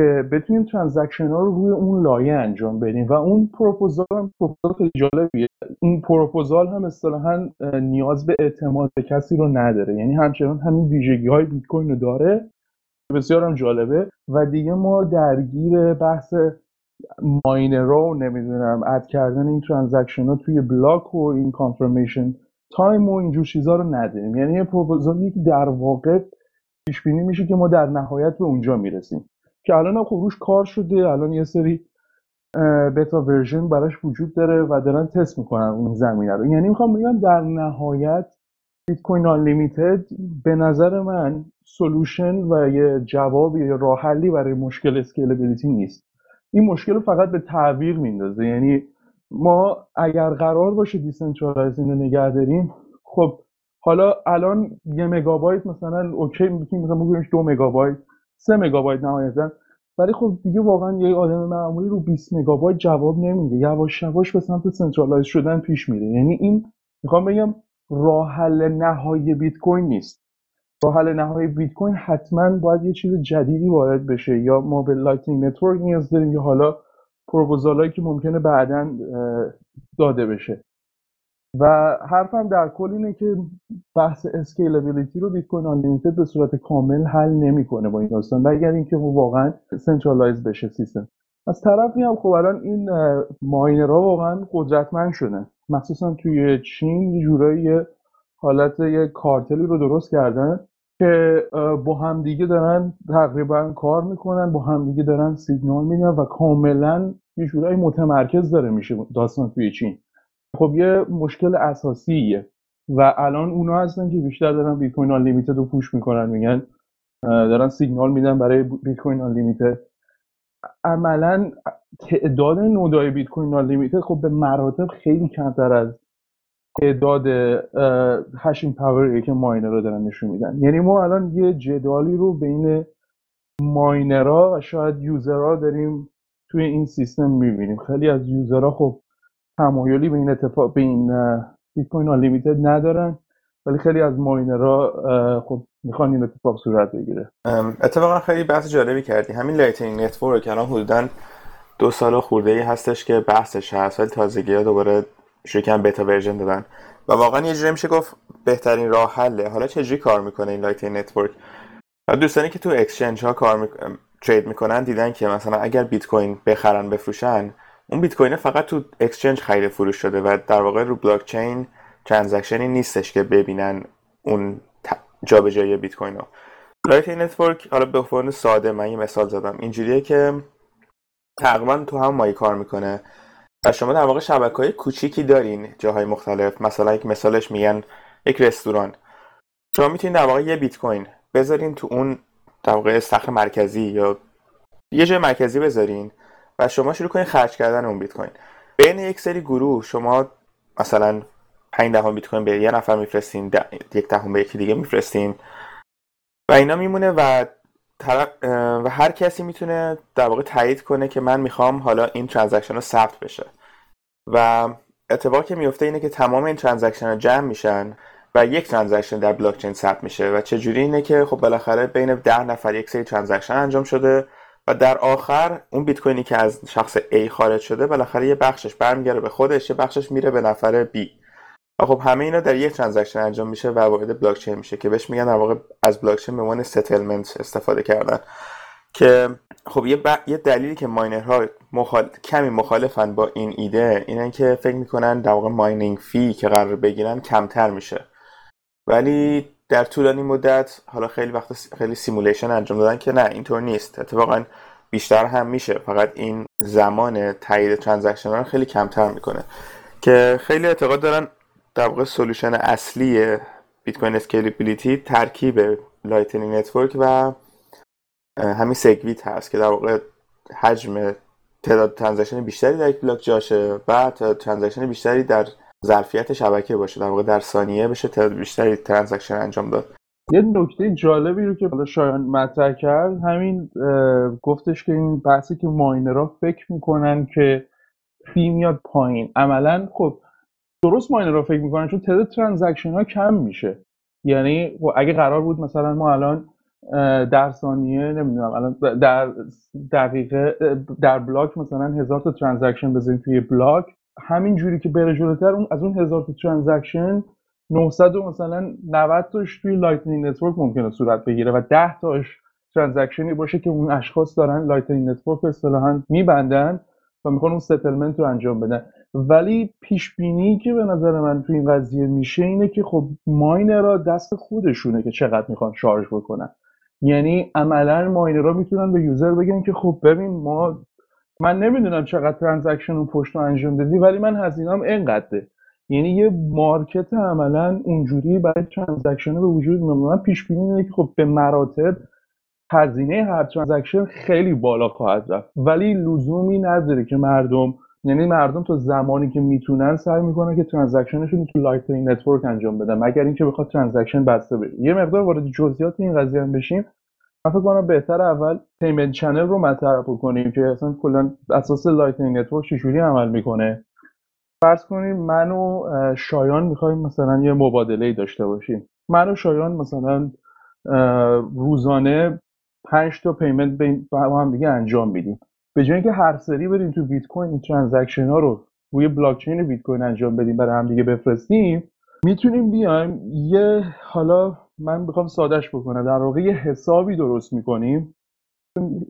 که 0.00 0.28
بتونیم 0.32 0.64
transaction 0.64 1.28
ها 1.28 1.40
رو 1.40 1.54
روی 1.54 1.70
اون 1.70 2.02
لایه 2.02 2.34
انجام 2.34 2.80
بدیم 2.80 3.06
و 3.06 3.12
اون 3.12 3.50
پروپوزال 3.58 4.06
هم 4.12 4.30
پروپوزال 4.40 4.72
خیلی 4.78 4.90
جالبیه. 4.96 5.46
این 5.82 6.00
پروپوزال 6.00 6.68
هم 6.68 6.84
اصطلاحا 6.84 7.48
نیاز 7.80 8.26
به 8.26 8.34
اعتماد 8.38 8.90
به 8.96 9.02
کسی 9.02 9.36
رو 9.36 9.48
نداره. 9.48 9.94
یعنی 9.94 10.14
همچنان 10.14 10.58
همین 10.58 10.88
ویژگی 10.88 11.28
های 11.28 11.44
بیت 11.44 11.66
کوین 11.66 11.88
رو 11.90 11.96
داره. 11.96 12.50
بسیار 13.14 13.44
هم 13.44 13.54
جالبه. 13.54 14.06
و 14.28 14.46
دیگه 14.46 14.74
ما 14.74 15.04
درگیر 15.04 15.94
بحث 15.94 16.34
miner 17.44 18.02
و 18.02 18.14
نمی‌دونم 18.14 18.82
add 18.86 19.06
کردن 19.06 19.46
این 19.46 19.60
transaction 19.60 20.26
ها 20.26 20.36
توی 20.36 20.60
block 20.60 21.14
و 21.14 21.26
این 21.26 21.50
confirmation 21.50 22.34
time 22.72 23.08
و 23.08 23.14
اینجور 23.14 23.44
چیزا 23.44 23.76
رو 23.76 23.94
نداریم. 23.94 24.36
یعنی 24.36 24.54
یه 24.54 24.64
پروپوزالی 24.64 25.30
که 25.30 25.40
در 25.40 25.68
واقع 25.68 26.18
پیش 26.86 27.02
بینی 27.02 27.22
میشه 27.22 27.46
که 27.46 27.54
ما 27.54 27.68
در 27.68 27.86
نهایت 27.86 28.38
به 28.38 28.44
اونجا 28.44 28.76
می‌رسیم. 28.76 29.24
که 29.70 29.76
الان 29.76 30.04
خب 30.04 30.16
روش 30.16 30.38
کار 30.38 30.64
شده 30.64 31.08
الان 31.08 31.32
یه 31.32 31.44
سری 31.44 31.80
beta 32.96 33.22
version 33.22 33.68
براش 33.68 34.04
وجود 34.04 34.34
داره 34.34 34.62
و 34.62 34.80
دارن 34.84 35.06
تست 35.06 35.38
می‌کنن 35.38 35.68
اون 35.68 35.94
زمینه 35.94 36.36
رو. 36.36 36.46
یعنی 36.46 36.68
می‌خوام 36.68 36.92
بگم 36.92 37.18
در 37.18 37.40
نهایت 37.40 38.26
Bitcoin 38.88 39.26
Unlimited 39.26 40.04
به 40.44 40.54
نظر 40.54 41.00
من 41.00 41.44
solution 41.64 42.34
و 42.34 42.68
یه 42.68 43.00
جواب 43.04 43.56
یا 43.56 43.76
راه 43.76 44.00
حلی 44.00 44.30
برای 44.30 44.54
مشکل 44.54 44.96
scalability 44.96 45.68
نیست. 45.68 46.04
این 46.52 46.64
مشکل 46.64 46.92
رو 46.94 47.00
فقط 47.00 47.30
به 47.30 47.38
تعویق 47.38 47.98
میندازه. 47.98 48.46
یعنی 48.46 48.82
ما 49.30 49.86
اگر 49.96 50.30
قرار 50.30 50.74
باشه 50.74 50.98
decentralizing 50.98 51.88
رو 51.88 51.94
نگه 51.94 52.30
داریم 52.30 52.74
خب 53.04 53.38
حالا 53.82 54.14
الان 54.26 54.70
یه 54.84 55.06
مگابایت 55.06 55.66
مثلا 55.66 56.10
okay 56.12 56.48
می‌تونیم 56.48 56.84
مثلا 56.84 56.94
بگیریمش 56.94 57.26
دو 57.32 57.42
مگابایت 57.42 57.96
سه 58.40 58.56
مگابایت 58.56 59.04
نهایتا. 59.04 59.52
ولی 59.98 60.12
خب 60.12 60.38
دیگه 60.42 60.60
واقعا 60.60 60.98
یه 60.98 61.14
آدم 61.14 61.44
معمولی 61.44 61.88
رو 61.88 62.00
20 62.00 62.32
مگابایت 62.32 62.78
جواب 62.78 63.18
نمیده. 63.18 63.56
یواش 63.56 64.02
یواش 64.02 64.32
به 64.32 64.40
سمت 64.40 64.68
centralize 64.68 65.26
شدن 65.26 65.60
پیش 65.60 65.88
میره. 65.88 66.06
یعنی 66.06 66.34
این 66.34 66.72
می‌خوام 67.02 67.24
بگم 67.24 67.54
راه 67.90 68.30
حل 68.30 68.68
نهایی 68.68 69.34
بیت 69.34 69.58
کوین 69.58 69.84
نیست. 69.84 70.22
راه 70.84 70.94
حل 70.94 71.12
نهایی 71.12 71.48
بیت 71.48 71.72
کوین 71.72 71.94
حتما 71.94 72.50
باید 72.50 72.84
یه 72.84 72.92
چیز 72.92 73.14
جدیدی 73.22 73.68
وارد 73.68 74.06
بشه 74.06 74.38
یا 74.38 74.60
ما 74.60 74.82
به 74.82 74.94
Lightning 74.94 75.44
Network 75.44 75.80
نیاز 75.80 76.10
داریم 76.10 76.32
یا 76.32 76.40
حالا 76.40 76.76
پروپوزالایی 77.28 77.90
که 77.90 78.02
ممکنه 78.02 78.38
بعدا 78.38 78.90
داده 79.98 80.26
بشه. 80.26 80.64
و 81.58 81.96
حرفم 82.10 82.48
در 82.48 82.68
کل 82.68 82.92
اینه 82.92 83.12
که 83.12 83.36
بحث 83.96 84.26
scalability 84.34 85.20
رو 85.20 85.30
Bitcoin 85.30 85.66
Unlimited 85.66 86.16
به 86.16 86.24
صورت 86.24 86.56
کامل 86.56 87.04
حل 87.04 87.30
نمی‌کنه 87.30 87.88
با 87.88 88.00
این 88.00 88.08
داستان 88.08 88.46
اگر 88.46 88.70
اینکه 88.70 88.96
واقعا 88.96 89.52
centralize 89.80 90.42
بشه 90.42 90.68
سیستم. 90.68 91.08
از 91.46 91.60
طرفی 91.60 92.02
هم 92.02 92.16
خب 92.16 92.28
الان 92.28 92.60
این 92.62 92.90
miner 93.42 93.92
ها 93.92 94.02
واقعا 94.02 94.40
قدرتمند 94.52 95.12
شدن. 95.12 95.46
مخصوصا 95.68 96.14
توی 96.14 96.58
چین 96.62 97.20
جورایی 97.20 97.80
حالت 98.36 98.80
یه 98.80 99.08
کارتلی 99.08 99.66
رو 99.66 99.78
درست 99.78 100.10
کردن 100.10 100.60
که 100.98 101.42
با 101.84 101.94
همدیگه 101.94 102.46
دارن 102.46 102.92
تقریبا 103.08 103.72
کار 103.72 104.02
می‌کنن 104.02 104.52
با 104.52 104.60
همدیگه 104.60 105.02
دارن 105.02 105.34
سیگنال 105.34 105.84
میدن 105.84 106.08
و 106.08 106.24
کاملا 106.24 107.14
یه 107.36 107.46
جورایی 107.46 107.76
متمرکز 107.76 108.50
داره 108.50 108.70
میشه 108.70 108.96
داستان 109.14 109.50
توی 109.50 109.70
چین. 109.70 109.98
خب 110.56 110.72
یه 110.74 111.04
مشکل 111.08 111.54
اساسیه 111.54 112.46
و 112.88 113.14
الان 113.16 113.50
اونا 113.50 113.78
هستن 113.78 114.10
که 114.10 114.16
بیشتر 114.16 114.52
دارن 114.52 114.78
بیت 114.78 114.92
کوین 114.92 115.10
آن 115.12 115.44
رو 115.46 115.64
push 115.64 115.94
می‌کنن 115.94 116.30
میگن 116.30 116.62
دارن 117.22 117.68
سیگنال 117.68 118.10
میدن 118.10 118.38
برای 118.38 118.62
بیت 118.62 118.96
کوین 118.96 119.20
آن 119.20 119.56
عملا 120.84 121.50
تعداد 121.98 122.58
node 122.58 123.00
ای 123.00 123.10
بیت 123.10 123.28
کوین 123.28 123.54
آن 123.54 124.00
خب 124.00 124.18
به 124.22 124.28
مراتب 124.28 124.86
خیلی 124.86 125.28
کمتر 125.28 125.72
از 125.72 125.98
تعداد 126.80 127.26
hashing 128.38 128.74
power 128.74 129.14
ی 129.14 129.22
که 129.22 129.32
miner 129.32 129.68
رو 129.68 129.80
دارن 129.80 130.02
نشون 130.02 130.30
میدن. 130.30 130.58
یعنی 130.58 130.80
ما 130.80 131.04
الان 131.04 131.30
یه 131.34 131.54
جدالی 131.54 132.16
رو 132.16 132.32
بین 132.32 132.84
miner 133.62 134.37
ها 134.37 134.52
و 134.56 134.60
شاید 134.60 134.98
user 134.98 135.44
ها 135.44 135.56
داریم 135.56 136.08
توی 136.50 136.64
این 136.64 136.86
سیستم 136.86 137.30
می‌بینیم. 137.30 137.76
خیلی 137.76 138.10
از 138.10 138.28
user 138.28 138.62
ها 138.62 138.70
خب 138.70 139.00
تمایلی 139.60 140.08
به 140.08 140.16
این 140.16 140.30
اتفاق 140.30 140.74
به 140.74 140.80
این 140.80 141.12
Bitcoin 141.76 142.08
Unlimited 142.08 142.66
ندارن 142.66 143.18
ولی 143.66 143.78
خیلی 143.78 144.00
از 144.00 144.18
miner 144.18 144.80
ها 144.80 144.92
خب 145.48 145.62
می‌خوان 145.84 146.12
این 146.14 146.22
اتفاق 146.22 146.56
صورت 146.64 146.92
بگیره. 146.92 147.30
اتفاقا 147.82 148.18
خیلی 148.20 148.44
بحث 148.44 148.68
جالبی 148.68 149.02
کردی. 149.02 149.32
همین 149.32 149.56
Lightning 149.56 150.00
Network 150.00 150.48
الان 150.48 150.66
حدودا 150.66 151.08
دو 151.78 151.90
سال 151.90 152.20
خورده 152.20 152.50
ای 152.50 152.60
هستش 152.60 153.04
که 153.04 153.20
بحثش 153.20 153.74
هست 153.74 154.00
ولی 154.00 154.08
تازگی 154.08 154.54
ها 154.54 154.62
دوباره 154.62 155.04
شروع 155.46 155.76
beta 155.76 156.04
version 156.04 156.36
دادن. 156.36 156.64
و 157.08 157.12
واقعا 157.12 157.46
یه 157.46 157.54
جوری 157.54 157.70
میشه 157.70 157.88
گفت 157.88 158.16
بهترین 158.44 158.90
راه 158.90 159.14
حله. 159.14 159.48
حالا 159.48 159.66
چجوری 159.66 160.00
کار 160.00 160.20
می‌کنه 160.20 160.52
این 160.52 160.60
Lightning 160.60 160.96
Network؟ 160.96 161.30
دوستانی 162.20 162.48
که 162.48 162.58
تو 162.58 162.70
exchange 162.70 163.24
ها 163.24 163.32
کار 163.32 163.58
می... 163.58 163.68
trade 164.22 164.46
می‌کنن 164.46 164.84
دیدن 164.84 165.12
که 165.12 165.28
مثلا 165.28 165.56
اگر 165.56 165.84
بیت 165.84 166.06
کوین 166.06 166.38
بخرن 166.46 166.90
بفروشن 166.90 167.54
اون 167.90 168.00
بیت 168.00 168.14
کوین 168.14 168.36
فقط 168.36 168.66
تو 168.66 168.84
exchange 169.00 169.40
خرید 169.40 169.68
فروش 169.68 169.96
شده 169.96 170.20
و 170.20 170.38
در 170.46 170.62
واقع 170.62 170.84
رو 170.84 170.96
blockchain 170.96 171.24
transaction 171.24 171.66
ی 172.04 172.68
نیستش 172.68 173.12
که 173.12 173.22
ببینن 173.22 173.84
اون 174.22 174.60
جابجایی 175.24 175.76
بیت 175.76 175.94
کوین 175.94 176.16
رو. 176.16 176.26
Lightning 176.86 177.22
Network 177.22 177.68
حالا 177.70 177.84
به 177.84 177.98
عنوان 177.98 178.30
ساده 178.30 178.72
من 178.72 178.90
یه 178.90 178.96
مثال 178.96 179.28
زدم. 179.28 179.56
اینجوریه 179.60 180.00
که 180.00 180.34
تقریبا 181.40 181.78
تو 181.78 181.98
هم 181.98 182.14
مایی 182.14 182.32
کار 182.32 182.54
می‌کنه. 182.54 183.02
و 183.66 183.72
شما 183.72 183.92
در 183.92 184.04
واقع 184.04 184.20
شبکه 184.20 184.56
های 184.56 184.72
کوچیکی 184.72 185.22
دارین 185.22 185.74
جاهای 185.78 186.04
مختلف. 186.04 186.60
مثلا 186.60 186.94
یک 186.94 187.06
مثالش 187.06 187.50
میگن 187.50 187.82
یک 188.26 188.40
رستوران. 188.40 188.94
شما 189.76 189.88
می‌تونید 189.88 190.16
در 190.16 190.26
واقع 190.26 190.42
یه 190.42 190.56
بیت 190.56 190.78
کوین 190.78 191.06
بذارین 191.34 191.74
تو 191.74 191.88
اون 191.90 192.18
در 192.62 192.74
واقع 192.74 193.00
مرکزی 193.28 193.82
یا 193.82 194.18
یه 194.92 195.06
جای 195.06 195.18
مرکزی 195.18 195.60
بذارین. 195.60 196.12
و 196.60 196.68
شما 196.68 196.92
شروع 196.92 197.08
کنید 197.08 197.26
خرج 197.26 197.56
کردن 197.56 197.84
اون 197.84 197.98
بیت 197.98 198.12
کوین. 198.12 198.30
بین 198.76 198.98
یک 198.98 199.20
سری 199.20 199.40
گروه 199.40 199.84
شما 199.84 200.30
مثلا 200.80 201.22
5 201.72 201.92
دهم 201.92 202.14
بیت 202.14 202.28
کوین 202.28 202.44
به 202.44 202.60
یه 202.60 202.70
نفر 202.70 202.96
میفرستین 202.96 203.50
یک 203.94 204.08
دهم 204.08 204.32
به 204.32 204.40
یکی 204.40 204.58
دیگه 204.58 204.74
میفرستین. 204.74 205.34
و 206.50 206.52
اینا 206.52 206.76
میمونه 206.76 207.10
و 207.10 207.44
و 208.84 208.88
هر 208.88 209.12
کسی 209.12 209.42
می‌تونه 209.42 209.98
در 210.14 210.28
واقع 210.28 210.42
تایید 210.42 210.82
کنه 210.82 211.08
که 211.08 211.20
من 211.20 211.40
می‌خوام 211.40 211.78
حالا 211.78 212.04
این 212.04 212.26
ترانزکشن 212.26 212.74
رو 212.74 212.80
ثبت 212.80 213.18
بشه. 213.18 213.46
و 214.26 214.68
اتفاقی 215.10 215.46
که 215.46 215.54
میفته 215.54 215.84
اینه 215.86 216.00
که 216.00 216.08
تمام 216.08 216.44
این 216.44 216.56
transaction 216.56 217.06
ها 217.06 217.16
جمع 217.16 217.46
میشن 217.46 217.96
و 218.34 218.46
یک 218.46 218.68
transaction 218.68 219.18
در 219.18 219.32
بلاک 219.32 219.58
چین 219.58 219.72
ثبت 219.72 220.04
میشه. 220.04 220.30
و 220.30 220.40
چه 220.40 220.58
جوری 220.58 220.80
اینه 220.80 221.02
که 221.02 221.24
خب 221.24 221.36
بالاخره 221.36 221.86
بین 221.86 222.14
ده 222.14 222.44
نفر 222.44 222.74
یک 222.74 222.90
سری 222.90 223.04
transaction 223.04 223.54
انجام 223.54 223.84
شده 223.84 224.26
و 224.70 224.74
در 224.74 224.98
آخر 224.98 225.62
اون 225.70 225.84
بیت 225.84 226.00
کوینی 226.00 226.22
که 226.22 226.36
از 226.36 226.60
شخص 226.68 226.96
A 226.98 227.28
خارج 227.28 227.60
شده 227.60 227.86
بالاخره 227.86 228.26
یه 228.26 228.34
بخشش 228.34 228.74
برمیگره 228.74 229.20
به 229.20 229.28
خودش 229.28 229.70
یه 229.70 229.76
بخشش 229.76 230.12
میره 230.12 230.30
به 230.30 230.40
نفر 230.40 230.84
B. 230.84 230.98
و 231.80 231.86
خب 231.86 232.00
همه 232.04 232.24
اینا 232.24 232.40
در 232.40 232.54
یک 232.54 232.72
transaction 232.72 233.18
انجام 233.18 233.48
میشه 233.48 233.70
و 233.70 233.78
وارد 233.78 234.20
بلاک 234.20 234.38
چین 234.38 234.54
میشه 234.54 234.76
که 234.76 234.88
بهش 234.88 235.10
میگن 235.10 235.26
در 235.26 235.34
واقع 235.34 235.54
از 235.82 236.00
بلاک 236.00 236.18
چین 236.18 236.36
به 236.36 236.42
عنوان 236.42 236.62
settlement 236.62 237.36
استفاده 237.40 237.82
کردن. 237.82 238.18
که 238.94 239.28
خب 239.66 239.86
یه, 239.86 240.02
یه 240.26 240.36
دلیلی 240.36 240.74
که 240.74 240.86
miner 240.86 241.36
ها 241.36 241.46
مخال... 241.72 242.08
کمی 242.24 242.50
مخالفن 242.50 243.14
با 243.14 243.30
این 243.34 243.54
ایده 243.56 244.04
اینه 244.08 244.30
که 244.30 244.58
فکر 244.62 244.76
می‌کنن 244.76 245.20
در 245.20 245.32
واقع 245.32 245.48
mining 245.48 245.98
fee 245.98 246.32
که 246.32 246.48
قرار 246.48 246.76
بگیرن 246.76 247.20
کمتر 247.20 247.70
میشه. 247.70 248.04
ولی 248.86 249.48
در 249.70 249.84
طولانی 249.84 250.22
مدت 250.22 250.80
حالا 250.86 251.08
خیلی 251.08 251.32
وقت 251.32 251.76
خیلی 251.78 251.94
simulation 251.94 252.50
انجام 252.50 252.78
دادن 252.78 252.98
که 252.98 253.12
نه 253.12 253.24
اینطور 253.24 253.60
نیست. 253.60 253.98
اتفاقا 253.98 254.44
بیشتر 254.90 255.24
هم 255.24 255.46
میشه. 255.46 255.78
فقط 255.78 256.12
این 256.14 256.46
زمان 256.60 257.32
تایید 257.32 257.74
transaction 257.74 258.30
رو 258.30 258.44
خیلی 258.44 258.64
کمتر 258.64 259.10
می‌کنه. 259.10 259.44
که 260.00 260.40
خیلی 260.42 260.66
اعتقاد 260.66 261.00
دارن 261.00 261.28
در 261.74 261.88
واقع 261.88 262.04
solution 262.04 262.54
اصلی 262.54 263.36
Bitcoin 263.84 264.16
scalability 264.16 264.96
ترکیب 264.96 265.78
Lightning 266.04 266.54
Network 266.54 266.96
و 266.98 267.32
همین 268.38 268.74
SegWit 268.74 269.26
هست 269.26 269.50
که 269.50 269.58
در 269.58 269.70
واقع 269.70 269.98
حجم 270.60 271.16
تعداد 271.62 271.94
transaction 271.94 272.44
بیشتری 272.44 272.76
در 272.76 272.88
یک 272.88 273.00
block 273.00 273.22
جاشه 273.22 273.80
و 273.88 274.10
transaction 274.10 274.86
بیشتری 274.86 275.22
در 275.22 275.46
ظرفیت 275.86 276.32
شبکه 276.32 276.76
باشه 276.76 277.00
در 277.00 277.08
واقع 277.08 277.22
در 277.22 277.40
ثانیه 277.40 277.88
بشه 277.88 278.08
تعداد 278.08 278.38
بیشتری 278.38 278.76
transaction 278.76 279.34
انجام 279.34 279.70
داد. 279.70 279.84
یه 280.32 280.42
نکته 280.42 280.94
جالبی 280.94 281.44
رو 281.44 281.54
که 281.54 281.68
حالا 281.68 281.84
شایان 281.84 282.20
مطرح 282.20 282.72
کرد 282.72 283.20
همین 283.24 283.70
گفتش 284.42 284.84
که 284.84 284.92
این 284.92 285.18
بحثی 285.18 285.56
که 285.56 285.68
miner 285.68 286.25
ها 286.25 286.36
فکر 286.40 286.72
می‌کنن 286.72 287.26
که 287.34 287.66
fee 288.34 288.48
میاد 288.48 288.80
پایین. 288.84 289.32
عملا 289.36 289.88
خب 289.92 290.18
درست 290.82 291.10
miner 291.10 291.37
ها 291.37 291.42
فکر 291.42 291.60
می‌کنن 291.60 291.88
چون 291.88 292.00
تعداد 292.00 292.28
transaction 292.28 292.92
ها 292.92 293.04
کم 293.04 293.34
میشه. 293.34 293.78
یعنی 294.24 294.78
خب 294.80 294.92
اگه 294.96 295.12
قرار 295.12 295.40
بود 295.40 295.60
مثلا 295.60 295.94
ما 295.94 296.12
الان 296.12 296.44
در 297.26 297.50
ثانیه 297.50 298.12
نمی‌دونم 298.12 298.50
الان 298.50 298.76
در 299.00 299.32
دقیقه 299.92 300.56
در 301.00 301.18
block 301.18 301.58
مثلا 301.58 301.84
هزار 301.84 302.20
تا 302.20 302.32
transaction 302.32 302.94
بزنیم 302.94 303.22
توی 303.24 303.40
block 303.40 303.86
همین 304.18 304.56
جوری 304.56 304.78
که 304.78 304.88
بره 304.88 305.14
جلوتر 305.14 305.46
اون 305.48 305.66
از 305.70 305.82
اون 305.82 305.98
هزار 305.98 306.24
تا 306.24 306.32
transaction 306.42 307.24
900 307.70 308.16
مثلا 308.16 308.74
90 308.88 309.28
تاش 309.32 309.60
توی 309.62 309.76
Lightning 309.76 310.26
Network 310.26 310.54
ممکنه 310.58 310.90
صورت 310.90 311.24
بگیره 311.24 311.52
و 311.52 311.60
10 311.70 312.00
تاش 312.00 312.36
transaction 312.74 313.29
ی 313.29 313.34
باشه 313.34 313.58
که 313.58 313.70
اون 313.70 313.92
اشخاص 313.92 314.38
دارن 314.38 314.66
Lightning 314.66 315.08
Network 315.08 315.44
اصطلاحا 315.44 316.02
میبندن 316.08 316.80
و 317.24 317.30
می‌خوان 317.30 317.50
اون 317.52 317.60
settlement 317.60 318.18
رو 318.18 318.24
انجام 318.24 318.60
بدن. 318.60 318.84
ولی 319.14 319.74
پیش 319.80 320.16
بینی 320.16 320.58
که 320.58 320.74
به 320.74 320.84
نظر 320.84 321.20
من 321.20 321.42
تو 321.42 321.52
این 321.52 321.70
قضیه 321.70 322.06
میشه 322.06 322.44
اینه 322.44 322.68
که 322.68 322.82
خب 322.82 323.08
miner 323.26 323.84
ها 323.84 323.96
دست 323.96 324.34
خودشونه 324.34 325.02
که 325.02 325.10
چقدر 325.10 325.46
می‌خوان 325.48 325.72
charge 325.72 326.06
بکنن. 326.06 326.48
یعنی 327.02 327.50
عملا 327.54 328.10
miner 328.10 328.45
ها 328.45 328.52
می‌تونن 328.52 328.92
به 328.92 329.02
user 329.02 329.32
بگن 329.32 329.62
که 329.62 329.72
خب 329.72 329.98
ببین 330.02 330.30
ما 330.30 330.78
من 331.40 331.58
نمی‌دونم 331.58 332.04
چقدر 332.04 332.38
transaction 332.38 332.92
اون 332.92 333.06
پشت 333.06 333.36
انجام 333.36 333.76
دادی 333.76 333.98
ولی 333.98 334.18
من 334.18 334.36
هزینه‌ام 334.36 334.82
اینقدره. 334.82 335.46
یعنی 335.88 336.16
یه 336.16 336.30
market 336.50 337.14
عملا 337.14 337.80
اونجوری 337.84 338.38
برای 338.38 338.66
transaction 338.74 339.34
به 339.34 339.40
وجود 339.40 339.80
میاد. 339.80 339.96
من 339.96 340.16
پیش 340.16 340.48
بینی 340.48 340.60
اینه 340.60 340.84
که 340.84 340.90
خب 340.92 341.10
به 341.16 341.24
مراتب 341.24 341.96
هزینه 342.72 343.24
هر 343.24 343.44
transaction 343.44 344.04
خیلی 344.04 344.54
بالا 344.54 344.88
خواهد 344.88 345.32
رفت. 345.32 345.50
ولی 345.56 345.94
لزومی 345.94 346.58
نداره 346.58 347.04
که 347.04 347.16
مردم 347.16 347.74
یعنی 348.04 348.26
مردم 348.26 348.62
تا 348.62 348.76
زمانی 348.76 349.30
که 349.30 349.40
می‌تونن 349.40 349.96
سعی 349.96 350.22
می‌کنن 350.22 350.56
که 350.56 350.64
transaction 350.64 351.24
شون 351.24 351.46
تو 351.46 351.58
Lightning 351.58 352.08
Network 352.08 352.44
انجام 352.44 352.78
بدن 352.78 352.94
مگر 352.94 353.24
اینکه 353.24 353.44
بخواد 353.44 353.68
transaction 353.68 354.24
بسته 354.24 354.56
بشه. 354.56 354.80
یه 354.80 354.94
مقدار 354.94 355.22
وارد 355.22 355.46
جزئیات 355.46 355.94
این 356.00 356.18
قضیه 356.18 356.42
هم 356.42 356.52
بشیم. 356.52 356.84
من 357.46 357.52
فکر 357.52 357.60
کنم 357.60 357.86
بهتر 357.86 358.22
اول 358.22 358.58
payment 358.80 359.12
channel 359.12 359.46
رو 359.46 359.58
مطرح 359.58 360.00
بکنیم 360.00 360.50
که 360.50 360.66
اصلا 360.66 360.94
کلا 361.02 361.30
اساس 361.50 361.86
Lightning 361.86 362.38
Network 362.38 362.64
چجوری 362.66 362.98
عمل 362.98 363.28
می‌کنه. 363.28 363.84
فرض 364.64 364.84
کنیم 364.84 365.16
من 365.16 365.50
و 365.50 365.84
شایان 366.16 366.62
می‌خوایم 366.62 366.98
مثلا 366.98 367.42
یه 367.42 367.52
مبادله 367.52 368.12
داشته 368.12 368.46
باشیم. 368.46 368.88
من 369.08 369.28
و 369.28 369.34
شایان 369.34 369.72
مثلا 369.72 370.30
روزانه 371.54 372.40
پنج 372.90 373.20
تا 373.22 373.32
payment 373.32 374.02
با 374.10 374.40
هم 374.40 374.52
دیگه 374.52 374.68
انجام 374.68 375.10
میدیم. 375.10 375.40
به 375.76 375.84
جای 375.84 375.94
اینکه 375.94 376.12
هر 376.12 376.36
سری 376.36 376.68
بریم 376.68 376.90
تو 376.90 377.04
بیت 377.04 377.26
کوین 377.26 377.50
این 377.50 377.60
transaction 377.60 378.28
ها 378.28 378.38
رو 378.38 378.64
روی 378.92 379.08
بلاک 379.08 379.38
چین 379.38 379.62
بیت 379.62 379.82
کوین 379.82 380.02
انجام 380.02 380.36
بدیم 380.36 380.56
برای 380.56 380.78
هم 380.78 380.88
دیگه 380.88 381.02
بفرستیم 381.02 381.82
می‌تونیم 382.24 382.70
بیایم 382.70 383.20
یه 383.32 383.84
حالا 384.02 384.56
من 384.80 385.00
می‌خوام 385.00 385.26
سادش 385.26 385.68
بکنم. 385.68 386.04
در 386.04 386.22
واقع 386.22 386.40
یه 386.40 386.52
حسابی 386.52 387.16
درست 387.16 387.52
می‌کنیم. 387.52 388.14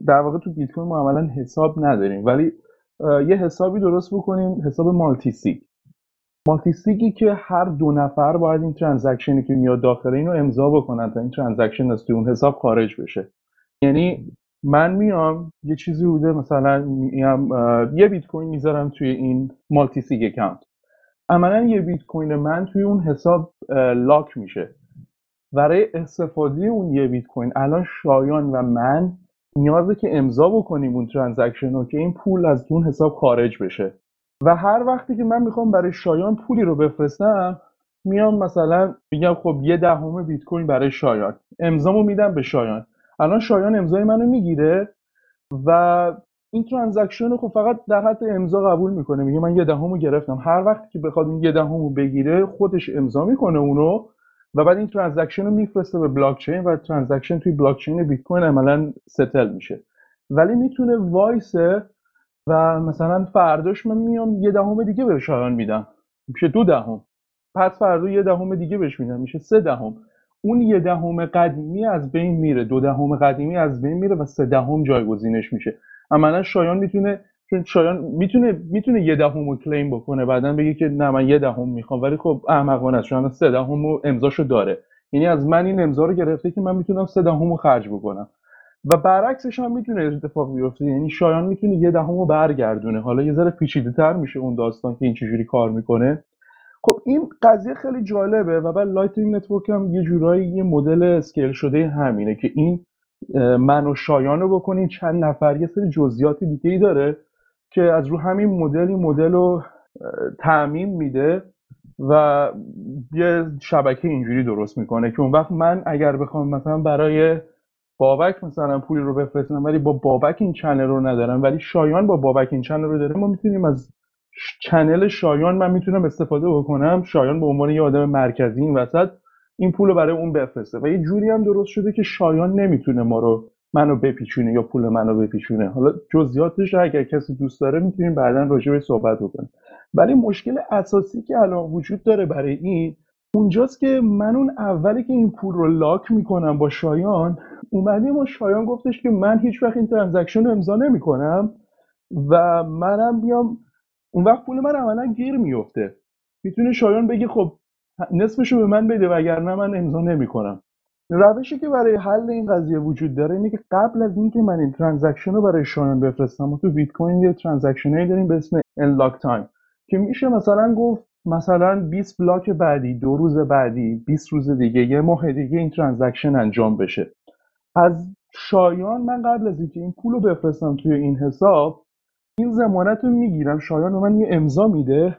در 0.06 0.20
واقع 0.20 0.38
تو 0.38 0.52
بیت 0.52 0.70
کوین 0.72 0.88
ما 0.88 0.98
عملا 0.98 1.28
حساب 1.36 1.84
نداریم. 1.84 2.24
ولی 2.24 2.52
یه 3.00 3.36
حسابی 3.36 3.80
درست 3.80 4.14
بکنیم 4.14 4.62
حساب 4.66 4.86
multisig 4.88 5.62
multisig 6.48 6.72
ی 6.72 7.12
که 7.12 7.32
هر 7.36 7.64
دو 7.64 7.92
نفر 7.92 8.36
باید 8.36 8.62
این 8.62 8.74
transaction 8.74 9.37
ی 9.37 9.42
که 9.42 9.54
میاد 9.54 9.82
داخل 9.82 10.14
اینو 10.14 10.30
امضا 10.30 10.70
بکنن 10.70 11.10
تا 11.10 11.20
این 11.20 11.30
transaction 11.30 11.90
از 11.90 12.10
اون 12.10 12.28
حساب 12.28 12.54
خارج 12.54 13.00
بشه. 13.00 13.28
یعنی 13.82 14.32
من 14.64 14.94
میام 14.94 15.52
یه 15.62 15.76
چیزی 15.76 16.06
بوده 16.06 16.32
مثلا 16.32 16.84
میام 16.84 17.48
یه 17.94 18.08
بیت 18.08 18.26
کوین 18.26 18.48
می‌ذارم 18.48 18.88
توی 18.88 19.08
این 19.08 19.50
multisig 19.70 20.32
account. 20.32 20.58
عملا 21.28 21.66
یه 21.66 21.80
بیت 21.80 22.02
کوین 22.02 22.34
من 22.34 22.66
توی 22.72 22.82
اون 22.82 23.00
حساب 23.00 23.52
lock 23.96 24.38
میشه. 24.38 24.74
برای 25.52 25.86
استفاده 25.94 26.66
اون 26.66 26.94
یه 26.94 27.08
بیت 27.08 27.26
کوین 27.26 27.52
الان 27.56 27.84
شایان 28.02 28.44
و 28.44 28.62
من 28.62 29.12
نیازه 29.56 29.94
که 29.94 30.18
امضا 30.18 30.48
بکنیم 30.48 30.96
اون 30.96 31.06
transaction 31.06 31.72
رو 31.72 31.84
که 31.84 31.98
این 31.98 32.14
پول 32.14 32.46
از 32.46 32.66
اون 32.68 32.82
حساب 32.82 33.14
خارج 33.14 33.62
بشه. 33.62 33.92
و 34.44 34.56
هر 34.56 34.82
وقتی 34.86 35.16
که 35.16 35.24
من 35.24 35.42
می‌خوام 35.42 35.70
برای 35.70 35.92
شایان 35.92 36.36
پولی 36.36 36.62
رو 36.62 36.74
بفرستم 36.74 37.60
میام 38.04 38.38
مثلا 38.38 38.94
میگم 39.12 39.34
خب 39.34 39.58
یه 39.62 39.76
دهم 39.76 40.22
بیت 40.22 40.44
کوین 40.44 40.66
برای 40.66 40.90
شایان 40.90 41.34
امضامو 41.58 42.02
میدم 42.02 42.34
به 42.34 42.42
شایان. 42.42 42.86
الان 43.20 43.40
شایان 43.40 43.76
امضای 43.76 44.04
منو 44.04 44.26
می‌گیره 44.26 44.88
و 45.66 46.12
این 46.52 46.64
transaction 46.64 47.30
رو 47.30 47.36
خب 47.36 47.50
فقط 47.54 47.80
در 47.88 48.00
حد 48.00 48.24
امضا 48.24 48.60
قبول 48.60 48.92
می‌کنه. 48.92 49.22
میگه 49.22 49.40
من 49.40 49.56
یه 49.56 49.64
دهمو 49.64 49.96
گرفتم. 49.96 50.38
هر 50.44 50.62
وقتی 50.66 50.88
که 50.92 50.98
بخواد 50.98 51.26
اون 51.26 51.42
یه 51.42 51.52
دهمو 51.52 51.90
بگیره 51.90 52.46
خودش 52.46 52.90
امضا 52.96 53.24
می‌کنه 53.24 53.58
اونو. 53.58 54.04
و 54.54 54.64
بعد 54.64 54.78
این 54.78 54.86
transaction 54.86 55.44
رو 55.44 55.50
میفرسته 55.50 55.98
به 55.98 56.08
بلاک 56.08 56.38
چین 56.38 56.64
و 56.64 56.76
transaction 56.76 57.38
توی 57.38 57.52
بلاک 57.52 57.78
چین 57.78 58.02
بیت 58.08 58.22
کوین 58.22 58.44
عملا 58.44 58.92
settle 59.08 59.48
میشه. 59.48 59.80
ولی 60.30 60.54
می‌تونه 60.54 60.96
وایسه 60.96 61.82
و 62.46 62.80
مثلا 62.80 63.24
فرداش 63.24 63.86
من 63.86 63.96
میام 63.96 64.42
یه 64.42 64.50
دهم 64.50 64.84
دیگه 64.84 65.04
به 65.04 65.18
شایان 65.18 65.52
میدم. 65.52 65.86
میشه 66.28 66.48
دو 66.48 66.64
دهم. 66.64 67.00
پس 67.54 67.78
فردا 67.78 68.08
یه 68.08 68.22
دهم 68.22 68.54
دیگه 68.54 68.78
بهش 68.78 69.00
میدم. 69.00 69.20
میشه 69.20 69.38
سه 69.38 69.60
دهم. 69.60 69.96
اون 70.42 70.60
یه 70.60 70.80
دهم 70.80 71.26
قدیمی 71.26 71.86
از 71.86 72.12
بین 72.12 72.40
میره. 72.40 72.64
دو 72.64 72.80
دهم 72.80 73.16
قدیمی 73.16 73.56
از 73.56 73.82
بین 73.82 73.98
میره 73.98 74.16
و 74.16 74.24
سه 74.24 74.46
دهم 74.46 74.84
جایگزینش 74.84 75.52
میشه. 75.52 75.74
عملا 76.10 76.42
شایان 76.42 76.78
می‌تونه 76.78 77.20
چون 77.50 77.64
شایان 77.64 77.98
می‌تونه 78.00 78.60
می‌تونه 78.70 79.02
یه 79.02 79.16
دهم 79.16 79.48
رو 79.50 79.56
claim 79.56 79.90
بکنه 79.90 80.24
بعدا 80.24 80.52
بگه 80.52 80.74
که 80.74 80.88
نه 80.88 81.10
من 81.10 81.28
یه 81.28 81.38
دهم 81.38 81.68
می‌خوام. 81.68 82.02
ولی 82.02 82.16
خب 82.16 82.42
احمقانه 82.48 82.98
است 82.98 83.08
چون 83.08 83.28
سه 83.28 83.50
دهم 83.50 83.86
رو 83.86 84.00
امضاشو 84.04 84.42
داره. 84.42 84.78
یعنی 85.12 85.26
از 85.26 85.46
من 85.46 85.66
این 85.66 85.80
امضا 85.80 86.04
رو 86.04 86.14
گرفته 86.14 86.50
که 86.50 86.60
من 86.60 86.76
می‌تونم 86.76 87.06
سه 87.06 87.22
دهم 87.22 87.50
رو 87.50 87.56
خرج 87.56 87.88
بکنم. 87.88 88.28
و 88.92 88.96
برعکسش 88.96 89.58
هم 89.58 89.72
می‌تونه 89.72 90.02
اتفاق 90.02 90.54
بیفته. 90.54 90.84
یعنی 90.84 91.10
شایان 91.10 91.44
می‌تونه 91.44 91.76
یه 91.76 91.90
دهم 91.90 92.18
رو 92.18 92.26
برگردونه. 92.26 93.00
حالا 93.00 93.22
یه 93.22 93.32
ذره 93.32 93.50
پیچیده 93.50 93.92
تر 93.92 94.12
میشه 94.12 94.38
اون 94.38 94.54
داستان 94.54 94.96
که 94.96 95.04
این 95.04 95.14
چجوری 95.14 95.44
کار 95.44 95.70
می‌کنه. 95.70 96.24
خب 96.82 97.00
این 97.06 97.28
قضیه 97.42 97.74
خیلی 97.74 98.02
جالبه 98.02 98.60
و 98.60 98.72
بعد 98.72 98.88
Lightning 98.88 99.36
Network 99.36 99.68
هم 99.68 99.94
یه 99.94 100.02
جورایی 100.02 100.48
یه 100.48 100.62
مدل 100.62 101.02
scale 101.02 101.52
شده 101.52 101.88
همینه 101.88 102.34
که 102.34 102.50
این 102.54 102.80
من 103.58 103.86
و 103.86 103.94
شایان 103.94 104.40
رو 104.40 104.86
چند 104.90 105.24
نفر 105.24 105.56
یه 105.56 105.66
سری 105.66 105.90
جزئیات 105.90 106.44
دیگه 106.44 106.70
ای 106.70 106.78
داره. 106.78 107.16
که 107.70 107.82
از 107.82 108.06
رو 108.06 108.18
همین 108.18 108.60
مدل 108.60 108.88
این 108.88 108.98
مدل 108.98 109.32
رو 109.32 109.62
تعمیم 110.38 110.88
میده 110.96 111.42
و 111.98 112.48
یه 113.12 113.46
شبکه 113.60 114.08
اینجوری 114.08 114.44
درست 114.44 114.78
می‌کنه 114.78 115.10
که 115.10 115.20
اون 115.20 115.32
وقت 115.32 115.52
من 115.52 115.82
اگر 115.86 116.16
بخوام 116.16 116.48
مثلا 116.48 116.78
برای 116.78 117.40
بابک 117.98 118.44
مثلا 118.44 118.78
پولی 118.78 119.02
رو 119.02 119.14
بفرستم 119.14 119.64
ولی 119.64 119.78
با 119.78 119.92
بابک 119.92 120.36
این 120.38 120.52
channel 120.52 120.80
رو 120.86 121.00
ندارم 121.00 121.42
ولی 121.42 121.58
شایان 121.60 122.06
با 122.06 122.16
بابک 122.16 122.48
این 122.52 122.62
channel 122.62 122.82
رو 122.84 122.98
داره 122.98 123.16
ما 123.16 123.26
می‌تونیم 123.26 123.64
از 123.64 123.90
channel 124.60 125.08
شایان 125.08 125.54
من 125.54 125.70
می‌تونم 125.70 126.04
استفاده 126.04 126.48
بکنم. 126.48 127.02
شایان 127.02 127.40
به 127.40 127.46
عنوان 127.46 127.70
یه 127.70 127.82
آدم 127.82 128.04
مرکزی 128.04 128.60
این 128.60 128.76
وسط 128.76 129.10
این 129.58 129.72
پول 129.72 129.88
رو 129.88 129.94
برای 129.94 130.16
اون 130.16 130.32
بفرسته 130.32 130.78
و 130.78 130.86
یه 130.88 131.02
جوری 131.02 131.30
هم 131.30 131.44
درست 131.44 131.68
شده 131.68 131.92
که 131.92 132.02
شایان 132.02 132.60
نمی‌تونه 132.60 133.02
ما 133.02 133.18
رو 133.18 133.50
منو 133.74 133.96
بپیچونه 133.96 134.52
یا 134.52 134.62
پول 134.62 134.88
منو 134.88 135.18
بپیچونه. 135.18 135.68
حالا 135.68 135.92
جزئیاتش 136.12 136.74
اگر 136.74 137.04
کسی 137.04 137.34
دوست 137.34 137.60
داره 137.60 137.78
می‌تونیم 137.78 138.14
بعدا 138.14 138.42
راجع 138.42 138.72
به 138.72 138.80
صحبت 138.80 139.18
بکنیم. 139.18 139.50
ولی 139.94 140.14
مشکل 140.14 140.58
اساسی 140.70 141.22
که 141.22 141.38
الان 141.38 141.70
وجود 141.70 142.02
داره 142.02 142.26
برای 142.26 142.52
این 142.52 142.96
اونجاست 143.34 143.80
که 143.80 144.00
من 144.00 144.36
اون 144.36 144.50
اولی 144.58 145.04
که 145.04 145.12
این 145.12 145.30
پول 145.30 145.54
رو 145.54 145.66
lock 145.66 146.12
می‌کنم 146.12 146.58
با 146.58 146.68
شایان 146.68 147.38
اومدیم 147.70 148.16
و 148.16 148.26
شایان 148.26 148.64
گفتش 148.64 149.02
که 149.02 149.10
من 149.10 149.38
هیچ 149.38 149.62
وقت 149.62 149.76
این 149.76 149.86
transaction 149.86 150.44
رو 150.44 150.50
امضا 150.50 150.76
نمی‌کنم 150.76 151.52
و 152.28 152.64
منم 152.64 153.20
بیام 153.20 153.58
اون 154.10 154.24
وقت 154.24 154.46
پول 154.46 154.60
من 154.60 154.76
عملا 154.76 155.06
گیر 155.06 155.36
میفته 155.36 155.96
می‌تونه 156.44 156.72
شایان 156.72 157.06
بگه 157.06 157.28
خب 157.28 157.52
نصفشو 158.10 158.58
به 158.58 158.66
من 158.66 158.88
بده 158.88 159.08
وگرنه 159.08 159.54
من 159.54 159.74
امضا 159.74 160.00
نمی‌کنم. 160.00 160.62
روشی 161.10 161.58
که 161.58 161.68
برای 161.68 161.96
حل 161.96 162.30
این 162.30 162.46
قضیه 162.46 162.78
وجود 162.78 163.14
داره 163.14 163.36
اینه 163.36 163.50
که 163.50 163.58
قبل 163.70 164.02
از 164.02 164.16
اینکه 164.16 164.42
من 164.42 164.60
این 164.60 164.72
transaction 164.72 165.32
رو 165.32 165.42
برای 165.42 165.64
شایان 165.64 166.00
بفرستم 166.00 166.56
تو 166.56 166.70
بیت 166.70 166.92
کوین 166.92 167.22
یه 167.22 167.32
transaction 167.32 168.08
داریم 168.08 168.28
به 168.28 168.34
اسم 168.34 168.60
nLockTime 168.76 169.48
که 169.88 169.98
میشه 169.98 170.28
مثلا 170.28 170.74
گفت 170.74 171.04
مثلا 171.26 171.80
20 171.90 172.18
block 172.18 172.50
بعدی 172.50 172.94
دو 172.94 173.16
روز 173.16 173.38
بعدی 173.38 174.04
20 174.06 174.32
روز 174.32 174.50
دیگه 174.50 174.86
یه 174.86 175.00
ماه 175.00 175.32
دیگه 175.32 175.58
این 175.58 175.70
transaction 175.70 176.36
انجام 176.36 176.76
بشه. 176.76 177.10
از 177.76 178.06
شایان 178.32 179.00
من 179.00 179.22
قبل 179.22 179.48
از 179.48 179.60
اینکه 179.60 179.80
این 179.80 179.94
پول 180.02 180.12
رو 180.12 180.20
بفرستم 180.20 180.76
توی 180.76 180.94
این 180.94 181.16
حساب 181.16 181.82
این 182.38 182.52
ضمانت 182.52 182.98
رو 183.04 183.10
می‌گیرم. 183.10 183.58
شایان 183.58 183.92
من 183.92 184.16
یه 184.16 184.28
امضا 184.30 184.68
میده 184.68 185.18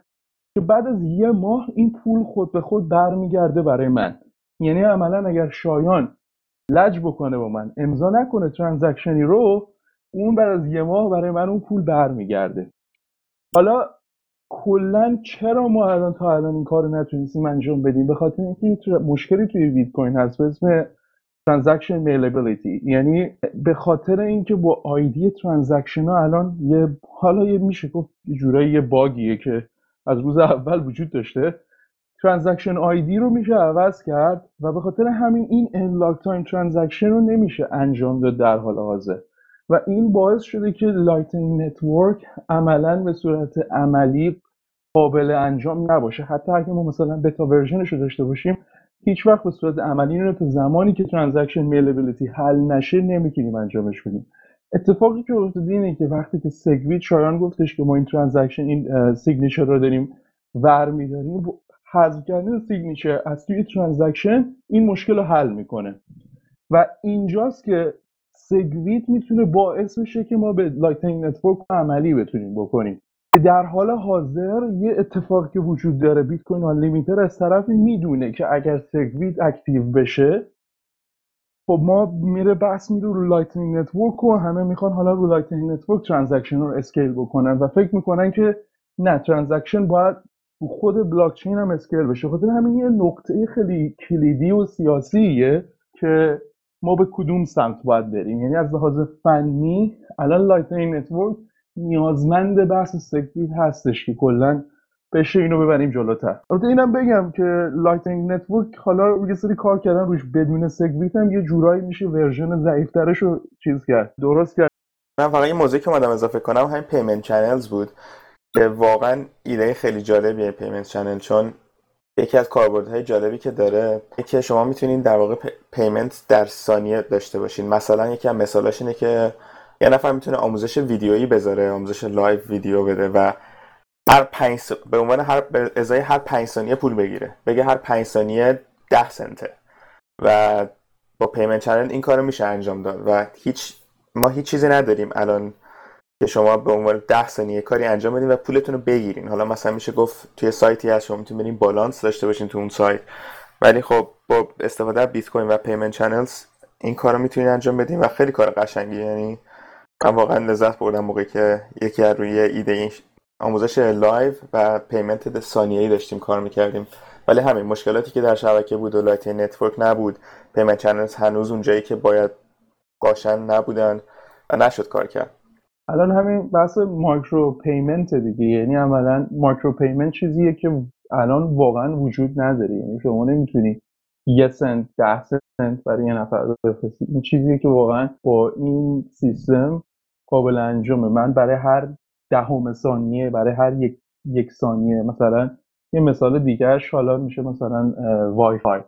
که 0.54 0.62
بعد 0.62 0.88
از 0.88 1.04
یه 1.04 1.32
ماه 1.32 1.68
این 1.76 1.94
پول 2.04 2.24
خود 2.24 2.52
به 2.52 2.62
خود 2.62 2.90
برمیگرده 2.90 3.62
برای 3.62 3.88
من. 3.88 4.16
یعنی 4.62 4.82
عملا 4.84 5.28
اگر 5.28 5.50
شایان 5.50 6.18
لج 6.72 7.00
بکنه 7.00 7.38
با 7.38 7.50
من 7.50 7.72
امضا 7.78 8.10
نکنه 8.10 8.50
transaction 8.50 9.18
ی 9.18 9.24
رو 9.24 9.68
اون 10.14 10.36
بعد 10.36 10.60
از 10.60 10.68
یه 10.68 10.84
ماه 10.84 11.10
برای 11.10 11.32
من 11.32 11.50
اون 11.50 11.60
پول 11.60 11.82
برمیگرده. 11.82 12.72
حالا 13.56 13.90
کلا 14.50 15.18
چرا 15.26 15.68
ما 15.68 15.90
الان 15.90 16.14
تا 16.14 16.36
الان 16.36 16.56
این 16.56 16.64
کار 16.64 16.88
نتونستیم 16.88 17.46
انجام 17.46 17.82
بدیم؟ 17.82 18.08
به 18.08 18.16
خاطر 18.16 18.44
اینکه 18.62 18.92
مشکلی 18.92 19.48
توی 19.48 19.70
بیت 19.70 19.92
کوین 19.92 20.16
هست 20.18 20.38
به 20.38 20.44
اسم 20.44 20.86
transaction 21.46 21.98
malleability. 21.98 22.82
یعنی 22.84 23.30
به 23.54 23.74
خاطر 23.74 24.20
اینکه 24.20 24.56
با 24.56 24.82
ID 24.86 25.32
transaction 25.32 26.06
ها 26.06 26.24
الان 26.24 26.58
یه 26.62 26.88
حالا 27.20 27.46
یه 27.46 27.58
میشه 27.58 27.88
گفت 27.88 28.10
جورایی 28.40 28.72
یه 28.72 28.82
باگیه 28.82 29.38
که 29.38 29.68
از 30.08 30.20
روز 30.20 30.38
اول 30.38 30.86
وجود 30.86 31.10
داشته. 31.10 31.60
transaction 32.22 32.78
ID 32.78 33.18
رو 33.18 33.30
میشه 33.30 33.56
عوض 33.56 34.04
کرد 34.04 34.50
و 34.62 34.72
به 34.72 34.82
خاطر 34.82 35.08
همین 35.08 35.48
این 35.50 35.70
nLockTime 35.74 36.44
transaction 36.44 37.10
رو 37.10 37.22
نمیشه 37.22 37.68
انجام 37.72 38.20
داد 38.20 38.38
در 38.38 38.58
حال 38.58 38.76
حاضر. 38.76 39.18
و 39.70 39.80
این 39.88 40.12
باعث 40.12 40.42
شده 40.42 40.72
که 40.72 40.86
Lightning 40.86 41.62
Network 41.62 42.26
عملا 42.50 43.04
به 43.04 43.14
صورت 43.14 43.54
عملی 43.72 44.42
قابل 44.94 45.32
انجام 45.32 45.92
نباشه. 45.92 46.24
حتی 46.24 46.52
اگه 46.52 46.70
ما 46.70 46.84
مثلا 46.84 47.18
beta 47.18 47.46
version 47.46 47.83
ش 47.83 47.94
رو 47.94 48.00
داشته 48.00 48.24
باشیم 48.24 48.58
هیچ 49.04 49.28
وقت 49.28 49.44
به 49.44 49.52
صورت 49.52 49.80
عملی 49.80 50.20
رو 50.20 50.34
تا 50.34 50.46
زمانی 50.46 50.94
که 50.94 51.04
transaction 51.04 51.64
malleability 51.64 52.28
حل 52.28 52.60
نشه 52.60 53.02
نمی‌تونیم 53.02 53.56
انجامش 53.56 54.02
بدیم. 54.02 54.26
اتفاقی 54.74 55.24
که 55.24 55.34
افتاده 55.34 55.74
اینه 55.74 55.96
که 55.96 56.06
وقتی 56.06 56.40
که 56.40 56.50
SegWit 56.50 57.02
شایان 57.02 57.38
گفتش 57.38 57.76
که 57.76 57.84
ما 57.84 57.96
این 57.96 58.06
transaction 58.06 58.64
این 58.64 59.14
signature 59.14 59.66
رو 59.66 59.80
داریم 59.80 60.10
ور 60.56 60.92
میداریم 60.92 61.44
حذف 61.94 62.26
کردن 62.26 62.60
signature 62.60 63.22
از 63.26 63.46
توی 63.46 63.64
transaction 63.64 64.46
این 64.70 64.86
مشکل 64.86 65.16
رو 65.16 65.24
حل 65.24 65.50
می‌کنه. 65.50 65.96
و 66.70 66.88
اینجاست 67.04 67.64
که 67.64 67.94
SegWit 68.36 69.10
می‌تونه 69.10 69.46
باعث 69.46 70.00
بشه 70.00 70.24
که 70.24 70.38
ما 70.38 70.54
به 70.54 70.70
Lightning 70.70 71.26
Network 71.26 71.58
عملی 71.70 72.14
بتونیم 72.14 72.56
بکنیم. 72.56 73.02
در 73.44 73.64
حال 73.64 73.90
حاضر 73.90 74.62
یه 74.74 74.96
اتفاقی 74.98 75.50
که 75.54 75.60
وجود 75.60 76.00
داره 76.00 76.24
بیت 76.24 76.44
کوین 76.44 76.64
آن 76.64 77.20
از 77.20 77.40
طرفی 77.40 77.74
می‌دونه 77.74 78.32
که 78.32 78.54
اگر 78.54 78.78
SegWit 78.78 79.42
active 79.42 79.84
بشه 79.84 80.48
خب 81.68 81.80
ما 81.84 82.06
میره 82.24 82.54
بحث 82.54 82.92
میره 82.92 83.08
رو 83.08 83.28
Lightning 83.28 83.78
Network 83.78 84.24
و 84.24 84.36
همه 84.36 84.64
می‌خوان 84.64 84.92
حالا 84.92 85.14
رو 85.14 85.28
Lightning 85.28 85.72
Network 85.72 86.08
transaction 86.08 86.60
رو 86.60 86.68
scale 86.68 87.12
بکنن 87.12 87.52
و 87.58 87.68
فکر 87.68 87.96
می‌کنن 87.96 88.32
که 88.32 88.58
نه 89.00 89.20
transaction 89.20 89.88
باید 89.88 90.16
خود 90.68 91.10
بلاکچین 91.10 91.58
هم 91.58 91.72
scale 91.72 92.04
بشه. 92.04 92.30
خاطر 92.30 92.48
همین 92.48 92.78
یه 92.78 92.90
نقطه 92.90 93.46
خیلی 93.46 93.96
کلیدی 94.10 94.52
و 94.52 94.66
سیاسیه 94.66 95.66
که 95.94 96.42
ما 96.82 96.96
به 96.96 97.08
کدوم 97.12 97.46
سمت 97.46 97.78
باید 97.84 98.12
بریم. 98.12 98.42
یعنی 98.42 98.56
از 98.56 98.74
لحاظ 98.74 99.00
فنی 99.24 99.98
الان 100.20 100.42
Lightning 100.42 100.96
Network 100.96 101.38
نیازمند 101.78 102.68
بحث 102.68 102.96
SegWit 102.96 103.52
هستش 103.58 104.06
که 104.06 104.14
کلا 104.14 104.64
بشه 105.14 105.40
اینو 105.40 105.66
ببریم 105.66 105.92
جلوتر. 105.92 106.40
البته 106.50 106.68
اینم 106.68 106.92
بگم 106.92 107.32
که 107.32 107.70
Lightning 107.76 108.32
Network 108.32 108.76
حالا 108.76 109.28
یه 109.28 109.34
سری 109.34 109.56
کار 109.56 109.80
کردن 109.80 110.06
روش 110.06 110.24
بدون 110.34 110.68
SegWit 110.68 111.16
هم 111.16 111.32
یه 111.32 111.42
جورایی 111.42 111.82
میشه 111.82 112.08
ورژن 112.08 112.64
ضعیفترش 112.64 113.18
رو 113.18 113.42
چیز 113.64 113.86
کرد 113.86 114.14
درست 114.20 114.56
کرد. 114.56 114.70
من 115.20 115.28
فقط 115.28 115.48
یه 115.48 115.54
موضوعی 115.54 115.82
که 115.82 115.90
اومدم 115.90 116.10
اضافه 116.10 116.40
کنم 116.40 116.66
همین 116.66 116.82
payment 116.82 117.22
channels 117.22 117.68
بود. 117.68 117.88
واقعا 118.56 119.26
ایده 119.44 119.74
خیلی 119.74 120.02
جالبیه 120.02 120.52
payment 120.52 120.88
channel 120.88 121.20
چون 121.20 121.54
یکی 122.18 122.38
از 122.38 122.50
کاربردهای 122.50 123.04
جالبی 123.04 123.38
که 123.38 123.52
داره 123.52 124.02
که 124.26 124.42
شما 124.42 124.64
می‌تونید 124.64 125.04
در 125.04 125.18
واقع 125.18 125.36
payment 125.72 126.24
در 126.28 126.46
ثانیه 126.46 127.02
داشته 127.02 127.40
باشین. 127.40 127.68
مثلا 127.68 128.10
یکی 128.10 128.28
از 128.28 128.36
مثالاش 128.36 128.82
اینه 128.82 128.94
که 128.94 129.34
یه 129.82 129.90
نفر 129.90 130.12
می‌تونه 130.12 130.38
آموزش 130.38 130.78
ویدیویی 130.78 131.26
بذاره 131.26 131.72
آموزش 131.72 132.04
live 132.04 132.40
ویدیو 132.40 132.84
بده 132.84 133.10
و 133.10 133.32
هر 134.10 134.24
پنج 134.24 134.60
به 134.90 134.98
عنوان 134.98 135.20
هر 135.20 135.44
ازای 135.76 136.00
هر 136.00 136.20
پنج 136.20 136.48
ثانیه 136.48 136.76
پول 136.76 136.94
بگیره. 136.96 137.36
بگه 137.46 137.64
هر 137.64 137.76
پنج 137.76 138.06
ثانیه 138.06 138.62
ده 138.90 139.10
سنته. 139.10 139.54
و 140.22 140.68
با 141.20 141.28
payment 141.28 141.62
channel 141.62 141.92
این 141.92 142.02
کارو 142.02 142.24
میشه 142.24 142.46
انجام 142.46 142.84
داد. 142.84 143.02
و 143.06 143.28
هیچ 143.34 143.76
ما 144.16 144.30
هیچ 144.30 144.46
چیزی 144.46 144.68
نداریم 144.68 145.10
الان 145.16 145.54
که 146.22 146.28
شما 146.28 146.58
به 146.58 146.72
عنوان 146.72 147.04
10 147.08 147.28
ثانیه 147.28 147.62
کاری 147.62 147.86
انجام 147.86 148.16
بدین 148.16 148.32
و 148.32 148.36
پولتون 148.36 148.76
رو 148.76 148.82
بگیرین. 148.82 149.28
حالا 149.28 149.46
مثلا 149.46 149.72
میشه 149.72 149.92
گفت 149.92 150.28
توی 150.38 150.52
سایتی 150.52 150.90
هست 150.90 151.06
شما 151.06 151.18
می‌تونید 151.18 151.44
برین 151.44 151.58
بالانس 151.58 152.02
داشته 152.02 152.28
باشین 152.28 152.48
تو 152.48 152.58
اون 152.58 152.70
سایت. 152.70 153.00
ولی 153.62 153.82
خب 153.82 154.08
با 154.30 154.48
استفاده 154.60 155.02
از 155.02 155.08
بیت 155.08 155.30
کوین 155.30 155.48
و 155.48 155.58
payment 155.58 155.92
channels 155.92 156.46
این 156.82 156.96
کارو 156.96 157.18
می‌تونین 157.18 157.50
انجام 157.50 157.78
بدین 157.78 158.00
و 158.00 158.08
خیلی 158.08 158.32
کار 158.32 158.50
قشنگی 158.50 158.96
یعنی 158.96 159.40
من 160.04 160.16
واقعا 160.16 160.38
لذت 160.38 160.78
بردم 160.78 161.00
موقعی 161.00 161.26
که 161.26 161.62
یکی 161.82 162.04
از 162.04 162.16
روی 162.16 162.40
ایده 162.40 162.72
این 162.72 162.92
آموزش 163.40 163.78
live 163.78 164.34
و 164.54 164.80
payment 164.80 165.40
ثانیه‌ای 165.40 165.90
داشتیم 165.90 166.20
کار 166.20 166.40
می‌کردیم. 166.40 166.88
ولی 167.28 167.40
همین 167.40 167.66
مشکلاتی 167.66 168.12
که 168.12 168.22
در 168.22 168.36
شبکه 168.36 168.78
بود 168.78 168.96
و 168.96 169.02
Lightning 169.02 169.28
Network 169.28 169.74
نبود 169.78 170.20
payment 170.56 170.78
channels 170.78 171.16
هنوز 171.16 171.52
اونجایی 171.52 171.82
که 171.82 171.96
باید 171.96 172.32
باشن 173.00 173.40
نبودن 173.40 174.02
و 174.50 174.58
نشد 174.58 174.88
کار 174.88 175.08
کرد. 175.08 175.41
الان 175.92 176.12
همین 176.12 176.48
بحث 176.48 176.78
micropayment 176.78 178.16
دیگه. 178.16 178.46
یعنی 178.46 178.76
عملا 178.76 179.28
micropayment 179.32 180.14
چیزیه 180.14 180.54
که 180.54 180.82
الان 181.12 181.44
واقعا 181.44 182.00
وجود 182.00 182.42
نداره. 182.42 182.76
یعنی 182.76 183.00
شما 183.00 183.26
نمی‌تونی 183.26 183.82
یه 184.28 184.48
سنت 184.48 184.86
ده 184.98 185.24
سنت 185.24 185.84
برای 185.86 186.06
یه 186.06 186.14
نفر 186.14 186.56
بفرستید 186.66 187.08
این 187.12 187.22
چیزیه 187.22 187.58
که 187.58 187.68
واقعا 187.68 188.10
با 188.24 188.54
این 188.58 189.06
سیستم 189.12 189.84
قابل 190.28 190.58
انجامه. 190.58 191.08
من 191.08 191.34
برای 191.34 191.56
هر 191.56 191.88
دهم 192.32 192.74
ثانیه 192.74 193.30
برای 193.30 193.54
هر 193.54 193.74
یک 193.74 193.98
یک 194.26 194.52
ثانیه 194.52 195.02
مثلا 195.02 195.50
یه 195.94 196.02
مثال 196.02 196.40
دیگرش 196.40 196.90
حالا 196.90 197.18
میشه 197.18 197.42
مثلا 197.42 197.94
وای 198.32 198.60
فای 198.60 198.82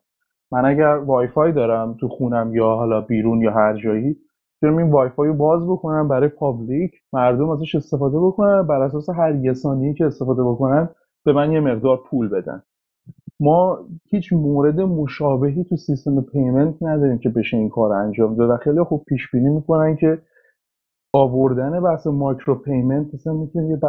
من 0.51 0.65
اگر 0.65 0.97
وای 0.97 1.27
فای 1.27 1.51
دارم 1.51 1.93
تو 1.93 2.07
خونم 2.07 2.55
یا 2.55 2.75
حالا 2.75 3.01
بیرون 3.01 3.41
یا 3.41 3.51
هر 3.51 3.77
جایی 3.77 4.17
می‌تونم 4.63 4.77
این 4.77 4.91
وای 4.91 5.09
فای 5.09 5.27
رو 5.27 5.33
باز 5.33 5.67
بکنم 5.67 6.07
برای 6.07 6.29
public 6.29 6.91
مردم 7.13 7.49
ازش 7.49 7.75
استفاده 7.75 8.19
بکنن 8.19 8.67
بر 8.67 8.81
اساس 8.81 9.09
هر 9.09 9.35
یه 9.35 9.53
که 9.97 10.05
استفاده 10.05 10.43
بکنن 10.43 10.89
به 11.25 11.33
من 11.33 11.51
یه 11.51 11.59
مقدار 11.59 11.99
پول 12.09 12.29
بدن. 12.29 12.63
ما 13.39 13.79
هیچ 14.09 14.33
مورد 14.33 14.81
مشابهی 14.81 15.63
تو 15.63 15.75
سیستم 15.75 16.21
payment 16.21 16.83
نداریم 16.83 17.17
که 17.17 17.29
بشه 17.29 17.57
این 17.57 17.69
کار 17.69 17.93
انجام 17.93 18.35
داد 18.35 18.49
و 18.49 18.57
خیلی 18.57 18.83
خوب 18.83 19.03
پیش 19.07 19.31
بینی 19.31 19.49
می‌کنن 19.49 19.95
که 19.95 20.21
آوردن 21.13 21.79
بحث 21.79 22.07
micropayment 22.07 23.13
مثلا 23.13 23.33
می‌تونه 23.33 23.67
یه 23.67 23.79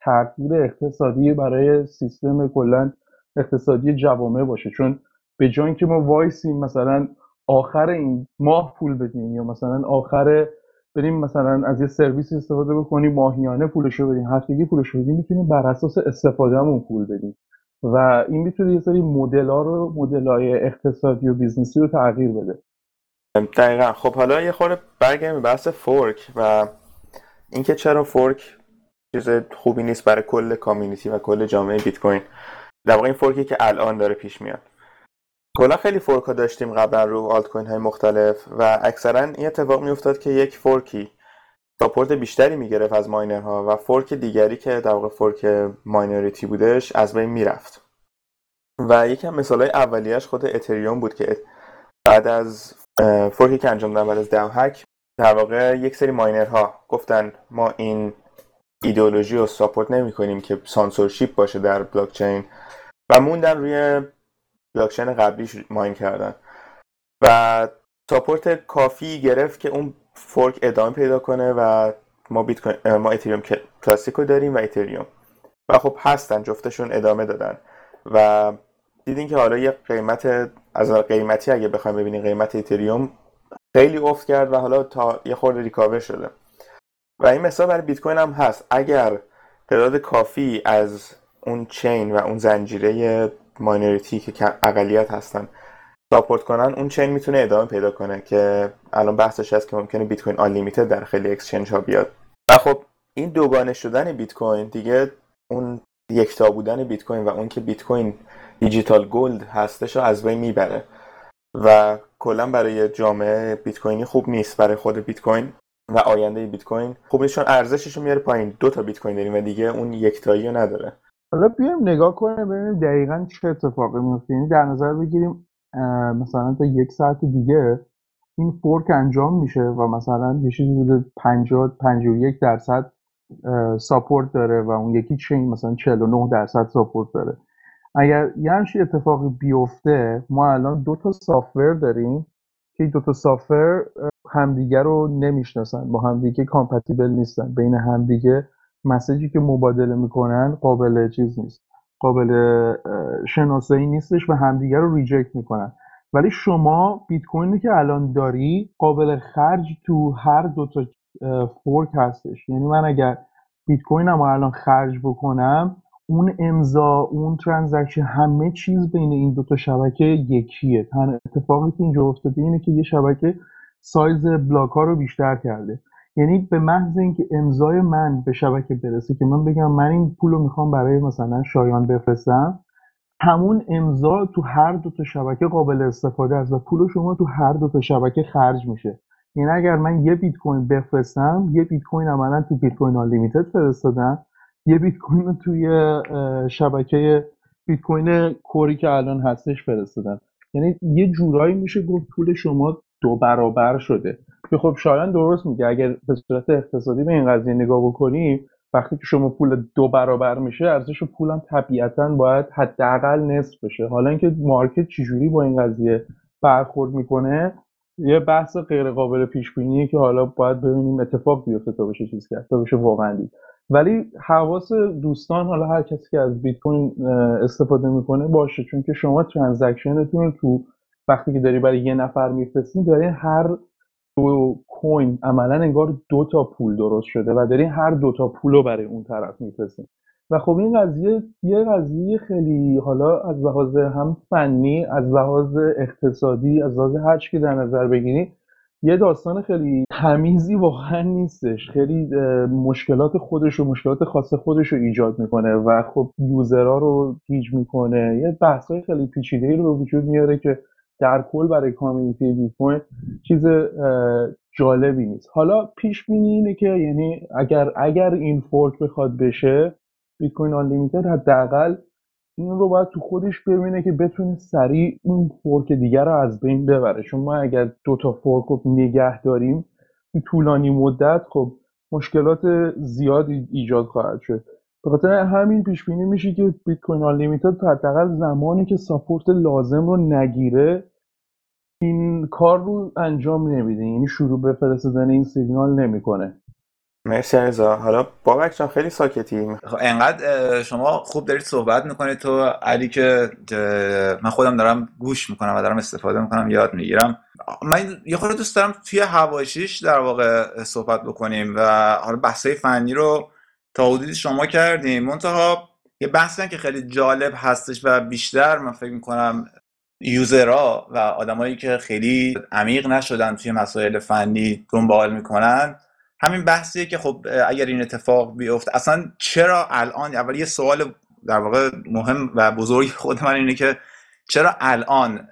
تغییر 0.00 0.54
اقتصادی 0.54 1.34
برای 1.34 1.86
سیستم 1.86 2.48
کلا 2.48 2.92
اقتصادی 3.36 3.94
جوامع 3.94 4.44
باشه. 4.44 4.70
چون 4.70 4.98
به 5.38 5.48
جای 5.48 5.66
اینکه 5.66 5.86
ما 5.86 6.00
وایسیم 6.00 6.56
مثلا 6.56 7.08
آخر 7.48 7.88
این 7.88 8.26
ماه 8.38 8.74
پول 8.78 8.98
بدیم 8.98 9.34
یا 9.34 9.44
مثلا 9.44 9.82
آخر 9.88 10.48
بریم 10.94 11.20
مثلا 11.20 11.62
از 11.66 11.80
یه 11.80 11.86
سرویس 11.86 12.32
استفاده 12.32 12.74
بکنیم 12.74 13.14
ماهیانه 13.14 13.66
پولشو 13.66 14.08
بدیم 14.08 14.26
هفتگی 14.26 14.64
پولشو 14.64 15.02
بدیم 15.02 15.16
می‌تونیم 15.16 15.48
بر 15.48 15.66
اساس 15.66 15.98
استفادهمون 15.98 16.80
پول 16.88 17.04
بدیم 17.04 17.36
و 17.82 18.24
این 18.28 18.42
می‌تونه 18.42 18.74
یه 18.74 18.80
سری 18.80 19.00
مدل 19.00 19.46
ها 19.46 19.62
رو 19.62 19.92
مدل 19.96 20.26
های 20.26 20.66
اقتصادی 20.66 21.28
و 21.28 21.34
business 21.34 21.75
ی 21.75 21.80
رو 21.80 21.88
تغییر 21.88 22.32
بده. 22.32 22.58
دقیقا. 23.56 23.92
خب 23.92 24.14
حالا 24.14 24.40
یه 24.40 24.52
خورده 24.52 24.82
برگردیم 25.00 25.42
بحث 25.42 25.68
fork 25.68 26.32
و 26.36 26.66
اینکه 27.52 27.74
چرا 27.74 28.04
fork 28.04 28.56
چیز 29.14 29.28
خوبی 29.56 29.82
نیست 29.82 30.04
برای 30.04 30.22
کل 30.22 30.54
community 30.54 31.08
و 31.08 31.18
کل 31.18 31.46
جامعه 31.46 31.78
بیت 31.78 31.98
کوین. 31.98 32.20
در 32.86 32.94
واقع 32.94 33.04
این 33.04 33.14
fork 33.14 33.38
ی 33.38 33.44
که 33.44 33.56
الان 33.60 33.98
داره 33.98 34.14
پیش 34.14 34.42
میاد. 34.42 34.60
کلا 35.58 35.76
خیلی 35.76 35.98
fork 35.98 36.24
ها 36.24 36.32
داشتیم 36.32 36.74
قبلا 36.74 37.04
رو 37.04 37.26
آلت 37.26 37.48
کوین 37.48 37.66
های 37.66 37.78
مختلف 37.78 38.48
و 38.58 38.78
اکثرا 38.82 39.20
این 39.20 39.46
اتفاق 39.46 39.82
میافتاد 39.82 40.18
که 40.18 40.30
یک 40.30 40.56
fork 40.56 41.01
ی 41.01 41.12
support 41.78 42.12
بیشتری 42.12 42.56
می‌گرفت 42.56 42.92
از 42.92 43.08
miner 43.08 43.55
ها 43.55 43.64
و 43.68 43.76
fork 43.76 44.14
دیگری 44.14 44.56
که 44.56 44.80
در 44.80 44.90
واقع 44.90 45.08
fork 45.08 45.70
minority 45.84 46.46
بودش 46.46 46.96
از 46.96 47.14
بین 47.14 47.30
می‌رفت. 47.30 47.84
و 48.78 48.92
از 48.92 49.24
مثال 49.24 49.60
های 49.60 49.70
اولیش 49.70 50.26
خود 50.26 50.46
اتریوم 50.46 51.00
بود 51.00 51.14
که 51.14 51.36
بعد 52.04 52.26
از 52.26 52.74
fork 53.32 53.53
ی 53.53 53.58
که 53.58 53.70
انجام 53.70 53.94
دادن 53.94 54.08
بعد 54.08 54.18
از 54.18 54.30
DAO 54.30 54.50
hack 54.54 54.84
در 55.18 55.34
واقع 55.34 55.76
یک 55.76 55.96
سری 55.96 56.10
miner 56.10 56.63
ها 56.63 56.74
گفتن 56.88 57.32
ما 57.50 57.74
این 57.76 58.12
ایدئولوژی 58.82 59.36
رو 59.36 59.46
support 59.46 59.90
نمی 59.90 60.12
کنیم 60.12 60.40
که 60.40 60.60
سانسورشیپ 60.64 61.34
باشه 61.34 61.58
در 61.58 61.82
بلاکچین 61.82 62.44
و 63.10 63.20
موندن 63.20 63.58
روی 63.58 64.02
بلاکچین 64.78 65.14
قبلیش 65.14 65.56
mine 65.70 65.94
کردن. 65.94 66.34
و 67.22 67.68
support 68.10 68.66
کافی 68.66 69.20
گرفت 69.20 69.60
که 69.60 69.68
اون 69.68 69.94
fork 70.14 70.58
ادامه 70.62 70.94
پیدا 70.94 71.18
کنه 71.18 71.52
و 71.52 71.92
ما 72.30 72.42
بیت 72.42 72.60
کوین 72.60 72.96
ما 72.96 73.10
اتریوم 73.10 73.42
کلاسیکو 73.82 74.24
داریم 74.24 74.54
و 74.54 74.58
اتریوم. 74.58 75.06
و 75.68 75.78
خب 75.78 75.96
هستن 75.98 76.42
جفتشون 76.42 76.92
ادامه 76.92 77.24
دادن. 77.24 77.58
و 78.06 78.52
دیدین 79.04 79.28
که 79.28 79.36
حالا 79.36 79.58
یه 79.58 79.70
قیمت 79.70 80.50
از 80.74 80.92
قیمتی 80.92 81.50
اگه 81.50 81.68
بخوایم 81.68 81.96
ببینیم 81.96 82.22
قیمت 82.22 82.56
اتریوم 82.56 83.10
خیلی 83.76 83.98
افت 83.98 84.26
کرد 84.26 84.52
و 84.52 84.56
حالا 84.56 84.82
تا 84.82 85.20
یه 85.24 85.34
خورده 85.34 85.62
recover 85.62 85.98
شده. 85.98 86.30
و 87.20 87.26
این 87.26 87.40
مثال 87.40 87.66
برای 87.66 87.82
بیت 87.82 88.00
کوین 88.00 88.18
هم 88.18 88.32
هست. 88.32 88.64
اگر 88.70 89.18
تعداد 89.68 89.96
کافی 89.96 90.62
از 90.64 91.14
اون 91.40 91.66
چین 91.66 92.16
و 92.16 92.16
اون 92.16 92.38
زنجیره 92.38 93.32
minority 93.60 94.20
که 94.20 94.54
اقلیت 94.62 95.10
هستن 95.10 95.48
support 96.14 96.42
کنن 96.42 96.74
اون 96.74 96.88
chain 96.88 97.10
می‌تونه 97.10 97.38
ادامه 97.38 97.66
پیدا 97.66 97.90
کنه 97.90 98.20
که 98.20 98.72
الان 98.92 99.16
بحثش 99.16 99.52
هست 99.52 99.68
که 99.68 99.76
ممکنه 99.76 100.04
بیت 100.04 100.22
کوین 100.22 100.36
آن 100.36 100.64
در 100.64 101.04
خیلی 101.04 101.30
exchange 101.30 101.70
ها 101.72 101.80
بیاد. 101.80 102.10
و 102.50 102.58
خب 102.58 102.82
این 103.16 103.30
دوگانه 103.30 103.72
شدن 103.72 104.12
بیت 104.12 104.34
کوین 104.34 104.66
دیگه 104.66 105.12
اون 105.50 105.80
یکتا 106.12 106.50
بودن 106.50 106.84
بیت 106.84 107.04
کوین 107.04 107.24
و 107.24 107.28
اون 107.28 107.48
که 107.48 107.60
بیت 107.60 107.84
کوین 107.84 108.14
digital 108.60 109.08
gold 109.08 109.42
هستش 109.42 109.96
رو 109.96 110.02
از 110.02 110.22
بین 110.22 110.38
می‌بره. 110.38 110.84
و 111.54 111.98
کلا 112.18 112.46
برای 112.46 112.88
جامعه 112.88 113.54
بیت 113.54 113.78
کوینی 113.78 114.04
خوب 114.04 114.28
نیست 114.28 114.56
برای 114.56 114.76
خود 114.76 114.96
بیت 114.96 115.20
کوین 115.20 115.52
و 115.94 115.98
آینده 115.98 116.46
بیت 116.46 116.64
کوین 116.64 116.96
خوب 117.08 117.22
نیست 117.22 117.38
ارزشش 117.38 117.96
رو 117.96 118.02
میاره 118.02 118.20
پایین. 118.20 118.56
دو 118.60 118.70
تا 118.70 118.82
بیت 118.82 118.98
کوین 118.98 119.16
داریم 119.16 119.34
و 119.34 119.40
دیگه 119.40 119.64
اون 119.64 119.92
یکتایی 119.92 120.46
رو 120.46 120.56
نداره. 120.56 120.92
حالا 121.32 121.48
بیایم 121.48 121.88
نگاه 121.88 122.14
کنیم 122.14 122.48
ببینیم 122.48 122.78
دقیقا 122.78 123.26
چه 123.28 123.48
اتفاقی 123.48 124.00
میفته. 124.00 124.34
یعنی 124.34 124.48
در 124.48 124.64
نظر 124.64 124.94
بگیریم 124.94 125.46
مثلا 126.20 126.54
تا 126.58 126.64
یک 126.64 126.92
ساعت 126.92 127.24
دیگه 127.24 127.80
این 128.38 128.50
fork 128.62 128.90
انجام 128.90 129.40
میشه 129.40 129.62
و 129.62 129.86
مثلا 129.86 130.40
یه 130.42 130.50
چیزی 130.50 130.74
بوده 130.74 131.04
50 131.16 131.68
51 131.80 132.40
درصد 132.40 132.92
support 133.78 134.32
داره 134.32 134.62
و 134.62 134.70
اون 134.70 134.94
یکی 134.94 135.16
chain 135.16 135.48
مثلا 135.50 135.74
49 135.74 136.28
درصد 136.32 136.66
support 136.66 137.08
داره. 137.14 137.36
اگر 137.94 138.30
یه 138.36 138.52
همچین 138.52 138.82
اتفاقی 138.82 139.28
بیفته 139.28 140.24
ما 140.30 140.52
الان 140.52 140.82
دو 140.82 140.96
تا 140.96 141.12
software 141.12 141.72
داریم 141.72 142.26
که 142.74 142.86
دو 142.86 143.00
تا 143.00 143.12
software 143.12 143.82
همدیگه 144.30 144.82
رو 144.82 145.08
نمی‌شناسن 145.20 145.92
با 145.92 146.00
همدیگه 146.00 146.44
compatible 146.44 147.10
نیستن. 147.10 147.54
بین 147.54 147.74
همدیگه 147.74 148.48
message 148.88 149.23
ی 149.23 149.28
که 149.28 149.40
مبادله 149.40 149.94
می‌کنن 149.94 150.58
قابل 150.60 151.08
چیز 151.08 151.38
نیست. 151.38 151.62
قابل 152.00 152.74
شناسایی 153.28 153.86
نیستش 153.86 154.30
و 154.30 154.32
همدیگه 154.32 154.78
رو 154.78 154.94
reject 154.94 155.36
می‌کنن. 155.36 155.72
ولی 156.12 156.30
شما 156.30 157.06
بیت 157.08 157.22
کوینی 157.22 157.58
که 157.58 157.72
الان 157.72 158.12
داری 158.12 158.70
قابل 158.78 159.18
خرج 159.18 159.66
تو 159.86 160.10
هر 160.10 160.42
دو 160.42 160.66
تا 160.66 160.84
fork 161.64 161.88
هستش. 161.94 162.48
یعنی 162.48 162.66
من 162.66 162.84
اگر 162.84 163.18
بیت 163.66 163.80
کوینم 163.82 164.20
الان 164.20 164.50
خرج 164.50 164.94
بکنم 165.02 165.76
اون 166.06 166.34
امضا 166.38 167.00
اون 167.00 167.36
transaction 167.36 168.02
همه 168.02 168.50
چیز 168.52 168.92
بین 168.92 169.12
این 169.12 169.34
دو 169.34 169.42
تا 169.42 169.56
شبکه 169.56 170.04
یکیه. 170.04 170.84
تنها 170.84 171.18
اتفاقی 171.26 171.70
که 171.70 171.82
اینجا 171.82 172.04
افتاده 172.04 172.42
اینه 172.42 172.58
که 172.58 172.72
یه 172.72 172.82
شبکه 172.82 173.34
سایز 173.80 174.26
block 174.26 174.70
ها 174.70 174.82
رو 174.82 174.96
بیشتر 174.96 175.36
کرده. 175.36 175.80
یعنی 176.18 176.48
به 176.50 176.58
محض 176.58 176.98
اینکه 176.98 177.26
امضای 177.30 177.80
من 177.80 178.22
به 178.26 178.32
شبکه 178.32 178.74
برسه 178.74 179.14
که 179.14 179.24
من 179.24 179.44
بگم 179.44 179.70
من 179.70 179.90
این 179.90 180.16
پول 180.20 180.32
رو 180.32 180.42
می‌خوام 180.42 180.70
برای 180.70 180.98
مثلا 181.00 181.42
شایان 181.42 181.86
بفرستم 181.86 182.60
همون 183.20 183.64
امضا 183.68 184.26
تو 184.34 184.42
هر 184.42 184.72
دو 184.72 184.90
تا 184.90 185.04
شبکه 185.04 185.46
قابل 185.46 185.82
استفاده 185.82 186.36
است 186.36 186.52
و 186.52 186.58
پول 186.58 186.88
شما 186.88 187.14
تو 187.14 187.24
هر 187.24 187.52
دو 187.52 187.68
تا 187.68 187.80
شبکه 187.80 188.22
خرج 188.22 188.66
میشه. 188.66 188.98
یعنی 189.36 189.50
اگر 189.50 189.76
من 189.76 190.04
یه 190.04 190.14
بیت 190.14 190.36
کوین 190.36 190.68
بفرستم 190.68 191.48
یه 191.52 191.64
بیت 191.64 191.82
کوین 191.82 192.08
عملا 192.08 192.42
تو 192.48 192.56
بیت 192.56 192.74
کوین 192.74 192.96
آنلیمیتد 192.96 193.42
فرستادم 193.42 194.18
یه 194.66 194.78
بیت 194.78 194.98
کوین 194.98 195.24
رو 195.26 195.32
توی 195.32 195.68
شبکه 196.50 197.24
بیت 197.66 197.80
کوین 197.80 198.34
کوری 198.44 198.76
که 198.76 198.90
الان 198.90 199.20
هستش 199.20 199.64
فرستادم. 199.64 200.20
یعنی 200.54 200.76
یه 200.82 201.10
جورایی 201.10 201.54
میشه 201.54 201.82
گفت 201.82 202.06
پول 202.16 202.34
شما 202.34 202.78
دو 203.02 203.16
برابر 203.16 203.78
شده. 203.78 204.18
خب 204.56 204.74
شایان 204.78 205.12
درست 205.12 205.46
میگه. 205.46 205.66
اگر 205.66 205.96
به 206.08 206.14
صورت 206.14 206.50
اقتصادی 206.50 207.04
به 207.04 207.12
این 207.12 207.26
قضیه 207.26 207.54
نگاه 207.54 207.86
بکنیم 207.88 208.46
وقتی 208.74 208.96
که 208.96 209.02
شما 209.04 209.28
پول 209.28 209.64
دو 209.74 209.88
برابر 209.88 210.38
میشه 210.38 210.64
ارزش 210.64 211.02
پولم 211.02 211.42
طبیعتا 211.50 212.08
باید 212.08 212.46
حداقل 212.52 213.20
نصف 213.20 213.64
بشه. 213.64 213.86
حالا 213.86 214.10
اینکه 214.10 214.34
مارکت 214.38 214.88
چجوری 214.88 215.28
با 215.28 215.42
این 215.42 215.62
قضیه 215.62 216.04
برخورد 216.42 216.92
می‌کنه 216.92 217.54
یه 217.98 218.20
بحث 218.20 218.56
غیر 218.56 218.90
قابل 218.90 219.26
پیش 219.26 219.54
بینیه 219.54 219.86
که 219.86 219.98
حالا 219.98 220.24
باید 220.24 220.60
ببینیم 220.60 221.00
اتفاق 221.00 221.44
بیفته 221.44 221.72
تا 221.72 221.86
بشه 221.86 222.06
چیز 222.06 222.28
کرد 222.28 222.46
تا 222.50 222.58
بشه 222.58 222.76
واقعا 222.76 223.14
دید. 223.14 223.30
ولی 223.70 224.04
حواس 224.26 224.72
دوستان 225.02 225.46
حالا 225.46 225.66
هر 225.66 225.82
کسی 225.82 226.04
که 226.10 226.18
از 226.18 226.42
بیت 226.42 226.58
کوین 226.58 227.06
استفاده 227.42 227.88
می‌کنه 227.88 228.26
باشه. 228.26 228.64
چون 228.64 228.82
که 228.82 228.92
شما 228.92 229.22
ترانزکشنتون 229.22 230.24
رو 230.24 230.30
تو 230.40 230.64
وقتی 231.08 231.32
که 231.32 231.40
داری 231.40 231.58
برای 231.58 231.80
یه 231.80 231.94
نفر 231.94 232.32
میفرستین 232.32 232.84
داری 232.84 233.06
هر 233.06 233.48
دو 234.18 234.56
کوین 234.68 235.18
عملا 235.22 235.54
انگار 235.54 235.94
دو 236.08 236.24
تا 236.32 236.44
پول 236.44 236.76
درست 236.76 237.06
شده 237.06 237.32
و 237.32 237.46
داری 237.50 237.64
هر 237.64 237.90
دو 237.90 238.12
تا 238.12 238.28
پول 238.28 238.52
رو 238.52 238.62
برای 238.62 238.84
اون 238.84 239.04
طرف 239.04 239.40
میفرستین. 239.40 239.86
و 240.30 240.38
خب 240.38 240.56
این 240.56 240.80
قضیه 240.80 241.22
یه 241.42 241.64
قضیه 241.64 242.18
خیلی 242.18 242.76
حالا 242.76 243.20
از 243.20 243.44
لحاظ 243.44 243.76
هم 243.76 244.16
فنی 244.30 244.84
از 244.84 245.12
لحاظ 245.12 245.56
اقتصادی 245.78 246.62
از 246.62 246.78
لحاظ 246.78 246.96
هر 246.96 247.18
که 247.30 247.38
در 247.38 247.54
نظر 247.54 247.86
بگیری 247.86 248.32
یه 248.82 248.96
داستان 248.96 249.42
خیلی 249.42 249.84
تمیزی 249.90 250.54
واقعا 250.54 251.02
نیستش. 251.02 251.70
خیلی 251.70 252.06
مشکلات 252.46 253.18
خودش 253.18 253.60
و 253.60 253.64
مشکلات 253.64 254.04
خاص 254.04 254.34
خودش 254.34 254.68
رو 254.68 254.78
ایجاد 254.78 255.18
می‌کنه 255.18 255.54
و 255.54 255.82
خب 255.94 256.10
یوزرها 256.18 256.78
رو 256.78 257.16
گیج 257.26 257.54
می‌کنه. 257.54 258.18
یه 258.22 258.36
بحثای 258.40 258.82
خیلی 258.82 259.06
پیچیده 259.06 259.56
رو 259.56 259.62
به 259.62 259.82
وجود 259.82 260.04
میاره 260.04 260.38
که 260.38 260.58
در 261.00 261.24
کل 261.32 261.46
برای 261.48 261.72
community 261.72 262.32
بیت 262.32 262.52
کوین 262.58 262.80
چیز 263.28 263.46
جالبی 264.58 265.06
نیست. 265.06 265.28
حالا 265.32 265.66
پیش 265.76 266.06
بینی 266.06 266.28
اینه 266.28 266.54
که 266.54 266.66
یعنی 266.66 267.28
اگر 267.36 267.72
اگر 267.76 268.14
این 268.14 268.40
fork 268.40 268.78
بخواد 268.78 269.16
بشه 269.16 269.74
بیت 270.20 270.32
کوین 270.32 270.52
Unlimited 270.52 271.06
حداقل 271.06 271.76
این 272.38 272.50
رو 272.50 272.68
باید 272.68 272.88
تو 272.88 273.00
خودش 273.00 273.40
ببینه 273.40 273.82
که 273.82 273.92
بتونه 273.92 274.36
سریع 274.36 275.00
اون 275.02 275.30
fork 275.42 275.72
دیگر 275.72 276.04
رو 276.04 276.12
از 276.12 276.40
بین 276.40 276.66
ببره. 276.66 277.02
چون 277.02 277.20
ما 277.20 277.36
اگر 277.36 277.72
دو 277.84 277.96
تا 277.96 278.12
fork 278.12 278.44
رو 278.44 278.60
نگه 278.66 279.22
داریم 279.22 279.64
تو 280.12 280.20
طولانی 280.20 280.70
مدت 280.70 281.22
خب 281.30 281.52
مشکلات 281.92 282.70
زیادی 282.76 283.48
ایجاد 283.52 283.86
خواهد 283.86 284.20
شد. 284.20 284.44
به 284.88 284.96
خاطر 284.96 285.12
همین 285.12 285.62
پیش 285.62 285.84
بینی 285.84 286.04
میشه 286.04 286.32
که 286.34 286.54
بیت 286.66 286.80
کوین 286.80 287.02
Unlimited 287.02 287.64
حداقل 287.64 288.16
زمانی 288.16 288.64
که 288.64 288.76
support 288.76 289.28
لازم 289.28 289.86
رو 289.86 289.96
نگیره 289.96 290.84
این 291.82 292.26
کار 292.26 292.58
رو 292.58 292.92
انجام 292.96 293.48
نمیده. 293.48 293.82
یعنی 293.82 294.08
شروع 294.08 294.42
به 294.42 294.52
فرستادن 294.52 295.10
این 295.10 295.24
سیگنال 295.24 295.74
نمی‌کنه. 295.74 296.40
مرسی 297.04 297.36
علیرضا 297.36 297.76
حالا 297.76 298.06
بابک 298.24 298.56
جان 298.56 298.68
خیلی 298.68 298.90
ساکتی 298.90 299.56
خب 299.64 299.76
انقدر 299.80 300.62
شما 300.62 300.98
خوب 301.04 301.24
دارید 301.26 301.42
صحبت 301.42 301.84
می‌کنید. 301.84 302.18
تو 302.18 302.44
علی 302.44 302.88
که 302.88 303.30
من 304.22 304.30
خودم 304.30 304.56
دارم 304.56 304.88
گوش 304.98 305.30
می‌کنم 305.30 305.56
و 305.56 305.62
دارم 305.62 305.76
استفاده 305.76 306.20
می‌کنم 306.20 306.50
یاد 306.50 306.74
می‌گیرم. 306.74 307.18
من 307.62 307.78
یه 308.06 308.16
خورده 308.16 308.36
دوست 308.36 308.56
دارم 308.56 308.74
توی 308.90 309.00
هواشیش 309.00 309.84
در 309.84 309.98
واقع 309.98 310.64
صحبت 310.64 311.02
بکنیم 311.02 311.54
و 311.56 311.92
حالا 312.02 312.16
بحثای 312.16 312.54
فنی 312.54 312.94
رو 312.94 313.28
تا 313.74 313.90
حدودی 313.90 314.14
شما 314.14 314.46
کردیم. 314.46 315.04
منتها 315.04 315.68
یه 316.00 316.08
بحثی 316.08 316.48
که 316.48 316.58
خیلی 316.58 316.82
جالب 316.82 317.32
هستش 317.36 317.80
و 317.84 318.00
بیشتر 318.00 318.58
من 318.58 318.72
فکر 318.72 318.92
می‌کنم 318.92 319.44
یوزرها 320.00 320.88
و 320.90 320.98
آدمایی 320.98 321.56
که 321.56 321.78
خیلی 321.78 322.38
عمیق 322.52 322.86
نشدن 322.86 323.36
توی 323.36 323.52
مسائل 323.52 323.98
فنی 323.98 324.66
دنبال 324.72 325.14
می‌کنن 325.14 325.76
همین 326.20 326.44
بحثیه 326.44 326.86
که 326.86 326.98
خب 326.98 327.26
اگر 327.46 327.66
این 327.66 327.80
اتفاق 327.80 328.36
بیفته 328.36 328.76
اصلا 328.76 329.12
چرا 329.18 329.68
الان؟ 329.70 330.14
اول 330.14 330.36
یه 330.36 330.44
سوال 330.44 330.94
در 331.26 331.38
واقع 331.38 331.70
مهم 331.86 332.30
و 332.34 332.52
بزرگ 332.52 332.88
خود 332.88 333.24
من 333.24 333.34
اینه 333.34 333.54
که 333.54 333.76
چرا 334.28 334.56
الان 334.60 335.28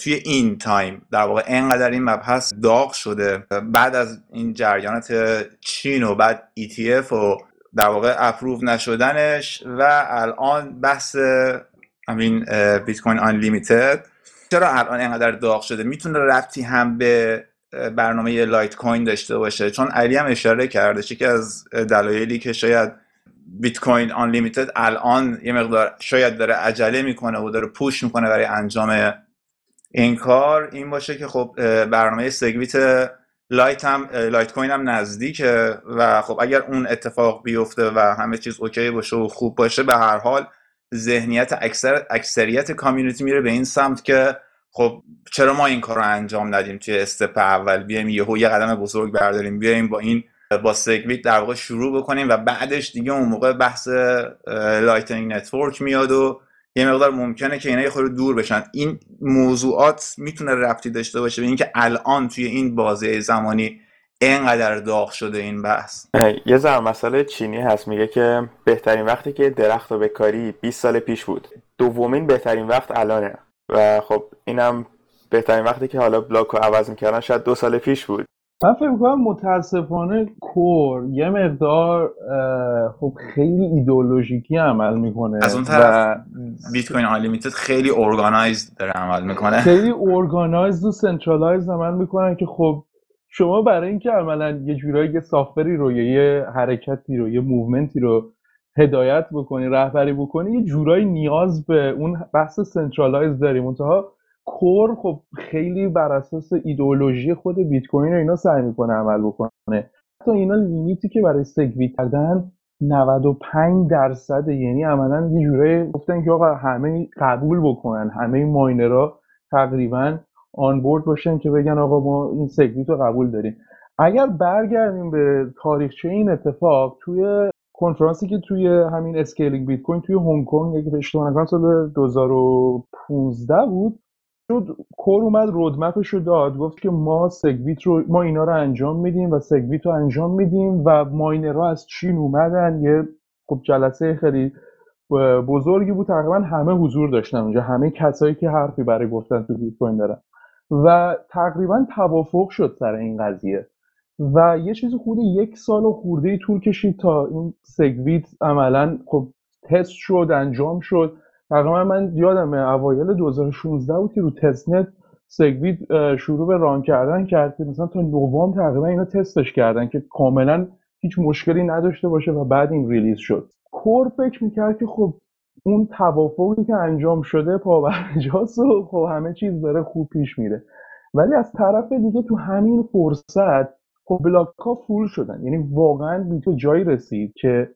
توی 0.00 0.14
این 0.14 0.58
تایم 0.58 1.06
در 1.10 1.22
واقع 1.22 1.42
اینقدر 1.46 1.90
این 1.90 2.04
مبحث 2.04 2.52
داغ 2.62 2.92
شده؟ 2.92 3.38
بعد 3.72 3.96
از 3.96 4.22
این 4.32 4.54
جریانات 4.54 5.12
چین 5.60 6.02
و 6.02 6.14
بعد 6.14 6.48
ETF 6.58 7.12
و 7.12 7.38
در 7.76 7.88
واقع 7.88 8.14
اپروو 8.18 8.64
نشدنش 8.64 9.62
و 9.66 10.06
الان 10.08 10.80
بحث 10.80 11.16
همین 12.08 12.44
بیت 12.86 13.00
کوین 13.00 13.18
Unlimited 13.18 14.06
چرا 14.50 14.68
الان 14.68 15.00
اینقدر 15.00 15.30
داغ 15.30 15.62
شده؟ 15.62 15.82
می‌تونه 15.82 16.18
ربطی 16.18 16.62
هم 16.62 16.98
به 16.98 17.44
برنامه 17.96 18.44
لایت 18.44 18.76
کوین 18.76 19.04
داشته 19.04 19.38
باشه؟ 19.38 19.70
چون 19.70 19.88
علی 19.88 20.16
هم 20.16 20.26
اشاره 20.26 20.68
کرده 20.68 21.02
که 21.02 21.28
از 21.28 21.64
دلایلی 21.70 22.38
که 22.38 22.52
شاید 22.52 22.92
بیت 23.46 23.78
کوین 23.78 24.12
Unlimited 24.12 24.70
الان 24.76 25.40
یه 25.42 25.52
مقدار 25.52 25.94
شاید 26.00 26.36
داره 26.38 26.54
عجله 26.54 27.02
می‌کنه 27.02 27.38
و 27.38 27.50
داره 27.50 27.66
push 27.66 28.02
می‌کنه 28.02 28.28
برای 28.28 28.44
انجام 28.44 29.14
این 29.90 30.16
کار. 30.16 30.68
این 30.72 30.90
باشه 30.90 31.16
که 31.18 31.26
خب 31.26 31.54
برنامه 31.84 32.30
SegWit 32.30 32.76
لایت 33.50 33.84
هم 33.84 34.08
لایت 34.12 34.52
کوین 34.52 34.70
هم 34.70 34.88
نزدیکه 34.88 35.78
و 35.86 36.22
خب 36.22 36.38
اگر 36.40 36.62
اون 36.62 36.86
اتفاق 36.86 37.42
بیفته 37.42 37.90
و 37.90 37.98
همه 37.98 38.38
چیز 38.38 38.60
okay 38.60 38.90
باشه 38.90 39.16
و 39.16 39.28
خوب 39.28 39.54
باشه 39.56 39.82
به 39.82 39.96
هر 39.96 40.18
حال 40.18 40.46
ذهنیت 40.94 41.58
اکثر 41.60 42.06
اکثریت 42.10 42.72
community 42.72 43.24
میره 43.24 43.40
به 43.40 43.50
این 43.50 43.64
سمت 43.64 44.04
که 44.04 44.36
خب 44.70 45.02
چرا 45.32 45.54
ما 45.54 45.66
این 45.66 45.80
کار 45.80 45.96
رو 45.96 46.02
انجام 46.04 46.54
ندیم؟ 46.54 46.78
توی 46.78 46.98
step 46.98 47.38
اول 47.38 47.82
بیایم 47.82 48.08
یهو 48.08 48.38
یه 48.38 48.48
قدم 48.48 48.74
بزرگ 48.74 49.12
برداریم 49.12 49.58
بیایم 49.58 49.88
با 49.88 49.98
این 49.98 50.24
با 50.64 50.72
SegWit 50.72 51.22
در 51.22 51.40
واقع 51.40 51.54
شروع 51.54 52.00
بکنیم 52.00 52.28
و 52.28 52.36
بعدش 52.36 52.92
دیگه 52.92 53.12
اون 53.12 53.28
موقع 53.28 53.52
بحث 53.52 53.88
Lightning 54.82 55.32
Network 55.32 55.82
میاد 55.82 56.12
و 56.12 56.40
یه 56.76 56.90
مقدار 56.90 57.10
ممکنه 57.10 57.58
که 57.58 57.68
اینا 57.68 57.82
یه 57.82 57.90
خورده 57.90 58.14
دور 58.14 58.34
بشن. 58.34 58.64
این 58.72 59.00
موضوعات 59.20 60.14
می‌تونه 60.18 60.54
ربطی 60.54 60.90
داشته 60.90 61.20
باشه 61.20 61.42
به 61.42 61.48
اینکه 61.48 61.70
الان 61.74 62.28
توی 62.28 62.44
این 62.44 62.74
بازه 62.74 63.20
زمانی 63.20 63.80
اینقدر 64.20 64.78
داغ 64.78 65.10
شده 65.10 65.38
این 65.38 65.62
بحث. 65.62 66.06
یه 66.46 66.56
ذره 66.56 66.80
مسئله 66.80 67.24
چینی 67.24 67.60
هست. 67.60 67.88
میگه 67.88 68.06
که 68.06 68.48
بهترین 68.64 69.04
وقتی 69.04 69.32
که 69.32 69.50
درخت 69.50 69.92
رو 69.92 69.98
بکاری 69.98 70.52
20 70.52 70.80
سال 70.80 70.98
پیش 70.98 71.24
بود. 71.24 71.48
دومین 71.78 72.26
بهترین 72.26 72.66
وقت 72.66 72.98
الانه. 72.98 73.38
و 73.68 74.00
خب 74.00 74.24
اینم 74.44 74.86
بهترین 75.30 75.64
وقتی 75.64 75.88
که 75.88 75.98
حالا 75.98 76.20
بلاک 76.20 76.46
رو 76.46 76.58
عوض 76.58 76.90
می‌کردن 76.90 77.20
شاید 77.20 77.44
دو 77.44 77.54
سال 77.54 77.78
پیش 77.78 78.04
بود. 78.06 78.26
من 78.64 78.74
فکر 78.74 78.96
کنم 78.96 79.22
متاسفانه 79.22 80.26
کور 80.40 81.04
یه 81.10 81.30
مقدار 81.30 82.12
خب 83.00 83.12
خیلی 83.34 83.64
ایدئولوژیکی 83.64 84.56
عمل 84.56 84.98
می‌کنه 84.98 85.38
از 85.42 85.54
اون 85.54 85.64
طرف 85.64 86.16
بیت 86.72 86.92
کوین 86.92 87.04
آنلیمیتد 87.04 87.48
خیلی 87.48 87.90
اورگانایزد 87.90 88.78
داره 88.78 88.92
عمل 88.92 89.26
می‌کنه. 89.26 89.60
خیلی 89.60 89.90
اورگانایزد 89.90 90.84
و 90.84 90.92
سنترالایزد 90.92 91.70
عمل 91.70 91.94
می‌کنن 91.94 92.36
که 92.36 92.46
خب 92.46 92.84
شما 93.28 93.62
برای 93.62 93.88
اینکه 93.88 94.10
عملا 94.10 94.50
یه 94.50 94.74
جورایی 94.74 95.12
یه 95.12 95.20
سافری 95.20 95.76
رو 95.76 95.92
یه 95.92 96.46
حرکتی 96.54 97.16
رو 97.16 97.28
یه 97.28 97.40
movement 97.40 97.93
ی 97.93 98.00
رو 98.00 98.32
هدایت 98.78 99.26
بکنی 99.32 99.66
رهبری 99.66 100.12
بکنی 100.12 100.52
یه 100.52 100.64
جورایی 100.64 101.04
نیاز 101.04 101.66
به 101.66 101.88
اون 101.88 102.24
بحث 102.34 102.60
centralize 102.60 103.38
داری 103.38 103.60
منتها 103.60 104.12
Core 104.46 104.94
خب 104.94 105.20
خیلی 105.36 105.88
بر 105.88 106.12
اساس 106.12 106.52
ایدئولوژی 106.64 107.34
خود 107.34 107.56
بیت 107.56 107.86
کوین 107.86 108.14
اینا 108.14 108.36
سعی 108.36 108.62
می‌کنه 108.62 108.92
عمل 108.92 109.22
بکنه. 109.22 109.50
حتی 110.20 110.30
اینا 110.30 110.54
limit 110.54 110.99
ی 110.99 111.08
که 111.08 111.22
برای 111.22 111.44
SegWit 111.44 111.88
کردن 111.88 112.52
95 112.80 113.90
درصد 113.90 114.48
یعنی 114.48 114.84
عملا 114.84 115.30
یه 115.32 115.46
جورایی 115.46 115.90
گفتن 115.90 116.24
که 116.24 116.30
آقا 116.30 116.54
همه 116.54 117.08
قبول 117.16 117.60
بکنن 117.60 118.10
همه 118.10 118.44
miner 118.44 119.06
ها 119.06 119.18
تقریبا 119.50 120.18
onboard 120.54 121.04
باشن 121.04 121.38
که 121.38 121.50
بگن 121.50 121.78
آقا 121.78 122.00
ما 122.00 122.30
این 122.30 122.48
SegWit 122.48 122.88
رو 122.88 122.96
قبول 122.96 123.30
داریم. 123.30 123.56
اگر 123.98 124.26
برگردیم 124.26 125.10
به 125.10 125.46
تاریخچه 125.62 126.08
این 126.08 126.30
اتفاق 126.30 126.98
توی 127.00 127.50
کنفرانسی 127.72 128.28
که 128.28 128.38
توی 128.48 128.68
همین 128.68 129.18
Scaling 129.18 129.66
بیت 129.66 129.82
کوین 129.82 130.00
توی 130.00 130.14
هنگ 130.14 130.46
کنگ 130.46 130.76
اگه 130.76 130.96
اشتباه 130.96 131.30
نکنم 131.30 131.46
سال 131.46 131.90
2015 131.90 133.66
بود 133.66 133.98
شد 134.48 134.76
Core 134.96 135.22
اومد 135.22 135.48
roadmap 135.48 135.95
ش 135.95 136.08
رو 136.08 136.20
داد 136.20 136.56
گفت 136.56 136.80
که 136.80 136.90
ما 136.90 137.28
SegWit 137.28 137.82
رو 137.82 138.02
ما 138.08 138.22
اینا 138.22 138.44
رو 138.44 138.52
انجام 138.52 139.00
میدیم 139.00 139.30
و 139.30 139.40
SegWit 139.40 139.86
رو 139.86 139.92
انجام 139.92 140.34
میدیم 140.34 140.82
و 140.84 141.04
miner 141.04 141.59
ها 141.59 141.70
از 141.70 141.86
چین 141.86 142.16
اومدن. 142.16 142.80
یه 142.82 143.08
خب 143.46 143.60
جلسه 143.62 144.14
خیلی 144.14 144.52
بزرگی 145.48 145.92
بود. 145.92 146.06
تقریبا 146.06 146.38
همه 146.38 146.72
حضور 146.72 147.10
داشتن 147.10 147.38
اونجا. 147.38 147.60
همه 147.60 147.90
کسایی 147.90 148.34
که 148.34 148.50
حرفی 148.50 148.82
برای 148.82 149.10
گفتن 149.10 149.42
تو 149.42 149.54
بیت 149.54 149.78
کوین 149.78 149.96
دارن. 149.96 150.20
و 150.70 151.16
تقریبا 151.30 151.86
توافق 151.94 152.48
شد 152.48 152.76
سر 152.78 152.94
این 152.94 153.16
قضیه. 153.16 153.66
و 154.18 154.58
یه 154.58 154.74
چیز 154.74 154.94
خود 154.94 155.18
یک 155.18 155.58
سال 155.58 155.84
و 155.84 155.92
خورده 155.92 156.38
طول 156.38 156.60
کشید 156.60 156.98
تا 156.98 157.26
این 157.26 157.54
سگویت 157.62 158.26
عملا 158.40 158.98
خب 159.06 159.28
تست 159.62 159.92
شد 159.92 160.28
انجام 160.32 160.80
شد. 160.80 161.16
تقریبا 161.50 161.84
من 161.84 162.12
یادم 162.14 162.54
اوایل 162.54 163.14
2016 163.14 163.98
بود 163.98 164.12
که 164.12 164.20
رو 164.20 164.30
تست 164.30 164.66
سگویت 165.26 165.78
شروع 166.16 166.46
به 166.46 166.56
ران 166.56 166.82
کردن 166.82 167.26
کرد 167.26 167.62
مثلا 167.62 167.86
تا 167.86 168.00
نوامبر 168.00 168.56
تقریبا 168.56 168.86
اینا 168.86 169.04
تستش 169.04 169.52
کردن 169.52 169.88
که 169.88 170.02
کاملا 170.10 170.66
هیچ 171.00 171.18
مشکلی 171.18 171.62
نداشته 171.62 172.08
باشه 172.08 172.32
و 172.32 172.44
بعد 172.44 172.72
این 172.72 172.90
ریلیز 172.90 173.18
شد. 173.18 173.50
کور 173.72 174.08
فکر 174.08 174.44
می‌کرد 174.44 174.78
که 174.78 174.86
خب 174.86 175.14
اون 175.62 175.86
توافقی 175.86 176.64
که 176.64 176.74
انجام 176.74 177.22
شده 177.22 177.58
پابرجاست 177.58 178.58
و 178.58 178.84
خب 178.90 179.06
همه 179.10 179.32
چیز 179.34 179.60
داره 179.60 179.82
خوب 179.82 180.08
پیش 180.08 180.38
میره. 180.38 180.62
ولی 181.14 181.34
از 181.34 181.52
طرف 181.52 181.92
دیگه 181.92 182.22
تو 182.22 182.36
همین 182.36 182.82
فرصت 182.82 183.68
خب 184.04 184.20
بلاک 184.24 184.48
ها 184.58 184.74
فول 184.74 185.06
شدن. 185.06 185.40
یعنی 185.42 185.68
واقعا 185.72 186.24
به 186.46 186.54
جایی 186.56 186.84
رسید 186.84 187.32
که 187.32 187.70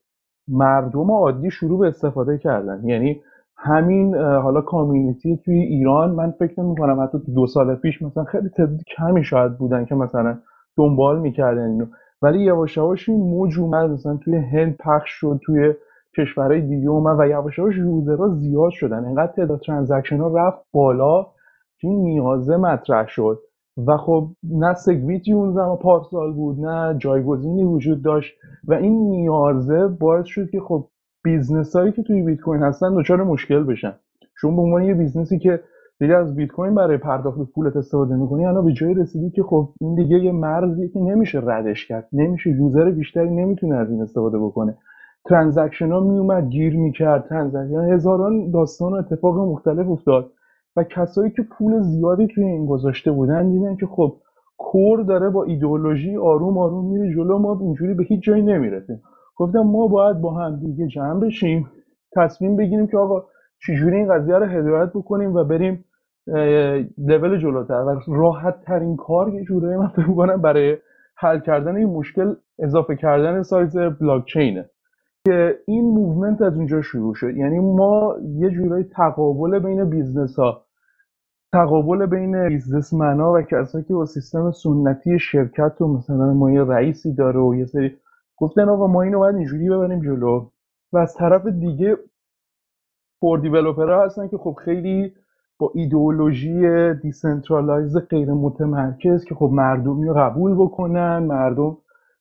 مردم 0.49 1.11
عادی 1.11 1.51
شروع 1.51 1.79
به 1.79 1.89
استفاده 1.89 2.39
کردن. 2.39 2.83
یعنی 2.85 3.23
همین 3.59 4.15
حالا 4.17 4.61
کامیونیتی 4.61 5.37
توی 5.37 5.59
ایران 5.59 6.11
من 6.11 6.31
فکر 6.31 6.61
نمی 6.61 6.77
کنم 6.77 7.01
حتی 7.01 7.19
دو 7.35 7.47
سال 7.47 7.75
پیش 7.75 8.03
مثلا 8.03 8.25
خیلی 8.25 8.49
تعداد 8.49 8.81
کمی 8.97 9.25
شاید 9.25 9.59
بودن 9.59 9.85
که 9.85 9.95
مثلا 9.95 10.39
دنبال 10.77 11.21
می‌کردن 11.21 11.71
اینو. 11.71 11.87
ولی 12.23 12.39
یواش 12.39 12.77
یواش 12.77 13.09
این 13.09 13.21
موج 13.21 13.59
اومد 13.59 13.91
مثلا 13.91 14.17
توی 14.17 14.37
هند 14.37 14.77
پخش 14.77 15.11
شد 15.11 15.41
توی 15.43 15.75
کشورهای 16.19 16.61
دیگه 16.61 16.89
اومد 16.89 17.21
و 17.21 17.29
یواش 17.29 17.59
یواش 17.59 17.77
user 17.77 18.18
ها 18.18 18.29
زیاد 18.29 18.71
شدن. 18.71 19.05
انقدر 19.05 19.33
تعداد 19.33 19.61
transaction 19.61 20.19
ها 20.19 20.29
رفت 20.29 20.59
بالا 20.73 21.23
که 21.81 21.89
این 21.89 22.03
نیازه 22.03 22.57
مطرح 22.57 23.09
شد. 23.09 23.39
و 23.87 23.97
خب 23.97 24.29
نه 24.43 24.75
اون 25.27 25.53
زمان 25.53 25.77
پارسال 25.77 26.33
بود 26.33 26.61
نه 26.61 26.99
جایگزینی 26.99 27.65
وجود 27.65 28.03
داشت 28.03 28.35
و 28.65 28.75
این 28.75 29.11
نیازه 29.11 29.87
باعث 29.87 30.27
شد 30.27 30.51
که 30.51 30.61
خب 30.61 30.89
business 31.25 31.77
هایی 31.77 31.93
که 31.93 32.03
توی 32.03 32.23
بیت 32.23 32.41
کوین 32.41 32.63
هستن 32.63 32.95
دچار 32.95 33.23
مشکل 33.23 33.65
بشن. 33.65 33.93
چون 34.41 34.57
به 34.57 34.63
عنوان 34.63 34.83
یه 34.83 34.95
business 34.95 35.34
ی 35.34 35.39
که 35.39 35.61
دیگه 36.01 36.15
از 36.15 36.37
بیت 36.37 36.51
کوین 36.51 36.75
برای 36.75 36.97
پرداخت 36.97 37.39
پولت 37.55 37.77
استفاده 37.77 38.17
می‌کنی 38.17 38.47
الان 38.47 38.65
به 38.65 38.73
جایی 38.73 38.95
رسیدی 38.95 39.31
که 39.31 39.43
خب 39.43 39.69
این 39.81 39.95
دیگه 39.95 40.19
یه 40.19 40.33
مرزیه 40.33 40.89
که 40.89 41.01
نمیشه 41.01 41.41
ردش 41.45 41.87
کرد. 41.87 42.09
نمیشه 42.13 42.51
user 42.51 42.91
بیشتری 42.91 43.31
نمی‌تونه 43.31 43.77
از 43.77 43.91
این 43.91 44.03
استفاده 44.03 44.39
بکنه. 44.39 44.77
transaction 45.25 45.93
ها 45.93 46.01
میومد 46.01 46.49
گیر 46.49 46.77
می‌کرد. 46.77 47.29
transaction 47.29 47.93
هزاران 47.93 48.51
داستان 48.51 48.93
و 48.93 48.97
اتفاق 48.97 49.39
مختلف 49.39 49.89
افتاد 49.89 50.33
و 50.77 50.85
کسایی 50.85 51.31
که 51.31 51.43
پول 51.43 51.81
زیادی 51.81 52.27
توی 52.27 52.45
این 52.45 52.67
گذاشته 52.67 53.13
بودن 53.13 53.51
دیدن 53.51 53.77
که 53.77 53.87
خب 53.87 54.17
Core 54.59 55.03
داره 55.03 55.31
با 55.31 55.45
ایدئولوژی 55.45 56.17
آروم 56.17 56.59
آروم 56.59 56.93
میره 56.93 57.15
جلو 57.15 57.39
ما 57.39 57.59
اینجوری 57.61 57.95
به 57.95 58.05
هیچ 58.05 58.23
جایی 58.23 58.43
نمی‌رسیم. 58.43 59.03
گفتم 59.39 59.59
ما 59.61 59.87
باید 59.87 60.21
با 60.21 60.35
هم 60.35 60.57
دیگه 60.57 60.87
جمع 60.87 61.21
بشیم 61.21 61.71
تصمیم 62.17 62.57
بگیریم 62.57 62.87
که 62.87 62.99
آقا 62.99 63.25
چجوری 63.67 63.97
این 63.97 64.15
قضیه 64.15 64.35
رو 64.35 64.47
هدایت 64.47 64.89
بکنیم 64.89 65.35
و 65.35 65.45
بریم 65.45 65.85
لول 66.99 67.39
جلوتر. 67.39 67.75
و 67.75 68.01
راحت 68.07 68.63
ترین 68.63 68.97
کار 68.97 69.35
یه 69.35 69.45
جورایی 69.45 69.77
من 69.77 69.89
فکر 69.89 70.37
برای 70.37 70.77
حل 71.17 71.41
کردن 71.41 71.77
این 71.77 71.89
مشکل 71.89 72.35
اضافه 72.59 72.97
کردن 72.97 73.43
سایز 73.43 73.77
بلاک 73.77 74.25
چینه 74.27 74.71
که 75.27 75.59
این 75.67 75.85
movement 75.85 76.43
از 76.43 76.57
اونجا 76.57 76.83
شروع 76.83 77.15
شد. 77.15 77.37
یعنی 77.37 77.59
ما 77.59 78.17
یه 78.23 78.51
جورایی 78.51 78.85
تقابل 78.85 79.59
بین 79.59 79.91
business 79.91 80.39
ها 80.39 80.65
تقابل 81.53 82.07
بین 82.07 82.49
businessman 82.49 83.21
ها 83.21 83.33
و 83.33 83.43
کسایی 83.43 83.85
که 83.85 83.95
با 83.95 84.07
سیستم 84.07 84.51
سنتی 84.51 85.19
شرکت 85.19 85.81
و 85.81 85.89
مثلا 85.89 86.35
ما 86.35 86.51
یه 86.51 86.65
رئیسی 86.65 87.15
داره 87.15 87.41
و 87.41 87.55
یه 87.55 87.67
سری 87.67 87.97
گفتن 88.41 88.69
آقا 88.69 88.87
ما 88.87 89.03
اینو 89.03 89.19
باید 89.19 89.37
اینجوری 89.37 89.69
ببریم 89.69 90.01
جلو. 90.01 90.47
و 90.93 90.99
از 90.99 91.15
طرف 91.15 91.47
دیگه 91.47 91.97
Core 93.21 93.39
developer 93.39 93.98
ها 93.98 94.05
هستن 94.05 94.29
که 94.29 94.39
خب 94.39 94.57
خیلی 94.65 95.13
با 95.59 95.71
ایدئولوژی 95.75 96.95
decentralize 96.95 97.97
غیر 97.97 98.33
متمرکز 98.33 99.25
که 99.25 99.35
خب 99.35 99.51
مردمی 99.53 100.09
رو 100.09 100.15
قبول 100.15 100.55
بکنن 100.55 101.19
مردم 101.19 101.77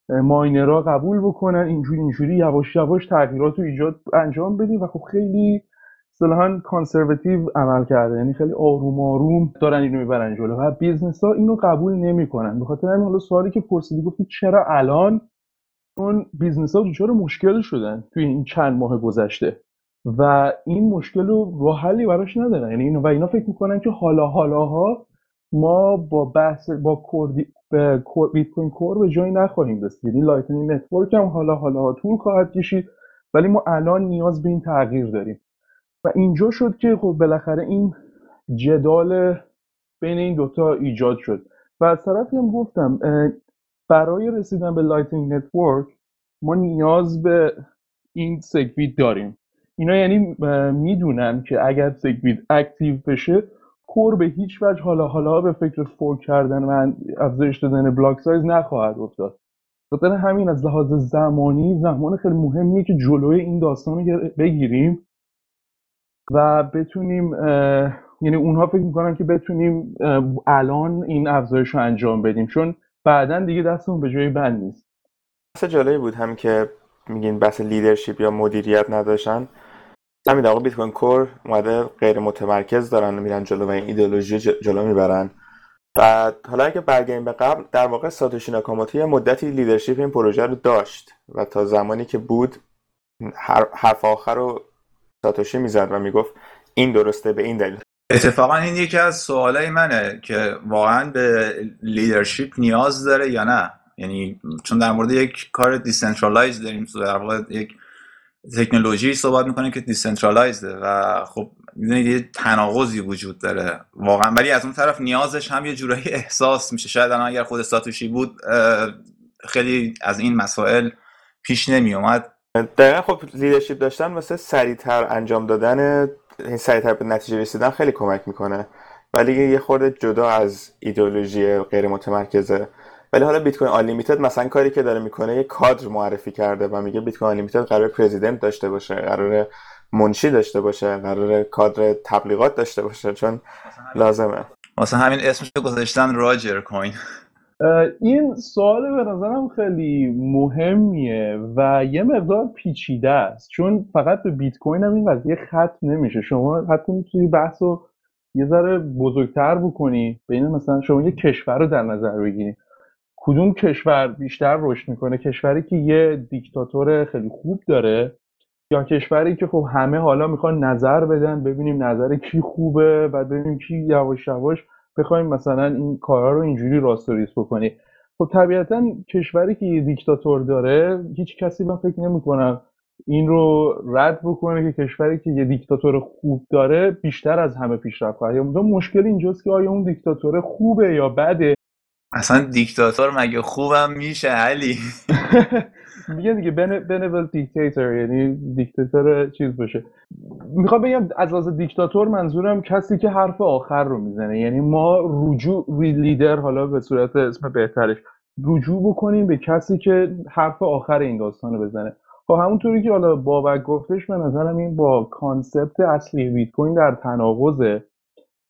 miner 0.08 0.70
ها 0.70 0.82
قبول 0.82 1.20
بکنن 1.20 1.58
اینجوری 1.58 2.00
اینجوری 2.00 2.36
یواش 2.36 2.76
یواش 2.76 3.06
تغییرات 3.06 3.58
رو 3.58 3.64
ایجاد 3.64 4.00
انجام 4.12 4.56
بدیم 4.56 4.82
و 4.82 4.86
خب 4.86 5.00
خیلی 5.10 5.62
اصطلاحا 6.12 6.60
conservative 6.64 7.48
عمل 7.54 7.84
کرده. 7.84 8.16
یعنی 8.16 8.32
خیلی 8.32 8.52
آروم 8.52 9.00
آروم 9.00 9.52
دارن 9.60 9.82
اینو 9.82 9.98
می‌برن 9.98 10.36
جلو. 10.36 10.56
و 10.56 10.70
business 10.70 11.24
ها 11.24 11.32
اینو 11.32 11.56
قبول 11.62 11.92
نمی‌کنن. 11.92 12.60
به 12.60 12.88
همین 12.88 13.04
حالا 13.04 13.18
سوالی 13.18 13.50
که 13.50 13.60
پرسیدی 13.60 14.02
گفتی 14.02 14.24
چرا 14.40 14.64
الان 14.68 15.20
اون 15.98 16.26
business 16.32 16.76
ها 16.76 16.82
دچار 16.90 17.10
مشکل 17.10 17.60
شدن 17.60 18.04
توی 18.12 18.24
این 18.24 18.44
چند 18.44 18.78
ماه 18.78 19.00
گذشته. 19.00 19.60
و 20.18 20.52
این 20.66 20.90
مشکل 20.90 21.26
رو 21.26 21.58
راه 21.60 21.80
حلی 21.80 22.06
براش 22.06 22.36
ندارن. 22.36 22.70
یعنی 22.70 22.96
و 22.96 23.06
اینا 23.06 23.26
فکر 23.26 23.44
می‌کنن 23.48 23.80
که 23.80 23.90
حالا 23.90 24.26
حالاها 24.26 25.06
ما 25.52 25.96
با 25.96 26.24
بحث 26.24 26.70
با 26.70 27.02
بیت 28.32 28.50
کوین 28.50 28.70
Core 28.70 28.98
به 28.98 29.08
جایی 29.08 29.32
نخواهیم 29.32 29.84
رسید. 29.84 30.14
یعنی 30.14 30.26
Lightning 30.26 30.72
Network 30.72 31.14
هم 31.14 31.26
حالا 31.26 31.54
حالا 31.54 31.92
طول 31.92 32.16
خواهد 32.16 32.52
کشید 32.52 32.88
ولی 33.34 33.48
ما 33.48 33.64
الان 33.66 34.02
نیاز 34.02 34.42
به 34.42 34.48
این 34.48 34.60
تغییر 34.60 35.06
داریم. 35.06 35.40
و 36.04 36.12
اینجا 36.14 36.50
شد 36.50 36.76
که 36.76 36.96
خب 36.96 37.16
بالاخره 37.20 37.62
این 37.62 37.94
جدال 38.54 39.36
بین 40.00 40.18
این 40.18 40.36
دوتا 40.36 40.72
ایجاد 40.72 41.18
شد. 41.18 41.42
و 41.80 41.84
از 41.84 42.04
طرفی 42.04 42.36
هم 42.36 42.50
گفتم 42.50 42.98
برای 43.88 44.30
رسیدن 44.30 44.74
به 44.74 44.82
Lightning 44.82 45.32
Network 45.32 45.86
ما 46.42 46.54
نیاز 46.54 47.22
به 47.22 47.52
این 48.12 48.40
SegWit 48.40 48.98
داریم. 48.98 49.38
اینا 49.78 49.96
یعنی 49.96 50.36
می‌دونن 50.72 51.42
که 51.42 51.66
اگر 51.66 51.90
SegWit 51.90 52.46
active 52.50 52.96
بشه 53.06 53.42
Core 53.86 54.16
به 54.16 54.24
هیچ 54.24 54.62
وجه 54.62 54.82
حالا 54.82 55.08
حالا 55.08 55.40
به 55.40 55.52
فکر 55.52 55.84
fork 55.84 56.20
کردن 56.20 56.64
و 56.64 56.92
افزایش 57.18 57.58
دادن 57.58 57.94
block 57.94 58.20
size 58.20 58.44
نخواهد 58.44 58.98
افتاد. 58.98 59.38
خاطر 59.90 60.12
همین 60.12 60.48
از 60.48 60.66
لحاظ 60.66 60.92
زمانی 60.92 61.78
زمان 61.80 62.16
خیلی 62.16 62.34
مهمیه 62.34 62.84
که 62.84 62.96
جلوی 62.96 63.40
این 63.40 63.58
داستان 63.58 64.08
رو 64.08 64.28
بگیریم 64.38 65.06
و 66.30 66.62
بتونیم 66.62 67.32
یعنی 68.20 68.36
اونها 68.36 68.66
فکر 68.66 68.82
می‌کنن 68.82 69.14
که 69.14 69.24
بتونیم 69.24 69.94
الان 70.46 71.04
این 71.04 71.28
افزایش 71.28 71.68
رو 71.68 71.80
انجام 71.80 72.22
بدیم. 72.22 72.46
چون 72.46 72.74
بعدا 73.08 73.40
دیگه 73.40 73.62
دستمون 73.62 74.00
به 74.00 74.10
جای 74.10 74.28
بند 74.28 74.62
نیست. 74.62 74.86
بحث 75.54 75.64
جالبی 75.64 75.98
بود 75.98 76.14
هم 76.14 76.36
که 76.36 76.72
میگین 77.06 77.38
بحث 77.38 77.60
leadership 77.60 78.20
یا 78.20 78.30
مدیریت 78.30 78.90
نداشتن. 78.90 79.48
همین 80.28 80.46
آقا 80.46 80.60
بیت 80.60 80.74
کوین 80.74 80.90
Core 80.90 81.28
اومده 81.44 81.82
غیر 81.82 82.18
متمرکز 82.18 82.90
دارن 82.90 83.14
میرن 83.14 83.44
جلو 83.44 83.66
و 83.66 83.70
این 83.70 83.84
ایدئولوژی 83.84 84.38
جلو 84.38 84.86
می‌برن. 84.86 85.30
بعد 85.96 86.36
حالا 86.46 86.64
اگه 86.64 86.80
برگردیم 86.80 87.24
به 87.24 87.32
قبل 87.32 87.64
در 87.72 87.86
واقع 87.86 88.08
ساتوشی 88.08 88.52
ناکاموتو 88.52 88.98
یه 88.98 89.04
مدتی 89.04 89.50
leadership 89.50 89.98
این 89.98 90.10
پروژه 90.10 90.46
رو 90.46 90.54
داشت 90.54 91.14
و 91.28 91.44
تا 91.44 91.64
زمانی 91.64 92.04
که 92.04 92.18
بود 92.18 92.56
حرف 93.72 94.04
آخر 94.04 94.34
رو 94.34 94.62
ساتوشی 95.22 95.58
می‌زد 95.58 95.92
و 95.92 95.98
می‌گفت 95.98 96.34
این 96.74 96.92
درسته 96.92 97.32
به 97.32 97.42
این 97.42 97.56
دلیل. 97.56 97.80
اتفاقا 98.10 98.56
این 98.56 98.76
یکی 98.76 98.98
از 98.98 99.20
سوالای 99.20 99.70
منه 99.70 100.20
که 100.22 100.56
واقعا 100.66 101.10
به 101.10 101.54
leadership 101.82 102.52
نیاز 102.58 103.04
داره 103.04 103.30
یا 103.30 103.44
نه. 103.44 103.72
یعنی 103.98 104.40
چون 104.64 104.78
در 104.78 104.92
مورد 104.92 105.12
یک 105.12 105.50
کار 105.52 105.76
decentralize 105.76 106.62
داریم 106.62 106.86
در 106.94 107.16
واقع 107.16 107.40
یک 107.50 107.74
تکنولوژی 108.56 109.14
صحبت 109.14 109.46
می‌کنه 109.46 109.70
که 109.70 109.80
decentralized 109.80 110.69
ه 110.69 110.76
و 110.76 111.24
خب 111.24 111.50
می‌دونید 111.76 112.06
یه 112.06 112.28
تناقضی 112.34 113.00
وجود 113.00 113.38
داره. 113.38 113.80
واقعا 113.94 114.30
ولی 114.30 114.50
از 114.50 114.64
اون 114.64 114.74
طرف 114.74 115.00
نیازش 115.00 115.50
هم 115.50 115.66
یه 115.66 115.74
جورایی 115.74 116.04
احساس 116.06 116.72
میشه. 116.72 116.88
شاید 116.88 117.12
الان 117.12 117.26
اگر 117.26 117.44
خود 117.44 117.62
ساتوشی 117.62 118.08
بود 118.08 118.36
خیلی 119.48 119.94
از 120.00 120.18
این 120.18 120.36
مسائل 120.36 120.90
پیش 121.42 121.68
نمی 121.68 121.94
اومد 121.94 122.32
دقیقا 122.78 123.02
خب 123.02 123.22
leadership 123.34 123.78
داشتن 123.78 124.10
مثل 124.10 124.36
سریعتر 124.36 125.06
انجام 125.10 125.46
دادن 125.46 126.08
سریعتر 126.58 126.94
به 126.94 127.04
نتیجه 127.04 127.38
رسیدن 127.38 127.70
خیلی 127.70 127.92
کمک 127.92 128.22
می‌کنه. 128.26 128.66
ولی 129.14 129.50
یه 129.50 129.58
خورده 129.58 129.90
جدا 129.90 130.30
از 130.30 130.70
ایدئولوژی 130.80 131.58
غیر 131.58 131.88
متمرکزه. 131.88 132.68
ولی 133.12 133.24
حالا 133.24 133.40
بیت 133.40 133.56
کوین 133.56 133.70
Unlimited 133.70 134.20
مثلا 134.20 134.48
کاری 134.48 134.70
که 134.70 134.82
داره 134.82 135.00
می‌کنه 135.00 135.36
یه 135.36 135.44
کادر 135.44 135.88
معرفی 135.88 136.30
کرده 136.30 136.68
و 136.68 136.80
میگه 136.80 137.00
بیت 137.00 137.18
کوین 137.18 137.30
Unlimited 137.30 137.62
قرار 137.62 137.88
president 137.88 138.40
داشته 138.40 138.68
باشه 138.68 138.94
قرار 138.94 139.46
منشی 139.92 140.30
داشته 140.30 140.60
باشه 140.60 140.96
قرار 140.96 141.42
کادر 141.42 141.94
تبلیغات 142.04 142.54
داشته 142.54 142.82
باشه 142.82 143.12
چون 143.12 143.40
لازمه. 143.94 144.44
مثلا 144.78 144.98
همین 144.98 145.20
اسمش 145.20 145.52
گذاشتن 145.64 146.14
راجر 146.14 146.60
کوین. 146.60 146.92
این 148.00 148.34
سوال 148.34 149.04
به 149.04 149.10
نظرم 149.10 149.48
خیلی 149.48 150.06
مهمیه 150.16 151.40
و 151.56 151.84
یه 151.84 152.02
مقدار 152.02 152.48
پیچیده 152.54 153.10
است. 153.10 153.50
چون 153.50 153.84
فقط 153.92 154.22
به 154.22 154.30
بیت 154.30 154.58
کوین 154.58 154.84
هم 154.84 154.94
این 154.94 155.12
قضیه 155.12 155.36
ختم 155.36 155.78
نمیشه. 155.82 156.20
شما 156.20 156.60
حتی 156.60 156.92
می‌تونی 156.92 157.26
بحث 157.26 157.62
رو 157.62 157.82
یه 158.34 158.46
ذره 158.46 158.78
بزرگتر 158.78 159.54
بکنی 159.54 160.20
بین 160.28 160.46
مثلا 160.46 160.80
شما 160.80 161.02
یه 161.02 161.12
کشور 161.12 161.58
رو 161.58 161.66
در 161.66 161.82
نظر 161.82 162.20
بگیرید 162.20 162.56
کدوم 163.16 163.54
کشور 163.54 164.08
بیشتر 164.08 164.56
رشد 164.60 164.90
می‌کنه؟ 164.90 165.18
کشوری 165.18 165.62
که 165.62 165.76
یه 165.76 166.26
دیکتاتور 166.30 167.04
خیلی 167.04 167.28
خوب 167.28 167.60
داره 167.66 168.12
یا 168.70 168.84
کشوری 168.84 169.36
که 169.36 169.46
خب 169.46 169.66
همه 169.72 169.98
حالا 169.98 170.26
می‌خوان 170.26 170.64
نظر 170.64 171.04
بدن 171.04 171.42
ببینیم 171.42 171.82
نظر 171.82 172.16
کی 172.16 172.40
خوبه 172.40 173.08
بعد 173.08 173.28
ببینیم 173.28 173.58
کی 173.58 173.76
یواش 173.76 174.28
یواش 174.28 174.64
بخوایم 174.98 175.26
مثلا 175.26 175.64
این 175.66 175.98
کارا 175.98 176.32
رو 176.32 176.40
اینجوری 176.40 176.80
راستوریس 176.80 177.28
بکنی 177.36 177.72
خب 178.18 178.30
طبیعتا 178.32 178.82
کشوری 179.14 179.54
که 179.54 179.66
یه 179.66 179.80
دیکتاتور 179.80 180.42
داره 180.42 181.04
هیچ 181.16 181.36
کسی 181.36 181.64
من 181.64 181.76
فکر 181.76 182.00
نمی‌کنم 182.00 182.60
این 183.06 183.28
رو 183.28 183.74
رد 183.86 184.20
بکنه 184.24 184.72
که 184.72 184.84
کشوری 184.84 185.18
که 185.18 185.30
یه 185.30 185.44
دیکتاتور 185.44 186.00
خوب 186.00 186.46
داره 186.50 186.90
بیشتر 186.90 187.38
از 187.40 187.56
همه 187.56 187.76
پیشرفت 187.76 188.18
خواهد. 188.18 188.36
مشکل 188.36 189.06
اینجاست 189.06 189.44
که 189.44 189.50
آیا 189.50 189.70
اون 189.70 189.82
دیکتاتور 189.82 190.40
خوبه 190.40 190.94
یا 190.94 191.08
بده؟ 191.08 191.54
اصلا 192.12 192.44
دیکتاتور 192.44 193.10
مگه 193.10 193.42
خوبم 193.42 193.92
میشه 193.96 194.28
علی؟ 194.28 194.78
میگه 196.08 196.34
دیگه 196.34 196.50
بنول 196.80 197.26
دیکتاتور 197.26 197.96
یعنی 197.96 198.54
دیکتاتور 198.54 199.30
چیز 199.30 199.56
باشه. 199.56 199.84
می‌خوام 200.56 200.82
بگم 200.82 201.08
از 201.16 201.28
لحاظ 201.32 201.48
دیکتاتور 201.48 202.08
منظورم 202.08 202.62
کسی 202.62 202.98
که 202.98 203.08
حرف 203.08 203.40
آخر 203.40 203.84
رو 203.84 203.98
می‌زنه. 203.98 204.40
یعنی 204.40 204.60
ما 204.60 204.98
رجوع 205.04 205.66
ری 205.78 205.92
لیدر 205.92 206.36
حالا 206.36 206.66
به 206.66 206.80
صورت 206.80 207.16
اسم 207.16 207.48
بهترش 207.48 207.96
رجوع 208.44 208.90
بکنیم 208.90 209.26
به 209.26 209.36
کسی 209.36 209.78
که 209.78 210.16
حرف 210.30 210.62
آخر 210.62 210.98
این 210.98 211.18
داستان 211.18 211.54
رو 211.54 211.60
بزنه. 211.64 211.92
خب 212.26 212.34
همونطوری 212.42 212.82
که 212.82 212.90
حالا 212.90 213.16
بابک 213.16 213.62
گفتش 213.62 214.06
به 214.06 214.16
نظرم 214.16 214.56
این 214.56 214.76
با 214.76 215.04
concept 215.04 215.80
اصلی 215.80 216.30
بیت 216.30 216.50
کوین 216.50 216.74
در 216.74 216.94
تناقضه. 216.94 217.82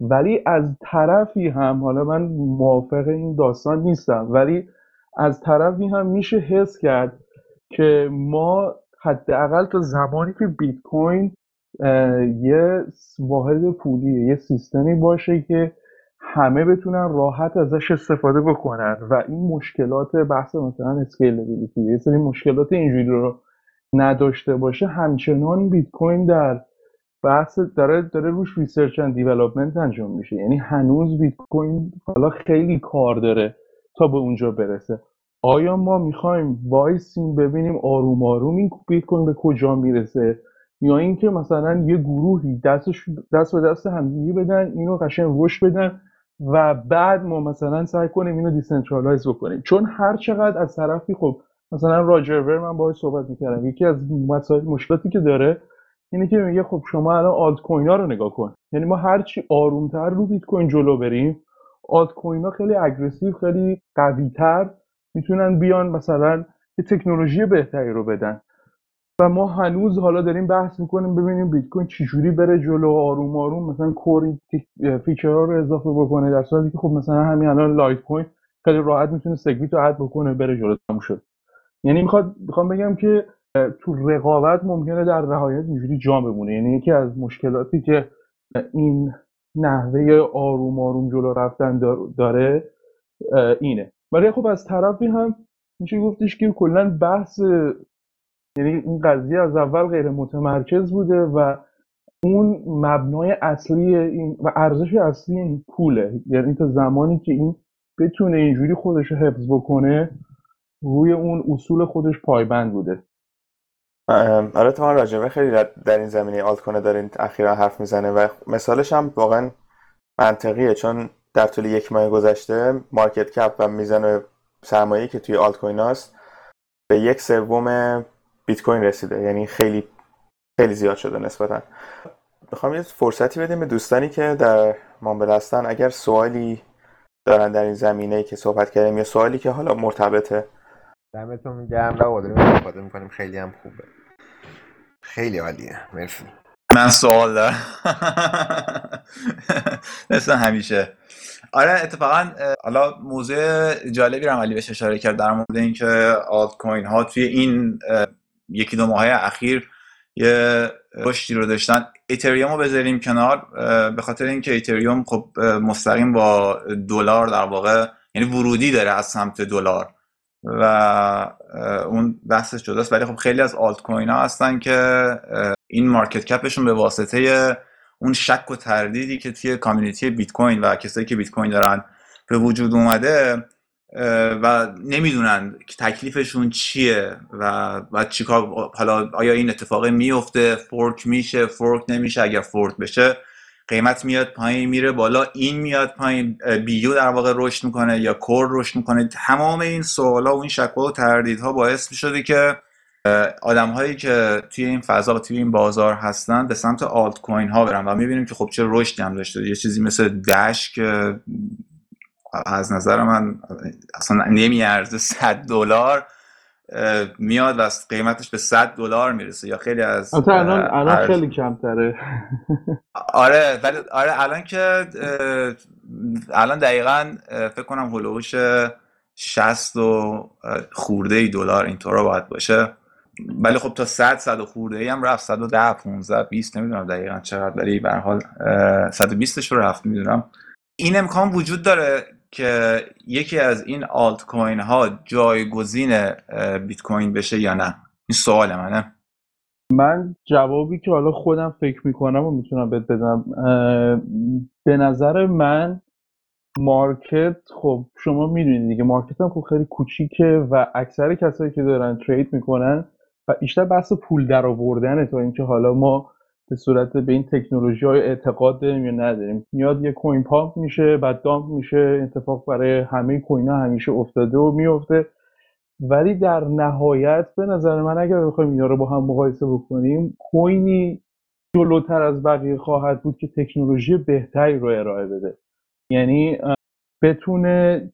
ولی 0.01 0.41
از 0.47 0.77
طرفی 0.81 1.49
هم 1.49 1.85
حالا 1.85 2.05
من 2.05 2.23
موافق 2.33 3.09
این 3.09 3.35
داستان 3.35 3.83
نیستم 3.83 4.27
ولی 4.31 4.69
از 5.17 5.41
طرفی 5.41 5.87
هم 5.87 6.07
میشه 6.07 6.39
حس 6.39 6.79
کرد 6.79 7.13
که 7.71 8.09
ما 8.13 8.75
حداقل 9.03 9.67
تا 9.67 9.81
زمانی 9.81 10.33
که 10.39 10.47
بیت 10.47 10.81
کوین 10.83 11.33
یه 12.43 12.85
واحد 13.19 13.71
پولی 13.71 14.27
یه 14.27 14.37
سیستمی 14.37 14.95
باشه 14.95 15.41
که 15.41 15.73
همه 16.21 16.65
بتونن 16.65 17.09
راحت 17.13 17.57
ازش 17.57 17.91
استفاده 17.91 18.41
بکنن 18.41 18.97
و 19.11 19.23
این 19.29 19.49
مشکلات 19.49 20.17
بحث 20.17 20.55
مثلا 20.55 21.01
scalability 21.01 21.81
یه 21.81 21.99
سری 21.99 22.17
مشکلات 22.17 22.73
اینجوری 22.73 23.07
رو 23.07 23.41
نداشته 23.93 24.57
باشه 24.57 24.87
همچنان 24.87 25.69
بیت 25.69 25.91
کوین 25.91 26.27
در 26.27 26.61
بحث 27.23 27.59
داره 27.77 28.03
داره 28.03 28.31
روش 28.31 28.59
research 28.59 28.99
and 28.99 29.15
development 29.15 29.77
انجام 29.77 30.11
میشه. 30.11 30.37
یعنی 30.37 30.57
هنوز 30.57 31.21
بیت 31.21 31.35
کوین 31.37 31.93
حالا 32.05 32.31
خیلی 32.31 32.79
کار 32.79 33.17
داره 33.17 33.57
تا 33.97 34.09
به 34.09 34.17
اونجا 34.17 34.51
برسه. 34.51 35.01
آیا 35.43 35.77
ما 35.77 35.99
می‌خوایم 35.99 36.59
وایسیم 36.69 37.35
ببینیم 37.35 37.77
آروم 37.83 38.23
آروم 38.23 38.57
این 38.57 38.71
بیت 38.89 39.05
کوین 39.05 39.27
به 39.27 39.35
کجا 39.35 39.75
می‌رسه؟ 39.75 40.39
یا 40.81 40.99
اینکه 40.99 41.31
مثلا 41.31 41.85
یه 41.87 41.97
گروهی 41.97 42.61
دستش 42.65 43.05
دست 43.33 43.55
به 43.55 43.61
دست 43.61 43.87
همدیگه 43.87 44.33
بدن 44.33 44.73
اینو 44.77 44.97
قشنگ 44.97 45.27
روش 45.27 45.65
بدن 45.65 46.01
و 46.53 46.75
بعد 46.75 47.25
ما 47.25 47.41
مثلا 47.41 47.85
سعی 47.87 48.09
کنیم 48.09 48.37
اینو 48.37 48.51
decentralize 48.51 49.29
بکنیم. 49.29 49.61
چون 49.61 49.85
هر 49.87 50.17
چقدر 50.17 50.59
از 50.59 50.77
طرفی 50.77 51.15
خب 51.15 51.41
مثلا 51.73 52.01
راجر 52.01 52.41
ور 52.41 52.59
من 52.59 52.77
باهاش 52.77 52.97
صحبت 52.97 53.31
می‌کردم. 53.31 53.67
یکی 53.67 53.85
از 53.85 53.97
مسائل 54.29 54.65
مشکلاتی 54.65 55.11
که 55.11 55.21
داره 55.21 55.63
اینه 56.13 56.27
که 56.27 56.37
میگه 56.37 56.63
خب 56.63 56.83
شما 56.91 57.19
الان 57.19 57.35
آلت 57.35 57.61
کوین 57.61 57.89
ها 57.89 57.97
رو 57.97 58.07
نگاه 58.07 58.35
کن. 58.35 58.55
یعنی 58.73 58.87
ما 58.87 58.97
هرچی 58.97 59.45
آرومتر 59.51 60.11
رو 60.11 60.27
بیت 60.27 60.45
کوین 60.45 60.69
جلو 60.69 60.99
بریم 60.99 61.41
آلت 61.89 62.09
کوین 62.09 62.45
ها 62.45 62.51
خیلی 62.51 62.75
aggressive 62.75 63.33
خیلی 63.33 63.81
قوی 63.95 64.31
تر 64.31 64.71
می‌تونن 65.19 65.59
بیان 65.59 65.87
مثلا 65.89 66.45
یه 66.79 66.85
تکنولوژی 66.85 67.47
بهتری 67.47 67.93
رو 67.93 68.05
بدن. 68.05 68.41
و 69.21 69.29
ما 69.29 69.47
هنوز 69.47 69.99
حالا 69.99 70.23
داریم 70.23 70.47
بحث 70.47 70.81
می‌کنیم 70.81 71.15
ببینیم 71.15 71.51
بیت 71.51 71.69
کوین 71.69 71.87
چجوری 71.87 72.31
بره 72.31 72.59
جلو 72.59 72.91
آروم 72.91 73.37
آروم 73.37 73.71
مثلا 73.71 73.93
core 73.93 74.39
ی 75.05 75.09
feature 75.09 75.40
ها 75.40 75.45
رو 75.45 75.63
اضافه 75.63 75.91
بکنه 75.91 76.31
در 76.31 76.43
صورتی 76.43 76.71
که 76.71 76.79
خب 76.79 76.89
مثلا 76.89 77.25
همین 77.25 77.49
الان 77.49 77.75
لایت 77.75 78.01
کوین 78.01 78.27
خیلی 78.65 78.79
راحت 78.79 79.09
می‌تونه 79.11 79.37
SegWit 79.37 79.75
رو 79.75 79.81
add 79.81 79.97
بکنه 79.97 80.35
بره 80.35 80.57
جلو 80.57 80.77
تموم 80.89 81.01
شد. 81.01 81.23
یعنی 81.85 82.03
می‌خواد 82.03 82.35
می‌خوام 82.47 82.69
بگم 82.69 82.95
که 82.95 83.25
تو 83.81 84.09
رقابت 84.09 84.65
ممکنه 84.65 85.05
در 85.05 85.21
نهایت 85.21 85.65
اینجوری 85.65 85.99
جا 85.99 86.21
بمونه. 86.21 86.55
یعنی 86.55 86.77
یکی 86.77 86.93
از 86.93 87.19
مشکلاتی 87.19 87.81
که 87.81 88.09
این 88.73 89.15
نحوه 89.57 90.19
آروم 90.35 90.81
آروم 90.81 91.11
جلو 91.11 91.33
رفتن 91.33 91.79
داره 92.19 92.65
اینه. 93.61 93.93
ولی 94.13 94.31
خب 94.31 94.47
از 94.47 94.65
طرفی 94.65 95.07
هم 95.07 95.37
میشه 95.81 96.01
گفتش 96.01 96.37
که 96.37 96.53
کلا 96.53 96.99
بحث 97.01 97.39
یعنی 98.59 98.71
این 98.71 99.01
قضیه 99.05 99.41
از 99.41 99.57
اول 99.57 99.87
غیر 99.89 100.11
متمرکز 100.11 100.91
بوده 100.91 101.21
و 101.21 101.57
اون 102.23 102.63
مبنای 102.67 103.37
اصلی 103.43 103.97
این 103.97 104.37
و 104.41 104.53
ارزش 104.57 104.95
اصلی 104.95 105.39
این 105.39 105.65
پوله. 105.69 106.21
یعنی 106.27 106.55
تا 106.55 106.69
زمانی 106.69 107.19
که 107.19 107.33
این 107.33 107.57
بتونه 108.01 108.37
اینجوری 108.37 108.75
خودش 108.75 109.07
رو 109.11 109.17
حفظ 109.17 109.47
بکنه 109.51 110.11
روی 110.83 111.13
اون 111.13 111.45
اصول 111.49 111.85
خودش 111.85 112.15
پایبند 112.25 112.73
بوده. 112.73 113.03
آره 114.55 114.73
تو 114.73 114.83
راجبه 114.83 115.29
خیلی 115.29 115.51
در 115.85 115.99
این 115.99 116.09
زمینه 116.09 116.43
آلت 116.43 116.61
کنه 116.61 116.81
دارین 116.81 117.11
اخیرا 117.19 117.55
حرف 117.55 117.81
می‌زنه 117.81 118.11
و 118.11 118.29
مثالش 118.47 118.93
هم 118.93 119.13
واقعا 119.17 119.51
منطقیه 120.19 120.75
چون 120.75 121.11
در 121.39 121.47
طول 121.47 121.65
یک 121.65 121.93
ماه 121.93 122.11
گذشته 122.11 122.81
مارکت 122.93 123.31
کپ 123.31 123.55
و 123.59 123.69
میزان 123.69 124.25
سرمایه 124.65 125.09
که 125.09 125.19
توی 125.19 125.37
آلت 125.37 125.57
کوین 125.57 125.81
هست 125.81 126.17
به 126.91 126.99
یک 126.99 127.21
سوم 127.21 128.05
بیت 128.47 128.63
کوین 128.63 128.83
رسیده. 128.83 129.21
یعنی 129.21 129.47
خیلی 129.47 129.89
خیلی 130.61 130.75
زیاد 130.75 130.97
شده 130.97 131.19
نسبتا. 131.19 131.63
می‌خوام 132.53 132.75
یه 132.75 132.83
فرصتی 132.83 133.41
بدیم 133.41 133.61
به 133.61 133.67
دوستانی 133.67 134.09
که 134.09 134.37
در 134.39 134.75
مامبل 135.03 135.31
هستن. 135.31 135.67
اگر 135.67 135.89
سوالی 135.89 136.63
دارن 137.27 137.53
در 137.53 137.63
این 137.63 137.75
زمینه 137.75 138.23
که 138.23 138.37
صحبت 138.37 138.71
کردیم 138.71 138.99
یا 138.99 139.05
سوالی 139.05 139.39
که 139.39 139.51
حالا 139.51 139.75
مرتبطه. 139.75 140.49
دمتون 141.15 141.67
گرم. 141.67 141.99
و 141.99 142.15
استفاده 142.41 142.81
می‌کنیم. 142.81 143.09
خیلی 143.09 143.39
هم 143.39 143.55
خوبه. 143.63 143.85
خیلی 145.03 145.39
عالیه. 145.39 145.79
مرسی. 145.93 146.25
من 146.79 146.91
سوال. 146.91 147.35
دارم 147.35 147.57
مثل 150.11 150.33
همیشه. 150.33 150.93
آره 151.53 151.73
اتفاقا 151.73 152.31
حالا 152.65 152.99
موضوع 153.03 153.75
جالبی 153.91 154.27
رو 154.27 154.33
علی 154.33 154.55
بهش 154.55 154.71
اشاره 154.71 154.99
کرد 154.99 155.17
در 155.17 155.33
مورد 155.33 155.57
اینکه 155.57 155.87
آلت 156.29 156.51
کوین 156.51 156.87
ها 156.87 157.05
توی 157.05 157.23
این 157.23 157.79
یکی 158.49 158.77
دو 158.77 158.87
ماه 158.87 159.07
اخیر 159.07 159.71
یه 160.17 160.71
رشدی 160.97 161.35
رو 161.35 161.47
داشتن. 161.47 161.87
اتریوم 162.11 162.53
رو 162.53 162.59
بذاریم 162.59 163.01
کنار 163.01 163.47
به 163.91 164.03
خاطر 164.03 164.25
اینکه 164.25 164.57
اتریوم 164.57 165.05
خب 165.05 165.41
مستقیم 165.41 166.13
با 166.13 166.61
دلار 166.89 167.27
در 167.27 167.45
واقع 167.45 167.87
یعنی 168.15 168.29
ورودی 168.29 168.71
داره 168.71 168.91
از 168.91 169.07
سمت 169.07 169.41
دلار. 169.41 169.95
و 170.45 170.65
اون 171.87 172.21
بحثش 172.29 172.63
جداست. 172.63 172.93
ولی 172.93 173.05
خب 173.05 173.17
خیلی 173.17 173.41
از 173.41 173.55
آلت 173.55 173.81
کوین 173.81 174.09
ها 174.09 174.23
هستن 174.23 174.59
که 174.59 174.77
این 175.69 175.89
market 175.89 176.25
cap 176.25 176.42
شون 176.42 176.65
به 176.65 176.73
واسطه 176.73 177.57
اون 177.99 178.13
شک 178.13 178.51
و 178.51 178.57
تردیدی 178.57 179.19
که 179.19 179.33
توی 179.33 179.57
community 179.57 180.11
بیت 180.11 180.33
کوین 180.33 180.61
و 180.61 180.77
کسایی 180.77 181.07
که 181.07 181.17
بیت 181.17 181.31
کوین 181.31 181.51
دارن 181.51 181.85
به 182.29 182.39
وجود 182.39 182.75
اومده 182.75 183.45
و 184.43 184.73
نمی‌دونن 184.85 185.59
که 185.67 185.75
تکلیفشون 185.79 186.51
چیه 186.51 187.17
و 187.33 187.75
و 187.93 188.05
چیکار 188.05 188.71
حالا 188.75 189.11
آیا 189.15 189.33
این 189.33 189.51
اتفاق 189.51 189.87
میفته 189.87 190.57
fork 190.57 191.07
میشه؟ 191.07 191.47
fork 191.47 191.85
نمیشه؟ 191.89 192.23
اگر 192.23 192.41
fork 192.41 192.77
بشه 192.77 193.17
قیمت 193.69 194.05
میاد 194.05 194.33
پایین 194.33 194.69
میره 194.69 194.93
بالا 194.93 195.27
این 195.35 195.57
میاد 195.57 195.95
پایین 195.95 196.39
بیو 196.67 196.95
در 196.95 197.09
واقع 197.09 197.33
رشد 197.37 197.65
می‌کنه 197.65 198.01
یا 198.01 198.15
کور 198.15 198.49
رشد 198.51 198.77
می‌کنه. 198.77 199.09
تمام 199.09 199.61
این 199.61 199.83
سوالا 199.83 200.37
و 200.37 200.41
این 200.41 200.49
شکوه 200.49 200.89
و 200.89 200.93
تردیدها 200.93 201.53
باعث 201.53 201.91
می‌شده 201.91 202.23
که 202.23 202.57
آدم 203.43 203.71
هایی 203.71 203.97
که 203.97 204.43
توی 204.51 204.65
این 204.65 204.81
فضا 204.81 205.15
و 205.15 205.19
توی 205.19 205.37
این 205.39 205.51
بازار 205.51 205.95
هستن 205.95 206.47
به 206.47 206.55
سمت 206.55 206.83
آلت 206.83 207.21
کوین 207.21 207.49
ها 207.49 207.65
برن 207.65 207.85
و 207.85 207.95
می‌بینیم 207.95 208.25
که 208.25 208.35
خب 208.35 208.49
چه 208.53 208.65
رشدی 208.67 209.03
هم 209.03 209.15
داشته. 209.15 209.49
یه 209.49 209.55
چیزی 209.55 209.83
مثل 209.83 210.09
دش 210.09 210.73
که 210.73 211.21
از 212.47 212.73
نظر 212.73 213.03
من 213.03 213.41
اصلا 213.95 214.25
نمیارزه 214.31 214.99
100 214.99 215.35
دلار 215.35 216.07
میاد 217.19 217.59
و 217.59 217.69
قیمتش 217.89 218.31
به 218.31 218.39
100 218.39 218.67
دلار 218.67 219.13
می‌رسه 219.13 219.49
یا 219.49 219.57
خیلی 219.57 219.83
از 219.83 220.15
الان 220.15 220.69
الان 220.73 221.07
خیلی 221.07 221.29
کمتره. 221.29 221.95
آره 223.15 223.61
ولی 223.63 223.79
آره 223.93 224.23
الان 224.23 224.45
که 224.45 224.87
الان 226.35 226.59
دقیقا 226.59 227.17
فکر 227.29 227.63
کنم 227.63 227.95
هلوش 227.95 228.35
60 229.15 229.77
و 229.77 230.31
خورده 230.73 231.15
ای 231.15 231.29
دلار 231.29 231.65
اینطورا 231.65 232.05
باید 232.05 232.29
باشه. 232.29 232.73
ولی 233.27 233.59
خب 233.59 233.75
تا 233.75 233.85
100 233.85 234.17
100 234.17 234.41
خورده 234.41 234.79
ای 234.79 234.89
هم 234.89 235.03
رفت. 235.03 235.25
110 235.25 235.73
15 235.73 236.29
20 236.31 236.57
نمی‌دونم 236.57 236.87
دقیقا 236.87 237.21
چقدر 237.21 237.57
ولی 237.57 237.81
به 237.81 237.91
هر 237.91 238.01
حال 238.01 238.21
120 238.91 239.39
رو 239.53 239.59
رفت 239.59 239.87
می‌دونم. 239.87 240.25
این 240.79 240.97
امکان 240.97 241.33
وجود 241.33 241.63
داره 241.63 242.03
که 242.31 242.81
یکی 243.07 243.39
از 243.39 243.67
این 243.67 243.85
آلت 243.85 244.25
کوین 244.27 244.61
ها 244.61 244.89
جایگزین 245.05 246.11
بیت 246.67 246.83
کوین 246.83 247.13
بشه 247.13 247.41
یا 247.41 247.55
نه؟ 247.55 247.75
این 248.09 248.15
سوال 248.15 248.57
منه. 248.57 248.95
من 249.73 250.15
جوابی 250.25 250.79
که 250.79 250.91
حالا 250.91 251.13
خودم 251.13 251.55
فکر 251.61 251.87
می‌کنم 251.87 252.25
و 252.25 252.31
می‌تونم 252.31 252.71
بهت 252.71 252.87
بدم 252.87 253.25
به 254.65 254.77
نظر 254.77 255.27
من 255.27 255.81
market 256.59 257.37
خب 257.63 257.87
شما 258.05 258.27
می‌دونید 258.27 258.69
دیگه 258.69 258.85
market 258.85 259.21
هم 259.21 259.29
خب 259.29 259.45
خیلی 259.49 259.65
کوچیکه 259.65 260.47
و 260.51 260.67
اکثر 260.75 261.15
کسایی 261.15 261.51
که 261.51 261.63
دارن 261.63 261.99
trade 262.07 262.33
می‌کنن 262.33 262.85
و 263.29 263.35
بیشتر 263.41 263.65
بحث 263.65 263.93
پول 263.93 264.27
در 264.27 264.47
آوردنه 264.47 265.07
تا 265.07 265.19
اینکه 265.19 265.43
حالا 265.43 265.75
ما 265.75 266.11
به 266.51 266.57
صورت 266.57 266.97
به 266.97 267.13
این 267.13 267.23
تکنولوژی 267.23 267.87
های 267.87 268.01
اعتقاد 268.01 268.61
داریم 268.61 268.85
یا 268.85 268.91
نداریم. 268.91 269.47
میاد 269.53 269.85
یه 269.85 269.93
coin 269.93 270.23
pump 270.23 270.57
میشه 270.57 270.97
بعد 270.97 271.23
dump 271.23 271.47
میشه 271.47 272.01
اتفاق 272.03 272.45
برای 272.47 272.81
همه 272.81 273.21
coin 273.21 273.49
ها 273.49 273.57
همیشه 273.57 273.93
افتاده 273.93 274.39
و 274.39 274.53
میفته. 274.53 275.07
ولی 275.81 276.15
در 276.15 276.45
نهایت 276.45 277.27
به 277.37 277.47
نظر 277.47 277.83
من 277.83 277.99
اگر 277.99 278.27
بخوایم 278.27 278.51
اینا 278.51 278.67
رو 278.67 278.77
با 278.77 278.87
هم 278.87 279.05
مقایسه 279.05 279.47
بکنیم 279.47 280.17
کوینی 280.19 281.03
جلوتر 281.57 282.03
از 282.03 282.23
بقیه 282.23 282.57
خواهد 282.57 283.03
بود 283.03 283.19
که 283.19 283.29
تکنولوژی 283.37 283.97
بهتری 283.97 284.59
رو 284.59 284.67
ارائه 284.67 285.07
بده. 285.07 285.39
یعنی 285.91 286.39
بتونه 287.03 287.91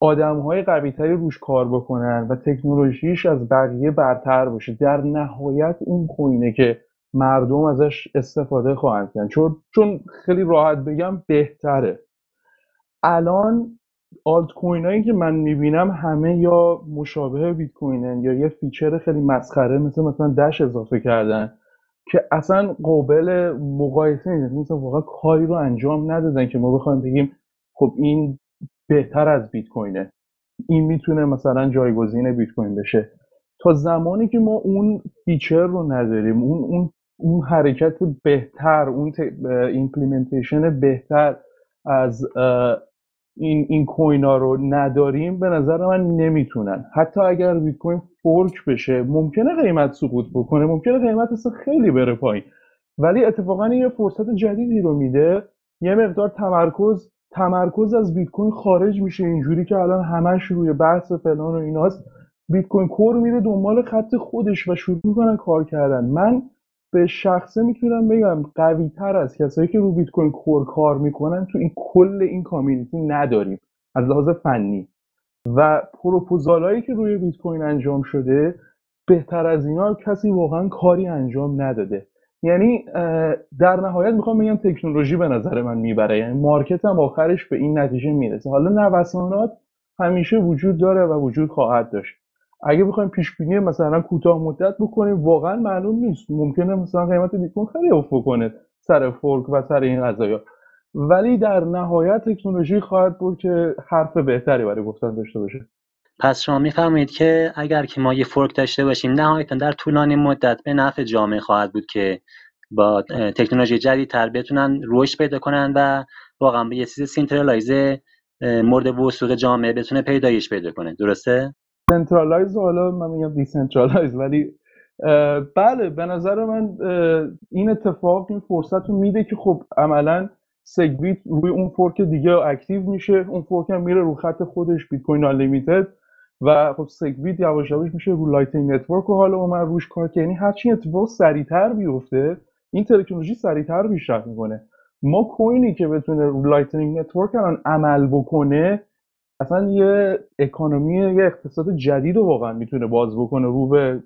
آدم 0.00 0.40
های 0.40 0.62
قوی 0.62 0.92
تری 0.92 1.12
روش 1.12 1.38
کار 1.38 1.68
بکنن 1.68 2.26
و 2.30 2.36
تکنولوژیش 2.36 3.26
از 3.26 3.48
بقیه 3.48 3.90
برتر 3.90 4.48
باشه. 4.48 4.76
در 4.80 5.00
نهایت 5.00 5.76
اون 5.80 6.06
کوینه 6.06 6.52
که 6.52 6.80
مردم 7.14 7.62
ازش 7.62 8.08
استفاده 8.14 8.74
خواهند 8.74 9.12
کرد. 9.14 9.28
چون 9.28 9.56
چون 9.74 10.00
خیلی 10.24 10.42
راحت 10.42 10.78
بگم 10.78 11.22
بهتره. 11.26 11.98
الان 13.02 13.78
آلت 14.24 14.52
کوین 14.52 14.84
هایی 14.84 15.04
که 15.04 15.12
من 15.12 15.34
می‌بینم 15.34 15.90
همه 15.90 16.38
یا 16.38 16.80
مشابه 16.94 17.52
بیت 17.52 17.72
کوینن 17.72 18.22
یا 18.22 18.32
یه 18.32 18.48
feature 18.48 18.98
خیلی 18.98 19.20
مسخره 19.20 19.78
مثل 19.78 20.02
مثلا 20.02 20.28
Dash 20.28 20.60
اضافه 20.60 21.00
کردن 21.00 21.52
که 22.10 22.24
اصلا 22.32 22.76
قابل 22.82 23.52
مقایسه 23.60 24.30
نیست. 24.30 24.54
مثلا 24.54 24.78
واقعا 24.78 25.00
کاری 25.00 25.46
رو 25.46 25.54
انجام 25.54 26.12
ندادن 26.12 26.48
که 26.48 26.58
ما 26.58 26.78
بخوایم 26.78 27.00
بگیم 27.00 27.32
خب 27.74 27.94
این 27.96 28.38
بهتر 28.88 29.28
از 29.28 29.50
بیت 29.50 29.68
کوینه 29.68 30.12
این 30.68 30.84
می‌تونه 30.84 31.24
مثلا 31.24 31.70
جایگزین 31.70 32.36
بیت 32.36 32.48
کوین 32.56 32.74
بشه. 32.74 33.10
تا 33.60 33.72
زمانی 33.72 34.28
که 34.28 34.38
ما 34.38 34.52
اون 34.52 35.02
feature 35.24 35.66
رو 35.66 35.92
نداریم 35.92 36.42
اون 36.42 36.58
اون 36.58 36.90
اون 37.18 37.42
حرکت 37.46 37.94
بهتر 38.24 38.88
اون 38.88 39.12
implementation 39.72 40.80
بهتر 40.80 41.36
از 41.86 42.26
این 43.36 43.66
این 43.68 43.86
coin 43.86 44.24
ها 44.24 44.36
رو 44.36 44.56
نداریم 44.60 45.40
به 45.40 45.48
نظر 45.48 45.86
من 45.86 46.06
نمی‌تونن. 46.06 46.84
حتی 46.94 47.20
اگر 47.20 47.58
بیت 47.58 47.76
کوین 47.78 48.02
fork 48.22 48.64
بشه 48.66 49.02
ممکنه 49.02 49.62
قیمت 49.62 49.92
سقوط 49.92 50.26
بکنه 50.34 50.66
ممکنه 50.66 50.98
قیمت 50.98 51.32
اصلا 51.32 51.52
خیلی 51.52 51.90
بره 51.90 52.14
پایین. 52.14 52.44
ولی 52.98 53.24
اتفاقا 53.24 53.68
یه 53.74 53.88
فرصت 53.88 54.30
جدیدی 54.34 54.80
رو 54.80 54.94
میده 54.94 55.42
یه 55.80 55.94
مقدار 55.94 56.28
تمرکز 56.28 57.10
تمرکز 57.30 57.94
از 57.94 58.14
بیت 58.14 58.28
کوین 58.30 58.50
خارج 58.50 59.02
میشه. 59.02 59.24
اینجوری 59.24 59.64
که 59.64 59.76
الان 59.76 60.04
همش 60.04 60.42
روی 60.42 60.72
بحث 60.72 61.12
فلان 61.12 61.54
و 61.54 61.58
ایناست. 61.58 62.04
بیت 62.48 62.68
کوین 62.68 62.88
Core 62.88 63.16
میره 63.16 63.40
دنبال 63.40 63.82
خط 63.82 64.16
خودش 64.16 64.68
و 64.68 64.74
شروع 64.74 65.00
می‌کنن 65.04 65.36
کار 65.36 65.64
کردن. 65.64 66.04
من 66.04 66.42
به 66.92 67.06
شخصه 67.06 67.62
می‌تونم 67.62 68.08
بگم 68.08 68.42
قوی 68.54 68.88
تر 68.88 69.16
از 69.16 69.36
کسایی 69.36 69.68
که 69.68 69.78
رو 69.78 69.92
بیت 69.92 70.10
کوین 70.10 70.30
کور 70.30 70.64
کار 70.64 70.98
می‌کنن 70.98 71.46
تو 71.52 71.58
این 71.58 71.72
کل 71.76 72.22
این 72.22 72.42
کامیونیتی 72.42 73.00
نداریم. 73.00 73.58
از 73.94 74.08
لحاظ 74.08 74.28
فنی. 74.28 74.88
و 75.56 75.82
پروپوزال 76.02 76.80
که 76.80 76.94
روی 76.94 77.16
بیت 77.16 77.36
کوین 77.36 77.62
انجام 77.62 78.02
شده 78.02 78.54
بهتر 79.06 79.46
از 79.46 79.66
اینا 79.66 79.94
کسی 79.94 80.30
واقعا 80.30 80.68
کاری 80.68 81.06
انجام 81.06 81.62
نداده. 81.62 82.06
یعنی 82.42 82.84
در 83.58 83.80
نهایت 83.80 84.14
می‌خوام 84.14 84.38
بگم 84.38 84.56
تکنولوژی 84.56 85.16
به 85.16 85.28
نظر 85.28 85.62
من 85.62 85.78
می‌بره. 85.78 86.18
یعنی 86.18 86.40
مارکت 86.40 86.84
هم 86.84 87.00
آخرش 87.00 87.48
به 87.48 87.56
این 87.56 87.78
نتیجه 87.78 88.12
می‌رسه. 88.12 88.50
حالا 88.50 88.88
نوسانات 88.88 89.52
همیشه 89.98 90.36
وجود 90.38 90.78
داره 90.80 91.06
و 91.06 91.20
وجود 91.20 91.48
خواهد 91.48 91.90
داشت. 91.90 92.14
اگه 92.62 92.84
بخوایم 92.84 93.10
پیش 93.10 93.36
بینی 93.36 93.58
مثلا 93.58 94.00
کوتاه 94.00 94.42
مدت 94.42 94.74
بکنیم 94.80 95.24
واقعا 95.24 95.56
معلوم 95.56 96.04
نیست. 96.04 96.30
ممکنه 96.30 96.74
مثلا 96.74 97.06
قیمت 97.06 97.34
بیت 97.34 97.52
خیلی 97.72 97.90
افت 97.90 98.24
کنه 98.24 98.54
سر 98.80 99.10
fork 99.10 99.48
و 99.48 99.62
سر 99.62 99.80
این 99.80 100.02
قضایا 100.04 100.40
ولی 100.94 101.38
در 101.38 101.64
نهایت 101.64 102.28
تکنولوژی 102.28 102.80
خواهد 102.80 103.18
بود 103.18 103.38
که 103.38 103.74
حرف 103.88 104.16
بهتری 104.16 104.64
برای 104.64 104.84
گفتن 104.84 105.14
داشته 105.14 105.38
باشه. 105.38 105.66
پس 106.20 106.40
شما 106.40 106.58
میفرمایید 106.58 107.10
که 107.10 107.52
اگر 107.56 107.86
که 107.86 108.00
ما 108.00 108.14
یه 108.14 108.24
fork 108.24 108.56
داشته 108.56 108.84
باشیم 108.84 109.12
نهایتا 109.12 109.56
در 109.56 109.72
طولانی 109.72 110.16
مدت 110.16 110.60
به 110.64 110.74
نفع 110.74 111.04
جامعه 111.04 111.40
خواهد 111.40 111.72
بود 111.72 111.86
که 111.86 112.20
با 112.70 113.02
تکنولوژی 113.36 113.78
جدیدتر 113.78 114.28
بتونن 114.28 114.80
رشد 114.88 115.18
پیدا 115.18 115.38
کنن 115.38 115.72
و 115.76 116.04
واقعا 116.40 116.64
به 116.64 116.76
یه 116.76 116.84
چیز 116.84 117.10
centralize 117.10 117.70
مورد 118.42 118.86
وثوق 118.86 119.34
جامعه 119.34 119.72
بتونه 119.72 120.02
پیدایش 120.02 120.48
پیدا 120.48 120.70
کنه. 120.72 120.94
درسته؟ 120.94 121.54
centralize 121.90 122.56
حالا 122.56 122.90
من 122.90 123.10
میگم 123.10 123.34
decentralize 123.34 124.14
ولی 124.14 124.54
بله 125.56 125.90
به 125.96 126.06
نظر 126.06 126.44
من 126.44 126.76
این 127.50 127.70
اتفاق 127.70 128.26
این 128.30 128.40
فرصت 128.40 128.88
رو 128.88 128.98
میده 128.98 129.24
که 129.24 129.36
خب 129.36 129.62
عملا 129.76 130.28
SegWit 130.64 131.18
روی 131.26 131.50
اون 131.50 131.68
fork 131.68 132.00
دیگه 132.00 132.30
active 132.30 132.82
میشه. 132.82 133.26
اون 133.28 133.42
fork 133.42 133.70
هم 133.70 133.82
میره 133.82 134.00
رو 134.00 134.14
خط 134.14 134.42
خودش 134.42 134.88
بیت 134.90 135.02
کوین 135.02 135.24
Unlimited 135.24 135.86
و 136.40 136.72
خب 136.72 136.88
SegWit 136.88 137.40
یواش 137.40 137.70
یواش 137.70 137.94
میشه 137.94 138.10
رو 138.10 138.26
Lightning 138.26 138.72
Network 138.72 139.10
و 139.10 139.14
حالا 139.14 139.36
اومد 139.36 139.66
روش 139.66 139.88
کار 139.88 140.08
که 140.08 140.20
یعنی 140.20 140.34
هرچی 140.34 140.70
اتفاق 140.70 141.08
سریعتر 141.08 141.72
بیفته 141.72 142.36
این 142.72 142.84
تکنولوژی 142.84 143.34
سریعتر 143.34 143.88
پیشرفت 143.88 144.26
می‌کنه. 144.26 144.62
ما 145.02 145.24
کوینی 145.24 145.74
که 145.74 145.88
بتونه 145.88 146.26
رو 146.26 146.46
Lightning 146.46 146.98
Network 146.98 147.34
الان 147.34 147.60
عمل 147.64 148.06
بکنه 148.06 148.82
اصلا 149.40 149.70
یه 149.70 150.18
economy 150.38 150.96
یه 150.96 151.24
اقتصاد 151.24 151.76
جدید 151.76 152.16
رو 152.16 152.24
واقعا 152.26 152.52
می‌تونه 152.52 152.86
باز 152.86 153.16
بکنه 153.16 153.46
رو 153.46 153.66
به 153.66 154.02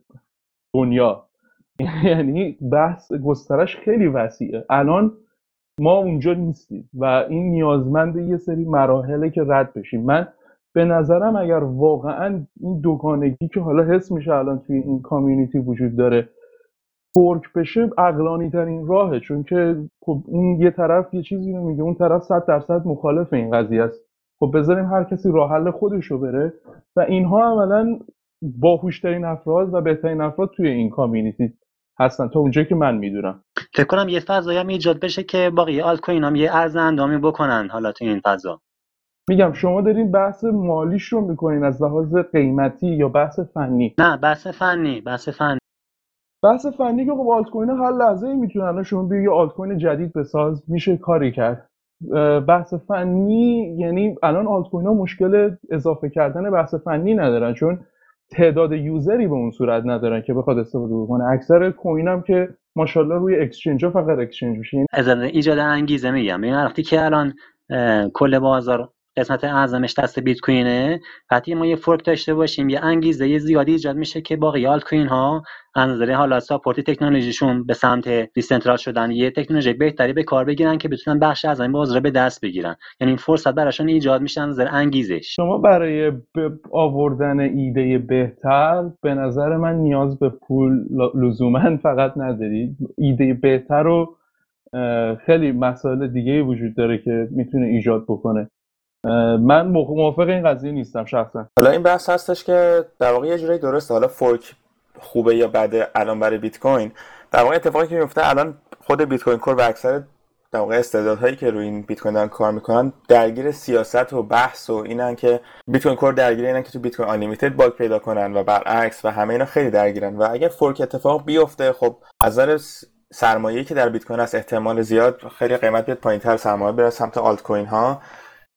دنیا. 0.75 1.27
یعنی 2.05 2.59
بحث 2.73 3.13
گسترش 3.13 3.77
خیلی 3.77 4.07
وسیعه. 4.07 4.65
الان 4.71 5.13
ما 5.81 5.97
اونجا 5.97 6.35
نیستیم 6.35 6.91
و 6.95 7.05
این 7.05 7.51
نیازمند 7.51 8.17
یه 8.17 8.37
سری 8.37 8.65
مراحله 8.65 9.31
که 9.31 9.43
رد 9.47 9.73
بشیم. 9.73 10.03
من 10.05 10.29
به 10.75 10.85
نظرم 10.85 11.37
اگر 11.37 11.65
واقعا 11.65 12.47
این 12.61 12.81
دوگانگی 12.81 13.49
که 13.55 13.61
حالا 13.61 13.83
حس 13.83 14.13
میشه 14.13 14.33
الان 14.33 14.59
توی 14.59 14.77
این 14.77 15.03
community 15.03 15.59
وجود 15.59 15.97
داره 15.97 16.29
فورک 17.15 17.43
بشه 17.55 17.91
اقلانی 17.99 18.51
ترین 18.51 18.87
راهه. 18.87 19.21
چون 19.21 19.43
که 19.43 19.77
خب 20.01 20.23
اون 20.27 20.61
یه 20.61 20.71
طرف 20.71 21.15
یه 21.15 21.23
چیزی 21.23 21.53
رو 21.53 21.69
میگه 21.69 21.83
اون 21.83 21.95
طرف 21.95 22.23
صد 22.23 22.47
درصد 22.47 22.87
مخالف 22.87 23.33
این 23.33 23.51
قضیه 23.51 23.83
است. 23.83 24.01
خب 24.41 24.53
بذاریم 24.55 24.85
هر 24.85 25.05
کسی 25.05 25.31
راه 25.33 25.51
حل 25.51 25.71
خودش 25.71 26.07
رو 26.07 26.19
بره 26.19 26.53
و 26.97 27.01
اینها 27.01 27.53
عملا 27.53 27.99
باهوشترین 28.43 29.25
افراد 29.25 29.75
و 29.75 29.81
بهترین 29.81 30.21
افراد 30.21 30.51
توی 30.57 30.69
این 30.69 30.91
کامیونیتی 30.91 31.53
هستن. 32.01 32.29
تا 32.29 32.41
اونجایی 32.41 32.67
که 32.67 32.75
من 32.75 32.97
می‌دونم. 32.97 33.45
فکر 33.75 33.87
کنم 33.87 34.09
یه 34.09 34.21
فضایی 34.21 34.59
هم 34.59 34.67
ایجاد 34.67 35.01
بشه 35.01 35.23
که 35.23 35.51
باقی 35.57 35.81
آلت 35.81 36.01
کوین 36.01 36.25
هم 36.25 36.37
یه 36.37 36.57
ارز 36.57 36.77
اندامی 36.77 37.19
بکنن 37.19 37.69
حالا 37.73 37.93
تو 37.93 38.05
این 38.05 38.21
فضا. 38.25 38.61
میگم 39.29 39.53
شما 39.53 39.81
دارین 39.81 40.11
بحث 40.11 40.45
مالیش 40.45 41.05
رو 41.05 41.21
می‌کنین 41.21 41.65
از 41.65 41.83
لحاظ 41.83 42.17
قیمتی 42.17 42.87
یا 42.87 43.09
بحث 43.09 43.41
فنی؟ 43.41 43.95
نه 43.99 44.17
بحث 44.17 44.47
فنی 44.47 45.01
بحث 45.01 45.29
فنی. 45.29 45.59
بحث 46.45 46.67
فنی 46.67 47.07
که 47.07 47.13
خب 47.13 47.29
آلت 47.31 47.51
کوین 47.51 47.71
هر 47.71 47.93
لحظه 47.93 48.27
ای 48.27 48.35
می‌تونن 48.35 48.83
شما 48.83 49.03
بگی 49.03 49.29
آلت 49.29 49.53
کوین 49.53 49.79
جدید 49.79 50.13
بساز 50.13 50.65
میشه 50.69 50.97
کاری 50.97 51.33
کرد. 51.33 51.69
بحث 52.49 52.75
فنی 52.75 53.77
یعنی 53.79 54.17
الان 54.23 54.47
آلت 54.47 54.69
کوین 54.69 54.87
ها 54.87 54.95
مشکل 54.95 55.57
اضافه 55.71 56.09
کردن 56.09 56.51
بحث 56.51 56.75
فنی 56.75 57.15
ندارن 57.15 57.55
چون 57.55 57.81
تعداد 58.31 58.73
user 58.73 59.16
ی 59.16 59.27
به 59.27 59.35
اون 59.35 59.51
صورت 59.51 59.83
ندارن 59.87 60.23
که 60.23 60.35
بخواد 60.35 60.59
استفاده 60.59 60.95
بکنه. 60.95 61.25
اکثر 61.25 61.71
coin 61.71 62.09
هم 62.09 62.23
که 62.23 62.49
ماشاءالله 62.77 63.15
روی 63.15 63.41
exchange 63.41 63.85
ها 63.85 63.91
فقط 63.91 64.19
exchange 64.19 64.59
میشه. 64.59 64.77
یعنی 64.77 65.25
ایجاد 65.25 65.59
انگیزه 65.59 66.11
میگم. 66.11 66.43
این 66.43 66.55
وقتی 66.55 66.83
که 66.83 67.05
الان 67.05 67.35
کل 68.15 68.39
بازار 68.39 68.89
قسمت 69.17 69.45
اعظمش 69.45 69.99
دست 69.99 70.21
بیت 70.21 70.41
کوینه. 70.41 71.01
وقتی 71.31 71.55
ما 71.55 71.67
یه 71.67 71.77
fork 71.77 72.05
داشته 72.05 72.35
باشیم 72.35 72.69
یه 72.69 72.85
انگیزه 72.85 73.39
زیادی 73.39 73.73
ایجاد 73.73 73.97
میشه 73.97 74.21
که 74.21 74.37
باقی 74.37 74.67
آلت 74.67 74.85
کوین 74.85 75.07
ها 75.07 75.43
از 75.75 76.03
حالا 76.03 76.41
ساپورت 76.41 76.81
تکنولوژیشون 76.81 77.65
به 77.67 77.75
سمت 77.75 78.09
دیسنترال 78.09 78.77
شدن. 78.77 79.11
یه 79.11 79.31
تکنولوژی 79.31 79.73
بهتری 79.73 80.13
به 80.13 80.23
کار 80.23 80.45
بگیرن 80.45 80.79
که 80.79 80.89
بتونن 80.89 81.19
بخش 81.19 81.45
از 81.45 81.61
این 81.61 81.73
بازار 81.73 82.01
به 82.01 82.11
دست 82.11 82.41
بگیرن. 82.41 82.77
یعنی 83.01 83.11
این 83.11 83.17
فرصت 83.17 83.55
براشون 83.55 83.89
ایجاد 83.89 84.23
میشه 84.23 84.41
از 84.41 84.49
نظر 84.49 84.69
انگیزش. 84.71 85.37
شما 85.37 85.59
برای 85.59 86.13
آوردن 86.73 87.41
ایده 87.41 87.99
بهتر 87.99 88.91
به 89.03 89.15
نظر 89.15 89.57
من 89.57 89.75
نیاز 89.75 90.19
به 90.19 90.29
پول 90.29 90.85
لزوما 91.15 91.77
فقط 91.77 92.13
نداری. 92.17 92.77
ایده 92.99 93.35
بهتر 93.35 93.83
رو 93.83 94.17
خیلی 95.27 95.53
مسائل 95.53 96.07
دیگه 96.07 96.43
وجود 96.43 96.75
داره 96.77 96.99
که 96.99 97.29
می‌تونه 97.31 97.67
ایجاد 97.67 98.05
بکنه. 98.09 98.51
من 99.05 99.67
موافق 99.67 100.29
این 100.29 100.49
قضیه 100.49 100.73
نیستم 100.73 101.05
شخصا. 101.05 101.47
حالا 101.59 101.71
این 101.71 101.83
بحث 101.83 102.09
هستش 102.09 102.45
که 102.45 102.85
در 102.99 103.13
واقع 103.13 103.27
یه 103.27 103.39
جوری 103.39 103.59
درسته. 103.59 103.95
حالا 103.95 104.09
fork 104.09 104.55
خوبه 105.01 105.37
یا 105.37 105.49
بده 105.49 105.89
الان 105.95 106.21
برای 106.21 106.39
بیت 106.39 106.59
کوین 106.59 106.93
در 107.33 107.43
واقع 107.43 107.55
اتفاقی 107.55 107.87
که 107.87 107.95
میفته 107.95 108.29
الان 108.29 108.55
خود 108.87 109.03
Bitcoin 109.03 109.39
Core 109.39 109.55
و 109.55 109.61
اکثر 109.61 110.03
در 110.53 110.61
واقع 110.61 110.79
استعدادهایی 110.79 111.37
که 111.37 111.51
روی 111.51 111.65
این 111.65 111.83
بیت 111.83 112.01
کوین 112.01 112.15
دارن 112.15 112.29
کار 112.29 112.53
می‌کنن 112.53 112.93
درگیر 113.09 113.51
سیاست 113.51 114.13
و 114.13 114.23
بحث 114.23 114.71
و 114.71 114.75
اینن 114.75 115.15
که 115.15 115.41
Bitcoin 115.67 115.97
Core 115.97 116.13
درگیر 116.13 116.47
اینن 116.47 116.63
که 116.63 116.71
تو 116.71 116.79
Bitcoin 116.79 117.09
Unlimited 117.09 117.57
bug 117.57 117.73
پیدا 117.73 117.99
کنن 117.99 118.37
و 118.37 118.45
برعکس 118.45 119.05
و 119.05 119.09
همه 119.09 119.33
اینا 119.33 119.45
خیلی 119.45 119.71
درگیرن. 119.71 120.17
و 120.17 120.29
اگر 120.31 120.49
fork 120.49 120.81
اتفاق 120.81 121.25
بیفته 121.25 121.73
خب 121.73 121.97
از 122.21 122.41
سرمایه‌ای 123.13 123.65
که 123.65 123.75
در 123.75 123.89
بیت 123.89 124.05
کوین 124.05 124.21
هست 124.21 124.35
احتمال 124.35 124.83
زیاد 124.83 125.21
خیلی 125.39 125.57
قیمت 125.57 125.87
بیاد 125.87 125.99
پایینتر 125.99 126.37
سرمایه 126.37 126.73
بره 126.73 126.91
سمت 126.91 127.19
آلت 127.19 127.43
کوین 127.43 127.67
ها. 127.67 128.01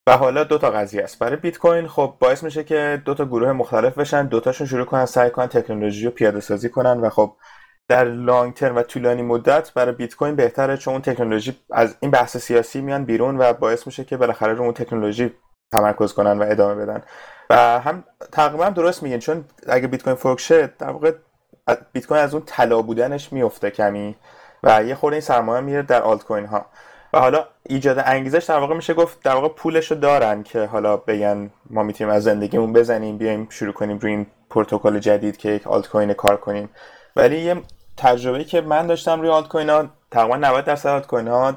و 0.07 0.17
حالا 0.17 0.43
دو 0.43 0.57
تا 0.57 0.71
قضیه 0.71 1.03
است. 1.03 1.19
برای 1.19 1.35
بیت 1.35 1.57
کوین 1.57 1.87
خب 1.87 2.15
باعث 2.19 2.43
میشه 2.43 2.63
که 2.63 3.01
دو 3.05 3.13
تا 3.13 3.25
گروه 3.25 3.51
مختلف 3.51 3.97
بشن. 3.97 4.25
دو 4.25 4.39
تاشون 4.39 4.67
شروع 4.67 4.85
کنن 4.85 5.05
سعی 5.05 5.29
کنن 5.29 5.47
تکنولوژی 5.47 6.05
رو 6.05 6.11
پیاده 6.11 6.39
سازی 6.39 6.69
کنن 6.69 6.99
و 6.99 7.09
خب 7.09 7.35
در 7.87 8.03
لانگ 8.03 8.53
ترم 8.53 8.75
و 8.75 8.81
طولانی 8.81 9.21
مدت 9.21 9.73
برای 9.73 9.91
بیت 9.91 10.15
کوین 10.15 10.35
بهتره 10.35 10.77
چون 10.77 11.01
تکنولوژی 11.01 11.59
از 11.71 11.95
این 11.99 12.11
بحث 12.11 12.37
سیاسی 12.37 12.81
میان 12.81 13.05
بیرون 13.05 13.37
و 13.37 13.53
باعث 13.53 13.87
میشه 13.87 14.03
که 14.03 14.17
بالاخره 14.17 14.53
رو 14.53 14.63
اون 14.63 14.73
تکنولوژی 14.73 15.33
تمرکز 15.71 16.13
کنن 16.13 16.39
و 16.39 16.45
ادامه 16.49 16.85
بدن. 16.85 17.03
و 17.49 17.79
هم 17.79 18.03
تقریبا 18.31 18.69
درست 18.69 19.03
میگن 19.03 19.19
چون 19.19 19.45
اگه 19.67 19.87
بیت 19.87 20.03
کوین 20.03 20.15
فروک 20.15 20.39
شه 20.39 20.67
در 20.79 20.89
واقع 20.89 21.11
بیت 21.93 22.07
کوین 22.07 22.21
از 22.21 22.33
اون 22.33 22.43
طلا 22.45 22.81
بودنش 22.81 23.33
میفته 23.33 23.71
کمی 23.71 24.15
و 24.63 24.83
یه 24.83 24.95
خورده 24.95 25.15
این 25.15 25.21
سرمایه 25.21 25.61
میره 25.61 25.81
در 25.81 26.01
آلت 26.01 26.23
کوین 26.23 26.45
ها. 26.45 26.65
و 27.15 27.19
حالا 27.19 27.45
ایجاد 27.63 28.03
انگیزش 28.05 28.43
در 28.43 28.59
واقع 28.59 28.75
میشه 28.75 28.93
گفت 28.93 29.23
در 29.23 29.35
واقع 29.35 29.47
پولش 29.47 29.91
رو 29.91 29.97
دارن 29.97 30.43
که 30.43 30.65
حالا 30.65 30.97
بگن 30.97 31.49
ما 31.69 31.83
می‌تونیم 31.83 32.13
از 32.13 32.23
زندگیمون 32.23 32.73
بزنیم 32.73 33.17
بیایم 33.17 33.47
شروع 33.49 33.73
کنیم 33.73 33.97
روی 33.97 34.11
این 34.11 34.25
پروتکل 34.49 34.99
جدید 34.99 35.37
که 35.37 35.49
یک 35.49 35.67
آلت 35.67 35.87
کوین 35.87 36.13
کار 36.13 36.37
کنیم. 36.37 36.69
ولی 37.15 37.37
یه 37.37 37.61
تجربه 37.97 38.43
که 38.43 38.61
من 38.61 38.87
داشتم 38.87 39.21
روی 39.21 39.29
آلت 39.29 39.47
کوین 39.47 39.69
ها 39.69 39.85
تقریبا 40.11 40.37
90 40.37 40.65
درصد 40.65 40.89
آلت 40.89 41.07
کوین 41.07 41.27
ها 41.27 41.53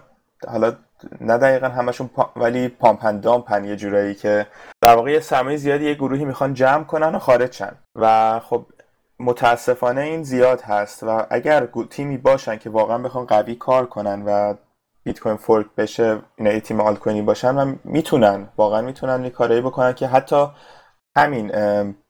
حالا 0.49 0.73
نه 1.21 1.39
دقیقا 1.39 1.69
همشون 1.69 2.09
پا... 2.09 2.31
ولی 2.37 2.69
پامپن 2.69 3.21
دامپن 3.21 3.65
یه 3.65 3.77
جورایی 3.77 4.15
که 4.15 4.47
در 4.81 4.97
واقع 4.97 5.11
یه 5.11 5.21
سرمایه 5.21 5.57
زیادی 5.57 5.85
یه 5.85 5.95
گروهی 5.95 6.25
می‌خوان 6.25 6.55
جمع 6.55 6.85
کنن 6.85 7.15
و 7.15 7.19
خارج 7.19 7.53
شن 7.53 7.73
و 7.97 8.41
خب 8.41 8.67
متاسفانه 9.21 10.01
این 10.01 10.23
زیاد 10.23 10.61
هست 10.61 11.03
و 11.03 11.27
اگر 11.31 11.69
تیمی 11.91 12.17
باشن 12.17 12.57
که 12.57 12.71
واقعا 12.71 12.99
بخوان 12.99 13.27
قوی 13.27 13.55
کار 13.55 13.87
کنن 13.87 14.23
و 14.27 14.55
بیت 15.09 15.21
کوین 15.21 15.37
fork 15.37 15.67
بشه 15.77 16.19
اینا 16.37 16.61
تیم 16.61 16.81
alt 16.81 17.09
باشن 17.09 17.55
و 17.57 17.75
می‌تونن 17.85 18.49
واقعا 18.57 18.83
می‌تونن 18.83 19.25
یه 19.25 19.31
کاری 19.31 19.61
بکنن 19.61 19.93
که 19.93 20.07
حتی 20.07 20.47
همین 21.17 21.53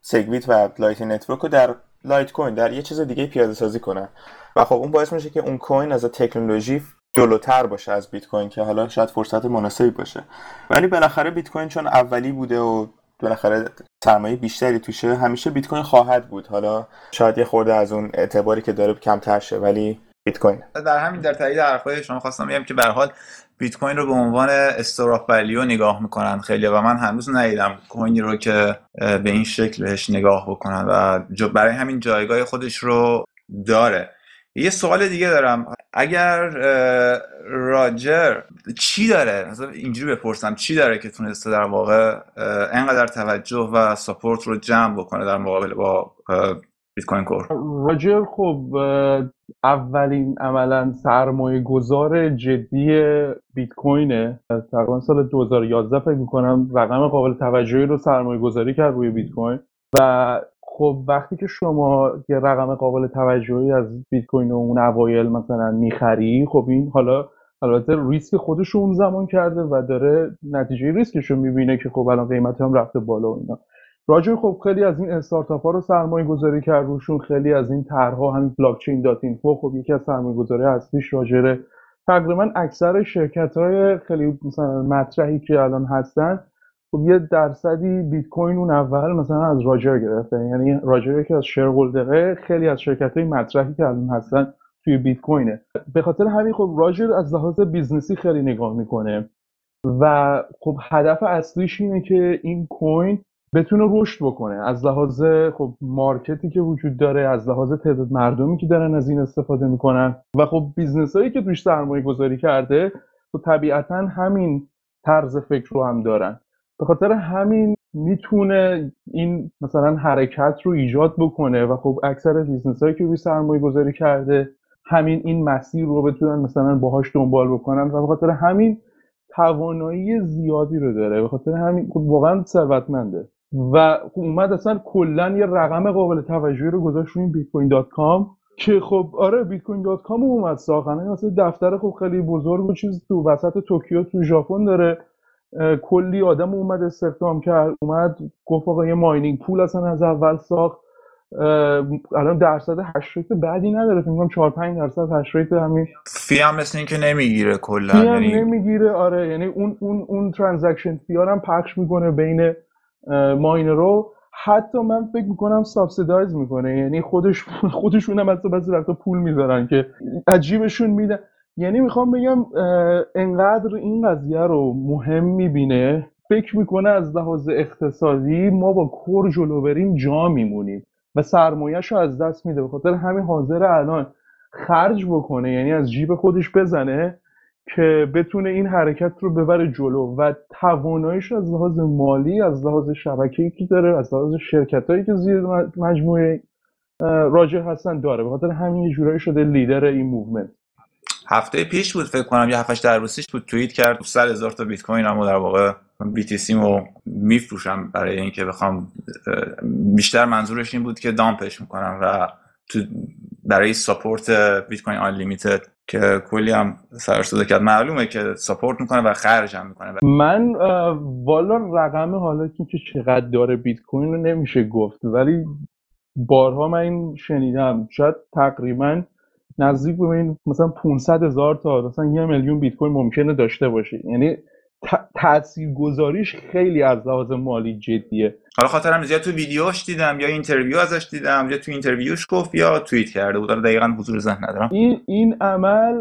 SegWit 0.00 0.48
و 0.48 0.68
Lightning 0.78 1.02
Network 1.02 1.40
رو 1.40 1.48
در 1.48 1.74
Litecoin 2.04 2.54
در 2.54 2.72
یه 2.72 2.82
چیز 2.82 3.00
دیگه 3.00 3.26
پیاده 3.26 3.54
سازی 3.54 3.80
کنن. 3.80 4.08
و 4.56 4.64
خب 4.64 4.74
اون 4.76 4.90
باعث 4.90 5.12
میشه 5.12 5.30
که 5.30 5.40
اون 5.40 5.58
coin 5.58 5.92
از 5.92 6.04
تکنولوژی 6.04 6.82
جلوتر 7.16 7.66
باشه 7.66 7.92
از 7.92 8.10
بیت 8.10 8.26
کوین 8.26 8.48
که 8.48 8.62
حالا 8.62 8.88
شاید 8.88 9.08
فرصت 9.08 9.44
مناسبی 9.44 9.90
باشه. 9.90 10.24
ولی 10.70 10.86
بالاخره 10.86 11.30
بیت 11.30 11.50
کوین 11.50 11.68
چون 11.68 11.86
اولی 11.86 12.32
بوده 12.32 12.60
و 12.60 12.86
بالاخره 13.20 13.64
سرمایه 14.04 14.36
بیشتری 14.36 14.78
توشه 14.78 15.14
همیشه 15.14 15.50
بیت 15.50 15.68
کوین 15.68 15.82
خواهد 15.82 16.28
بود. 16.28 16.46
حالا 16.46 16.86
شاید 17.10 17.38
یه 17.38 17.44
خورده 17.44 17.74
از 17.74 17.92
اون 17.92 18.10
اعتباری 18.14 18.62
که 18.62 18.72
داره 18.72 18.94
کمتر 18.94 19.38
شه 19.38 19.58
ولی 19.58 20.00
بیت 20.24 20.38
کوین 20.38 20.62
در 20.74 20.98
همین 20.98 21.20
در 21.20 21.34
تایید 21.34 21.58
حرفای 21.58 22.04
شما 22.04 22.20
خواستم 22.20 22.46
بگم 22.46 22.64
که 22.64 22.74
به 22.74 22.84
حال 22.84 23.12
بیت 23.58 23.76
کوین 23.76 23.96
رو 23.96 24.06
به 24.06 24.12
عنوان 24.12 24.48
استور 24.50 25.24
ولیو 25.28 25.64
نگاه 25.64 26.02
می‌کنن 26.02 26.40
خیلی 26.40 26.66
و 26.66 26.80
من 26.80 26.96
هنوز 26.96 27.30
ندیدم 27.30 27.78
کوینی 27.88 28.20
رو 28.20 28.36
که 28.36 28.78
به 28.94 29.30
این 29.30 29.44
شکل 29.44 29.84
بهش 29.84 30.10
نگاه 30.10 30.50
بکنن 30.50 30.84
و 30.88 31.18
برای 31.48 31.74
همین 31.74 32.00
جایگاه 32.00 32.44
خودش 32.44 32.76
رو 32.76 33.24
داره. 33.66 34.10
یه 34.54 34.70
سوال 34.70 35.08
دیگه 35.08 35.30
دارم. 35.30 35.74
اگر 35.92 36.40
راجر 37.48 38.40
چی 38.78 39.08
داره؟ 39.08 39.50
مثلا 39.50 39.68
اینجوری 39.68 40.14
بپرسم. 40.14 40.54
چی 40.54 40.74
داره 40.74 40.98
که 40.98 41.10
تونسته 41.10 41.50
در 41.50 41.62
واقع 41.62 42.18
انقدر 42.72 43.06
توجه 43.06 43.56
و 43.56 43.94
ساپورت 43.94 44.42
رو 44.42 44.56
جمع 44.56 44.96
بکنه 45.00 45.24
در 45.24 45.38
مقابل 45.38 45.74
با 45.74 46.14
بیت 46.98 47.06
کوین 47.06 47.24
کور. 47.24 47.46
راجر 47.88 48.24
خب 48.24 48.76
اولین 49.64 50.34
عملا 50.40 50.92
سرمایه 50.92 51.60
گذار 51.60 52.28
جدی 52.28 53.02
بیت 53.54 53.68
کوینه 53.76 54.40
تقریبا 54.72 55.00
سال 55.00 55.28
2011 55.28 55.98
فکر 55.98 56.14
می‌کنم 56.14 56.68
رقم 56.74 57.08
قابل 57.08 57.34
توجهی 57.34 57.86
رو 57.86 57.98
سرمایه 57.98 58.40
گذاری 58.40 58.74
کرد 58.74 58.94
روی 58.94 59.10
بیت 59.10 59.30
کوین 59.30 59.58
و 59.98 60.40
خب 60.62 61.04
وقتی 61.08 61.36
که 61.36 61.46
شما 61.46 62.10
یه 62.28 62.36
رقم 62.36 62.74
قابل 62.74 63.06
توجهی 63.06 63.72
از 63.72 64.04
بیت 64.10 64.26
کوین 64.26 64.52
اون 64.52 64.78
اوایل 64.78 65.28
مثلا 65.28 65.70
می‌خری 65.70 66.46
خب 66.50 66.66
این 66.68 66.90
حالا 66.94 67.28
البته 67.62 67.96
ریسک 68.08 68.36
خودش 68.36 68.76
اون 68.76 68.94
زمان 68.94 69.26
کرده 69.26 69.60
و 69.60 69.82
داره 69.88 70.30
نتیجه 70.50 70.92
ریسکش 70.92 71.30
رو 71.30 71.36
می‌بینه 71.36 71.76
که 71.76 71.88
خب 71.88 72.08
الان 72.08 72.28
قیمت 72.28 72.60
هم 72.60 72.74
رفته 72.74 72.98
بالا 72.98 73.32
و 73.32 73.38
اینا. 73.40 73.58
راجر 74.08 74.36
خب 74.36 74.60
خیلی 74.62 74.84
از 74.84 75.00
این 75.00 75.10
استارتاپ 75.10 75.62
ها 75.62 75.70
رو 75.70 75.80
سرمایه 75.80 76.26
گذاری 76.26 76.60
کرد 76.60 76.86
روشون 76.86 77.18
خیلی 77.18 77.52
از 77.52 77.70
این 77.70 77.84
طرحها 77.84 78.32
همین 78.32 78.54
Blockchain 78.58 79.02
dot 79.02 79.24
info 79.24 79.54
خب 79.54 79.72
یکی 79.74 79.92
از 79.92 80.02
سرمایه 80.02 80.36
گذاری 80.36 80.62
اصلیش 80.62 81.12
راجره 81.12 81.60
تقریبا 82.06 82.50
اکثر 82.54 83.02
شرکت 83.02 83.56
های 83.56 83.98
خیلی 83.98 84.38
مثلا 84.44 84.82
مطرحی 84.82 85.38
که 85.38 85.60
الان 85.60 85.84
هستن 85.84 86.40
خب 86.90 87.00
یه 87.08 87.18
درصدی 87.18 88.02
بیت 88.02 88.28
کوین 88.28 88.56
اون 88.56 88.70
اول 88.70 89.12
مثلا 89.12 89.46
از 89.46 89.60
راجر 89.60 89.98
گرفته. 89.98 90.36
یعنی 90.36 90.80
راجر 90.82 91.22
که 91.22 91.34
از 91.34 91.44
شیر 91.44 92.34
خیلی 92.34 92.68
از 92.68 92.80
شرکت 92.80 93.16
های 93.16 93.26
مطرحی 93.26 93.74
که 93.74 93.86
الان 93.86 94.08
هستن 94.08 94.54
توی 94.84 94.96
بیت 94.96 95.20
کوینه. 95.20 95.60
به 95.94 96.02
خاطر 96.02 96.26
همین 96.26 96.52
خب 96.52 96.74
راجر 96.78 97.12
از 97.12 97.34
لحاظ 97.34 97.60
business 97.60 98.10
ی 98.10 98.16
خیلی 98.16 98.42
نگاه 98.42 98.76
می‌کنه. 98.76 99.30
و 100.00 100.42
خب 100.60 100.76
هدف 100.82 101.22
اصلیش 101.22 101.80
اینه 101.80 102.00
که 102.00 102.40
این 102.42 102.66
coin 102.66 103.18
بتونه 103.54 103.84
رشد 103.90 104.24
بکنه. 104.24 104.54
از 104.54 104.86
لحاظ 104.86 105.22
خب 105.54 105.74
market 105.80 106.40
ی 106.40 106.50
که 106.50 106.60
وجود 106.60 106.96
داره 106.96 107.28
از 107.28 107.48
لحاظ 107.48 107.72
تعداد 107.72 108.12
مردمی 108.12 108.56
که 108.56 108.66
دارن 108.66 108.94
از 108.94 109.08
این 109.08 109.20
استفاده 109.20 109.66
می‌کنن 109.66 110.16
و 110.34 110.46
خب 110.46 110.66
business 110.76 111.16
هایی 111.16 111.30
که 111.30 111.42
توش 111.42 111.62
سرمایه 111.62 112.02
گذاری 112.02 112.36
کرده 112.36 112.92
خب 113.32 113.40
طبیعتا 113.44 113.96
همین 113.96 114.68
طرز 115.04 115.36
فکر 115.36 115.68
رو 115.70 115.84
هم 115.84 116.02
دارن. 116.02 116.40
به 116.78 116.84
خاطر 116.84 117.12
همین 117.12 117.74
می‌تونه 117.94 118.92
این 119.12 119.50
مثلا 119.60 119.96
حرکت 119.96 120.54
رو 120.64 120.72
ایجاد 120.72 121.14
بکنه 121.18 121.64
و 121.64 121.76
خب 121.76 122.00
اکثر 122.02 122.42
business 122.42 122.82
هایی 122.82 122.94
که 122.94 123.04
روی 123.04 123.16
سرمایه 123.16 123.62
گذاری 123.62 123.92
کرده 123.92 124.50
همین 124.86 125.20
این 125.24 125.44
مسیر 125.44 125.84
رو 125.86 126.02
بتونن 126.02 126.38
مثلا 126.38 126.74
باهاش 126.78 127.16
دنبال 127.16 127.48
بکنن 127.54 127.90
و 127.90 128.00
به 128.00 128.06
خاطر 128.06 128.30
همین 128.30 128.78
توانایی 129.34 130.20
زیادی 130.20 130.78
رو 130.78 130.92
داره. 130.92 131.22
به 131.22 131.28
خاطر 131.28 131.52
همین 131.52 131.88
خب 131.88 131.96
واقعا 131.96 132.44
ثروتمنده. 132.44 133.28
و 133.52 133.98
خب 134.14 134.20
اومد 134.20 134.52
اصلا 134.52 134.80
کلا 134.84 135.30
یه 135.30 135.46
رقم 135.46 135.92
قابل 135.92 136.20
توجهی 136.20 136.70
رو 136.70 136.80
گذاشت 136.80 137.16
روی 137.16 137.26
Bitcoin 137.26 137.68
dot 137.68 137.88
com 137.88 138.26
که 138.56 138.80
خب 138.80 139.10
آره 139.18 139.44
Bitcoin 139.44 139.82
dot 139.82 140.02
com 140.02 140.22
اومد 140.22 140.56
ساختن. 140.56 141.08
مثلا 141.08 141.30
دفتر 141.38 141.78
خب 141.78 141.94
خیلی 141.98 142.20
بزرگ 142.20 142.64
و 142.64 142.74
چیز 142.74 143.04
تو 143.08 143.22
وسط 143.30 143.58
توکیو 143.58 144.02
تو 144.02 144.22
ژاپن 144.22 144.64
داره. 144.64 144.98
کلی 145.82 146.22
آدم 146.22 146.54
اومد 146.54 146.82
استخدام 146.82 147.40
کرد 147.40 147.74
اومد 147.80 148.18
گفت 148.46 148.68
آقا 148.68 148.86
یه 148.86 148.94
mining 148.94 149.38
pool 149.38 149.60
اصلا 149.60 149.86
از 149.86 150.02
اول 150.02 150.36
ساخت. 150.36 150.78
الان 152.16 152.38
درصد 152.38 152.76
hash 152.96 153.16
rate 153.16 153.32
بدی 153.32 153.70
نداره. 153.70 154.00
فکر 154.00 154.10
کنم 154.10 154.28
4 154.28 154.50
5 154.50 154.78
درصد 154.78 155.12
hash 155.12 155.36
rate 155.36 155.52
همین 155.52 155.86
fee 156.06 156.38
هم 156.38 156.56
مثل 156.56 156.78
اینکه 156.78 156.96
نمی‌گیره 156.98 157.58
کلا 157.58 158.04
یعنی... 158.04 158.34
نمی‌گیره. 158.34 158.90
آره 158.90 159.28
یعنی 159.28 159.46
اون 159.46 159.76
اون 159.80 160.04
اون 160.08 160.32
transaction 160.32 161.00
fee 161.06 161.16
هم 161.16 161.40
پخش 161.40 161.78
می‌کنه 161.78 162.10
بین 162.10 162.52
miner 163.38 164.00
و 164.00 164.12
حتی 164.44 164.78
من 164.78 165.06
فکر 165.12 165.24
می‌کنم 165.24 165.62
subsidize 165.62 166.34
می‌کنه. 166.34 166.78
یعنی 166.78 167.00
خودش 167.00 167.44
خودشون 167.70 168.18
هم 168.18 168.30
حتی 168.30 168.48
بعضی 168.48 168.72
وقتا 168.72 168.92
پول 168.92 169.18
می‌ذارن 169.18 169.66
که 169.66 169.86
از 170.26 170.34
جیبشون 170.34 170.90
میدن 170.90 171.18
یعنی 171.56 171.80
می‌خوام 171.80 172.10
بگم 172.10 172.46
انقدر 173.14 173.74
این 173.74 174.08
قضیه 174.08 174.40
رو 174.40 174.72
مهم 174.72 175.24
می‌بینه. 175.24 176.10
فکر 176.28 176.58
می‌کنه 176.58 176.88
از 176.88 177.16
لحاظ 177.16 177.48
اقتصادی 177.48 178.50
ما 178.50 178.72
با 178.72 178.86
Core 178.86 179.30
جلو 179.30 179.60
بریم 179.60 179.94
جا 179.94 180.28
میمونیم 180.28 180.86
و 181.14 181.22
سرمایهش 181.22 181.92
رو 181.92 181.98
از 181.98 182.22
دست 182.22 182.46
میده. 182.46 182.62
به 182.62 182.68
خاطر 182.68 182.94
همین 182.94 183.24
حاضر 183.24 183.64
الان 183.64 184.06
خرج 184.52 185.06
بکنه. 185.06 185.52
یعنی 185.52 185.72
از 185.72 185.92
جیب 185.92 186.14
خودش 186.14 186.52
بزنه. 186.56 187.18
که 187.76 188.06
بتونه 188.14 188.50
این 188.50 188.66
حرکت 188.66 189.12
رو 189.20 189.34
ببره 189.34 189.72
جلو 189.72 190.16
و 190.16 190.32
تواناییش 190.60 191.32
از 191.32 191.52
لحاظ 191.52 191.78
مالی 191.78 192.42
از 192.42 192.66
لحاظ 192.66 192.90
شبکه‌ای 193.04 193.50
که 193.50 193.66
داره 193.70 193.98
از 193.98 194.14
لحاظ 194.14 194.34
شرکتایی 194.50 195.04
که 195.04 195.14
زیر 195.14 195.40
مجموعه 195.76 196.42
راجر 197.00 197.58
هستن 197.58 198.00
داره. 198.00 198.24
به 198.24 198.30
خاطر 198.30 198.50
همین 198.50 198.92
جورایی 198.92 199.20
شده 199.20 199.44
لیدر 199.44 199.84
این 199.84 200.06
movement. 200.06 200.50
هفته 201.28 201.64
پیش 201.64 201.92
بود 201.92 202.06
فکر 202.06 202.22
کنم 202.22 202.48
یه 202.50 202.58
هفت 202.58 202.67
هشت 202.67 202.78
ده 202.78 202.98
روزیش 202.98 203.26
بود 203.32 203.44
توییت 203.46 203.72
کرد. 203.72 203.98
100 204.02 204.28
هزار 204.28 204.50
تا 204.50 204.64
بیت 204.64 204.82
کوین 204.82 205.04
هم 205.04 205.26
در 205.26 205.36
واقع 205.36 205.72
سی 206.36 206.54
رو 206.54 206.86
میفروشم 207.06 207.90
برای 207.94 208.20
اینکه 208.20 208.44
بخوام 208.44 208.88
بیشتر 209.96 210.24
منظورش 210.24 210.74
این 210.74 210.82
بود 210.82 211.00
که 211.00 211.12
دامپش 211.12 211.60
می‌کنم 211.60 211.98
و 212.02 212.28
تو 212.68 212.78
برای 213.48 213.72
ساپورت 213.72 214.30
بیت 214.68 214.82
کوین 214.82 214.96
آن 214.96 215.14
لیمیتد 215.14 215.60
که 215.86 216.22
کلی 216.30 216.50
هم 216.50 216.76
سرسوده 216.92 217.44
کرد. 217.44 217.62
معلومه 217.62 218.06
که 218.06 218.34
ساپورت 218.36 218.80
می‌کنه 218.80 219.00
و 219.00 219.12
خرج 219.12 219.56
هم 219.56 219.66
می‌کنه. 219.68 219.92
من 220.02 220.52
والا 221.24 221.56
رقم 221.56 222.14
حالا 222.14 222.48
که 222.48 222.64
چقدر 222.94 223.26
داره 223.26 223.56
بیت 223.56 223.80
کوین 223.80 224.12
رو 224.12 224.22
نمیشه 224.22 224.64
گفت 224.64 225.04
ولی 225.04 225.44
بارها 226.16 226.68
من 226.68 226.78
این 226.78 227.16
شنیدم. 227.16 227.88
شاید 227.90 228.14
تقریبا 228.34 229.02
نزدیک 229.58 229.96
به 229.96 230.08
این 230.08 230.36
مثلا 230.46 230.68
500 230.68 231.22
هزار 231.22 231.54
تا 231.54 231.88
مثلا 231.88 232.04
یه 232.04 232.26
میلیون 232.26 232.60
بیت 232.60 232.74
کوین 232.74 232.92
ممکنه 232.92 233.34
داشته 233.34 233.68
باشه. 233.68 234.00
یعنی 234.04 234.36
تاثیر 235.14 235.68
گذاریش 235.74 236.36
خیلی 236.52 236.82
از 236.82 237.06
لحاظ 237.06 237.30
مالی 237.30 237.78
جدیه. 237.78 238.34
حالا 238.56 238.68
خاطرم 238.68 239.02
زیاد 239.02 239.20
تو 239.20 239.30
ویدیوش 239.30 239.84
دیدم 239.84 240.20
یا 240.20 240.26
interview 240.26 240.78
ازش 240.78 241.08
دیدم 241.10 241.48
یا 241.50 241.58
تو 241.58 241.72
interview 241.72 242.16
ش 242.16 242.26
گفت 242.28 242.54
یا 242.54 242.78
توییت 242.78 243.10
کرده 243.10 243.38
بود. 243.38 243.48
دقیقا 243.48 243.86
حضور 243.98 244.18
ذهن 244.18 244.44
ندارم. 244.48 244.68
این 244.72 245.00
این 245.06 245.36
عمل 245.40 245.94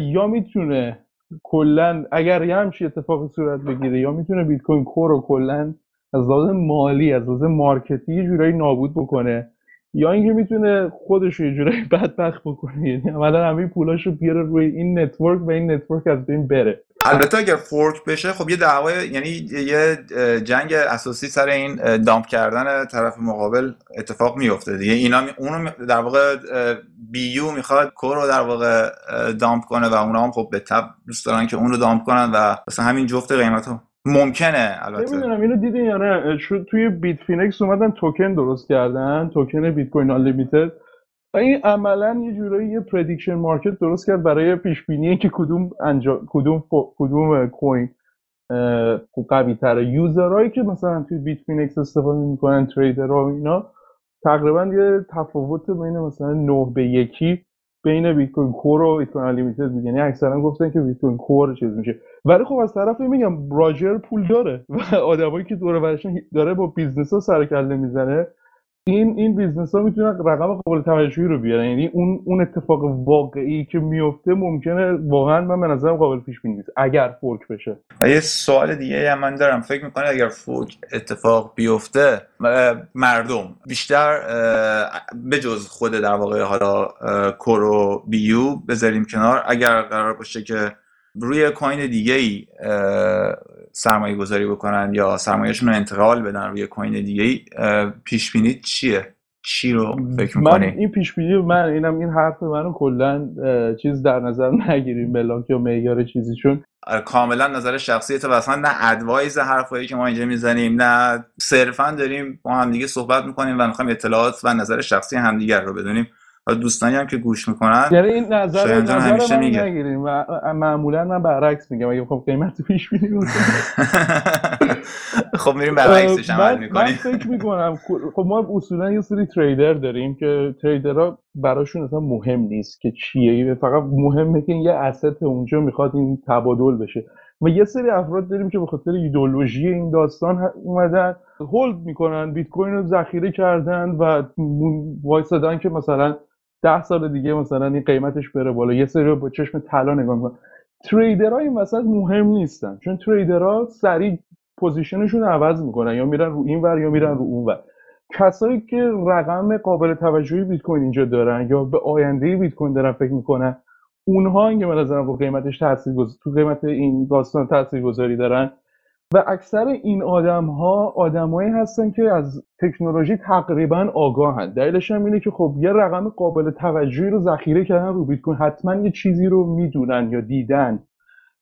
یا 0.00 0.26
می‌تونه 0.26 0.98
کلا 1.42 2.04
اگر 2.12 2.44
یه 2.44 2.56
همچی 2.56 2.84
اتفاقی 2.84 3.28
صورت 3.28 3.60
بگیره 3.60 4.00
یا 4.00 4.12
می‌تونه 4.12 4.44
Bitcoin 4.44 4.84
Core 4.84 5.10
رو 5.10 5.20
کلا 5.20 5.74
از 6.12 6.28
لحاظ 6.28 6.50
مالی 6.50 7.12
از 7.12 7.22
لحاظ 7.22 7.42
market 7.42 8.04
ی 8.04 8.14
یه 8.14 8.24
جورایی 8.24 8.52
نابود 8.52 8.92
بکنه 8.94 9.48
یا 9.94 10.12
اینکه 10.12 10.32
می‌تونه 10.32 10.88
خودش 10.88 11.34
رو 11.34 11.46
یه 11.46 11.54
جورایی 11.54 11.84
بدبخت 11.84 12.42
بکنه. 12.44 12.88
یعنی 12.88 13.10
عملا 13.10 13.48
همه 13.48 13.66
پولاشو 13.66 14.10
بیاره 14.10 14.42
روی 14.42 14.66
این 14.66 14.98
network 14.98 15.42
و 15.42 15.50
این 15.50 15.70
network 15.70 16.06
از 16.06 16.26
بین 16.26 16.46
بره. 16.48 16.82
البته 17.04 17.38
اگر 17.38 17.56
fork 17.56 18.04
بشه 18.04 18.32
خب 18.32 18.50
یه 18.50 18.56
دعوای 18.56 19.08
یعنی 19.08 19.28
یه 19.50 19.98
جنگ 20.44 20.72
اساسی 20.72 21.26
سر 21.26 21.48
این 21.48 21.96
dump 21.96 22.26
کردن 22.26 22.84
طرف 22.84 23.14
مقابل 23.18 23.72
اتفاق 23.98 24.36
میفته 24.36 24.76
دیگه. 24.76 24.92
اینا 24.92 25.22
اونو 25.36 25.70
در 25.88 26.00
واقع 26.00 26.36
BU 27.10 27.50
می‌خواد 27.50 27.92
Core 27.94 28.16
رو 28.16 28.26
در 28.26 28.40
واقع 28.40 28.90
dump 29.32 29.64
کنه 29.64 29.88
و 29.88 29.94
اونا 29.94 30.22
هم 30.22 30.30
خب 30.30 30.48
بالطبع 30.52 30.84
دوست 31.06 31.26
دارن 31.26 31.46
که 31.46 31.56
اون 31.56 31.70
رو 31.70 31.76
dump 31.76 32.04
کنن 32.04 32.30
و 32.34 32.56
مثلا 32.68 32.84
همین 32.84 33.06
جفت 33.06 33.32
قیمت 33.32 33.66
ها 33.66 33.82
ممکنه 34.04 34.78
البته. 34.82 35.12
نمی‌دونم 35.12 35.40
اینو 35.40 35.56
دیدین 35.56 35.84
یا 35.84 35.96
نه؟ 35.96 36.38
توی 36.70 36.88
Bitfinex 36.88 37.62
اومدن 37.62 37.90
توکن 37.90 38.34
درست 38.34 38.68
کردن 38.68 39.30
token 39.34 39.70
Bitcoin 39.70 40.10
Unlimited 40.10 40.66
و 40.66 40.70
این 41.34 41.60
عملا 41.64 42.20
یه 42.24 42.34
جورایی 42.34 42.68
یه 42.68 42.80
prediction 42.80 43.34
market 43.34 43.78
درست 43.78 44.06
کرد 44.06 44.22
برای 44.22 44.56
پیش 44.56 44.86
بینی 44.86 45.16
که 45.16 45.30
کدوم 45.32 45.70
انجا... 45.80 46.22
کدوم 46.26 46.64
کدوم 46.70 47.46
coin 47.46 47.88
قوی 49.28 49.54
تره 49.54 49.86
user 49.86 50.23
هایی 50.23 50.50
که 50.50 50.62
مثلا 50.62 51.02
توی 51.08 51.18
Bitfinex 51.18 51.78
استفاده 51.78 52.18
می‌کنن 52.18 52.66
trader 52.66 53.16
ها 53.16 53.24
و 53.24 53.28
اینا 53.28 53.66
تقریبا 54.24 54.66
یه 54.66 55.06
تفاوت 55.10 55.70
بین 55.70 55.98
مثلا 55.98 56.32
9 56.32 56.72
به 56.74 56.84
یکی 56.84 57.44
بین 57.84 58.12
Bitcoin 58.16 58.52
Core 58.52 58.82
و 58.82 58.98
Bitcoin 58.98 59.30
Unlimited 59.30 59.68
بود 59.68 59.84
یعنی 59.84 60.00
اکثرا 60.00 60.40
گفتن 60.40 60.70
که 60.70 60.80
Bitcoin 60.80 61.16
Core 61.16 61.54
چیز 61.54 61.76
میشه. 61.76 62.00
ولی 62.24 62.44
خب 62.44 62.54
از 62.54 62.74
طرفی 62.74 63.06
میگم 63.06 63.50
راجر 63.50 63.98
پول 63.98 64.26
داره. 64.28 64.64
و 64.92 64.96
آدمایی 64.96 65.44
که 65.44 65.56
دورش 65.56 65.98
داره 66.34 66.54
با 66.54 66.66
business 66.66 67.12
ها 67.12 67.20
سر 67.20 67.62
می‌زنه. 67.62 68.26
این 68.88 69.18
این 69.18 69.36
business 69.36 69.74
ها 69.74 69.82
می‌تونن 69.82 70.18
رقم 70.24 70.54
قابل 70.54 70.82
توجهی 70.82 71.24
رو 71.24 71.38
بیارن. 71.38 71.64
یعنی 71.64 71.86
اون 71.86 72.20
اون 72.24 72.40
اتفاق 72.40 72.84
واقعی 72.84 73.64
که 73.64 73.78
میفته 73.78 74.34
ممکنه 74.34 74.92
واقعا 74.92 75.40
من 75.40 75.60
به 75.60 75.66
نظرم 75.66 75.96
قابل 75.96 76.20
پیش 76.20 76.40
بینی 76.40 76.56
نیست 76.56 76.68
اگر 76.76 77.14
fork 77.20 77.48
بشه. 77.48 77.76
یه 78.02 78.20
سوال 78.20 78.74
دیگه 78.74 79.12
هم 79.12 79.18
من 79.18 79.34
دارم. 79.34 79.60
فکر 79.60 79.84
می‌کنه 79.84 80.08
اگر 80.08 80.28
فورک 80.28 80.78
اتفاق 80.92 81.52
بیفته 81.54 82.20
مردم 82.94 83.56
بیشتر 83.66 84.20
به 85.14 85.40
جز 85.40 85.68
خود 85.68 85.92
در 85.92 86.14
واقع 86.14 86.42
حالا 86.42 86.88
کورو 87.38 88.02
بیو 88.06 88.56
بذاریم 88.68 89.04
کنار. 89.04 89.42
اگر 89.46 89.82
قرار 89.82 90.14
باشه 90.14 90.42
که 90.42 90.72
روی 91.20 91.50
کوین 91.50 91.86
دیگه 91.86 92.14
ای 92.14 92.46
سرمایه 93.72 94.16
گذاری 94.16 94.46
بکنن 94.46 94.90
یا 94.94 95.16
سرمایهشون 95.16 95.68
رو 95.68 95.74
انتقال 95.74 96.22
بدن 96.22 96.50
روی 96.50 96.66
کوین 96.66 96.92
دیگه 96.92 97.22
ای 97.22 97.44
پیش 98.04 98.32
بینی 98.32 98.54
چیه 98.54 99.14
چی 99.42 99.72
رو 99.72 99.96
فکر 100.16 100.38
می‌کنی؟ 100.38 100.66
من 100.66 100.72
این 100.78 100.90
پیش 100.90 101.14
بینی 101.14 101.36
من 101.36 101.64
اینم 101.64 101.98
این 101.98 102.08
حرف 102.08 102.42
منو 102.42 102.72
کلا 102.72 103.28
چیز 103.82 104.02
در 104.02 104.20
نظر 104.20 104.50
نگیریم 104.50 105.12
بلاک 105.12 105.50
یا 105.50 105.58
معیار 105.58 106.04
چیزی 106.04 106.34
چون 106.34 106.64
کاملا 107.04 107.46
نظر 107.46 107.76
شخصیت 107.76 108.24
و 108.24 108.30
اصلا 108.30 108.54
نه 108.56 108.68
ادوایز 108.90 109.38
حرفایی 109.38 109.86
که 109.86 109.96
ما 109.96 110.06
اینجا 110.06 110.26
می‌زنیم 110.26 110.82
نه 110.82 111.24
صرفا 111.40 111.90
داریم 111.90 112.40
با 112.42 112.54
هم 112.54 112.70
دیگه 112.70 112.86
صحبت 112.86 113.24
می‌کنیم 113.24 113.56
و 113.58 113.66
می‌خوایم 113.66 113.90
اطلاعات 113.90 114.40
و 114.44 114.54
نظر 114.54 114.80
شخصی 114.80 115.16
همدیگر 115.16 115.60
رو 115.60 115.74
بدونیم 115.74 116.06
دوستانی 116.54 116.94
هم 116.94 117.06
که 117.06 117.16
گوش 117.16 117.48
می‌کنن 117.48 117.84
یعنی 117.90 118.08
این 118.08 118.32
نظر 118.32 118.80
نظر 118.80 118.98
همیشه 118.98 119.36
من 119.36 119.44
میگه. 119.44 119.62
نگیریم 119.62 120.02
و 120.04 120.24
معمولا 120.54 121.04
من 121.04 121.22
برعکس 121.22 121.70
میگم. 121.70 121.88
اگه 121.88 122.04
خب 122.04 122.22
قیمت 122.26 122.62
پیش 122.62 122.90
بینی 122.90 123.08
خب 125.34 125.54
میریم 125.54 125.74
برعکسش 125.74 126.30
عمل 126.30 126.58
می‌کنیم 126.58 126.82
من 126.82 126.92
فکر 126.92 127.28
می‌کنم 127.28 127.76
خب 128.14 128.24
ما 128.26 128.46
اصولا 128.56 128.92
یه 128.92 129.00
سری 129.00 129.26
تریدر 129.26 129.74
داریم 129.74 130.14
که 130.14 130.54
تریدرها 130.62 131.18
براشون 131.34 131.84
اصلا 131.84 132.00
مهم 132.00 132.40
نیست 132.40 132.80
که 132.80 132.92
چیه. 132.92 133.54
فقط 133.54 133.82
مهمه 133.92 134.42
که 134.42 134.52
یه 134.52 134.72
اسست 134.72 135.22
اونجا 135.22 135.60
می‌خواد 135.60 135.96
این 135.96 136.18
تبادل 136.26 136.76
بشه. 136.76 137.04
و 137.42 137.48
یه 137.48 137.64
سری 137.64 137.90
افراد 137.90 138.28
داریم 138.28 138.50
که 138.50 138.58
به 138.58 138.66
خاطر 138.66 138.90
ایدولوژی 138.90 139.68
این 139.68 139.90
داستان 139.90 140.50
اومدن 140.64 141.16
hold 141.40 141.76
می‌کنن 141.76 142.32
بیت 142.32 142.48
کوین 142.48 142.74
رو 142.74 142.86
ذخیره 142.86 143.32
کردن 143.32 143.90
و 143.90 144.22
وایسادن 145.04 145.58
که 145.58 145.68
مثلا 145.68 146.16
ده 146.62 146.82
سال 146.82 147.12
دیگه 147.12 147.34
مثلا 147.34 147.66
این 147.66 147.82
قیمتش 147.82 148.30
بره 148.30 148.52
بالا. 148.52 148.72
یه 148.72 148.86
سری 148.86 149.14
با 149.14 149.30
چشم 149.30 149.58
طلا 149.58 149.94
نگاه 149.94 150.16
می‌کنن 150.16 150.38
trader 150.84 151.30
ها 151.30 151.38
این 151.38 151.54
وسط 151.54 151.82
مهم 151.84 152.26
نیستن 152.26 152.78
چون 152.84 152.96
trader 152.96 153.56
ها 153.56 153.66
سریع 153.66 154.18
position 154.56 155.01
شون 155.01 155.24
عوض 155.24 155.62
می‌کنن. 155.62 155.94
یا 155.94 156.04
میرن 156.04 156.30
رو 156.30 156.44
این 156.46 156.62
ور 156.62 156.80
یا 156.80 156.90
میرن 156.90 157.18
رو 157.18 157.22
اون 157.22 157.44
ور. 157.44 157.58
کسایی 158.14 158.60
که 158.60 158.90
رقم 159.06 159.56
قابل 159.56 159.94
توجهی 159.94 160.44
بیت 160.44 160.62
کوین 160.62 160.82
اینجا 160.82 161.04
دارن 161.04 161.48
یا 161.50 161.64
به 161.64 161.78
آینده 161.78 162.36
بیت 162.36 162.54
کوین 162.54 162.72
دارن 162.72 162.92
فکر 162.92 163.12
می‌کنن 163.12 163.56
اونها 164.04 164.54
که 164.54 164.66
من 164.66 164.78
نظرم 164.78 165.06
با 165.06 165.16
قیمتش 165.16 165.58
تاثیر 165.58 165.94
تو 166.22 166.30
قیمت 166.30 166.64
این 166.64 167.06
داستان 167.10 167.46
تاثیرگذاری 167.46 168.16
دارن 168.16 168.50
و 169.14 169.24
اکثر 169.26 169.66
این 169.68 170.02
آدم 170.02 170.46
ها 170.46 170.92
آدمایی 170.96 171.50
هستن 171.50 171.90
که 171.90 172.02
از 172.12 172.42
تکنولوژی 172.60 173.16
تقریبا 173.16 173.90
آگاهن. 173.94 174.52
دلیلش 174.52 174.90
هم 174.90 175.04
اینه 175.04 175.20
که 175.20 175.30
خب 175.30 175.54
یه 175.58 175.72
رقم 175.72 176.08
قابل 176.08 176.50
توجهی 176.50 177.10
رو 177.10 177.20
ذخیره 177.20 177.64
کردن 177.64 177.94
رو 177.94 178.04
بیت 178.04 178.20
کوین. 178.20 178.36
حتما 178.36 178.74
یه 178.74 178.90
چیزی 178.90 179.26
رو 179.26 179.54
می‌دونن 179.54 180.08
یا 180.12 180.20
دیدن. 180.20 180.82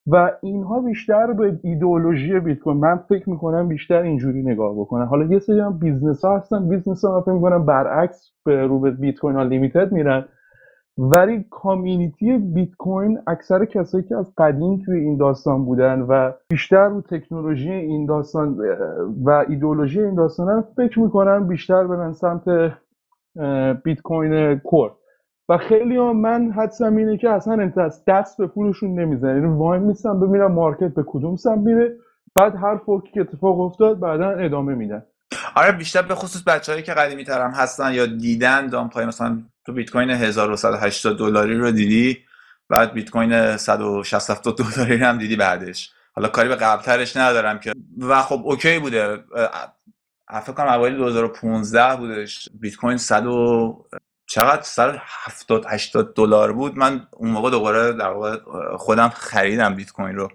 و 0.07 0.31
اینها 0.43 0.81
بیشتر 0.81 1.33
به 1.33 1.59
ایدئولوژی 1.62 2.41
بیت 2.41 2.59
کوین. 2.59 2.77
من 2.77 2.97
فکر 3.09 3.31
می‌کنم 3.31 3.69
بیشتر 3.69 4.03
اینجوری 4.03 4.43
نگاه 4.43 4.75
بکنن. 4.75 5.07
حالا 5.07 5.25
یه 5.25 5.39
سری 5.39 5.61
هم 5.61 5.79
business 5.78 6.24
ها 6.25 6.37
هستن. 6.37 6.69
business 6.68 7.05
ها 7.05 7.21
فکر 7.21 7.33
می‌کنم 7.33 7.67
برعکس 7.67 8.33
به 8.45 8.67
رو 8.67 8.79
بیت 8.79 9.19
کوین 9.19 9.41
unlimited 9.41 9.93
میرن. 9.93 10.25
ولی 10.99 11.44
کامیونیتی 11.51 12.38
بیت 12.38 12.74
کوین 12.78 13.18
اکثر 13.26 13.64
کسایی 13.64 14.05
که 14.05 14.16
از 14.16 14.32
قدیم 14.38 14.82
توی 14.84 15.01
این 15.01 15.16
داستان 15.16 15.64
بودن 15.64 16.01
و 16.01 16.32
بیشتر 16.49 16.88
رو 16.88 17.01
تکنولوژی 17.01 17.72
این 17.72 18.07
داستان 18.07 18.59
و 19.24 19.44
ایدئولوژی 19.49 20.03
این 20.03 20.14
داستان 20.14 20.64
فکر 20.76 21.01
می‌کنن 21.01 21.47
بیشتر 21.47 21.86
برن 21.86 22.12
سمت 22.12 22.72
بیت 23.84 24.01
کوین 24.01 24.59
کور. 24.59 24.92
و 25.49 25.59
خیلی 25.59 25.97
هم 25.97 26.16
من 26.16 26.51
حدسم 26.51 26.97
اینه 26.97 27.16
که 27.16 27.30
اصلا 27.30 27.72
دست 28.07 28.38
به 28.38 28.47
پولشون 28.47 29.01
نمی‌زنن. 29.01 29.42
یعنی 29.42 29.59
وای 29.59 29.78
میستم 29.78 30.20
ببینم 30.20 30.53
مارکت 30.53 30.94
به 30.94 31.05
کدوم 31.07 31.36
سم 31.36 31.59
میره 31.59 31.97
بعد 32.34 32.57
هر 32.57 32.76
فوکی 32.76 33.12
که 33.12 33.20
اتفاق 33.20 33.61
افتاد 33.61 34.01
بعدا 34.01 34.30
ادامه 34.30 34.74
میدن. 34.74 35.03
آره 35.57 35.72
بیشتر 35.72 36.02
به 36.02 36.14
خصوص 36.14 36.42
بچههایی 36.42 36.84
که 36.84 36.94
قدیمی 36.94 37.24
ترم 37.24 37.50
هستن 37.50 37.92
یا 37.92 38.07
دیدن 38.07 38.66
دام 38.66 38.90
پای 38.90 39.07
مثلا 39.07 39.42
تو 39.66 39.72
بیت 39.72 39.90
کوین 39.90 40.11
1180 40.11 41.18
دلاری 41.18 41.59
رو 41.59 41.70
دیدی 41.70 42.18
بعد 42.68 42.92
بیت 42.92 43.11
کوین 43.11 43.57
160 43.57 44.57
دلاری 44.57 44.96
هم 44.96 45.18
دیدی 45.18 45.36
بعدش. 45.36 45.92
حالا 46.12 46.28
کاری 46.28 46.48
به 46.48 46.57
قبلترش 46.57 47.16
ندارم 47.16 47.59
که. 47.59 47.72
و 47.98 48.22
خب 48.22 48.42
okay 48.45 48.78
بوده. 48.78 49.24
فکر 50.42 50.52
کنم 50.52 50.68
اوایل 50.68 50.96
2015 50.96 51.96
بودش. 51.96 52.48
بیت 52.54 52.76
کوین 52.76 52.96
100 52.96 53.24
چقدر؟ 54.26 54.62
170 54.62 55.64
80 55.68 56.14
دلار 56.14 56.52
بود. 56.52 56.78
من 56.78 57.07
اون 57.11 57.30
موقع 57.30 57.50
دوباره 57.50 57.92
در 57.92 58.09
واقع 58.09 58.38
خودم 58.76 59.09
خریدم 59.09 59.74
بیت 59.74 59.92
کوین 59.92 60.16
رو. 60.16 60.28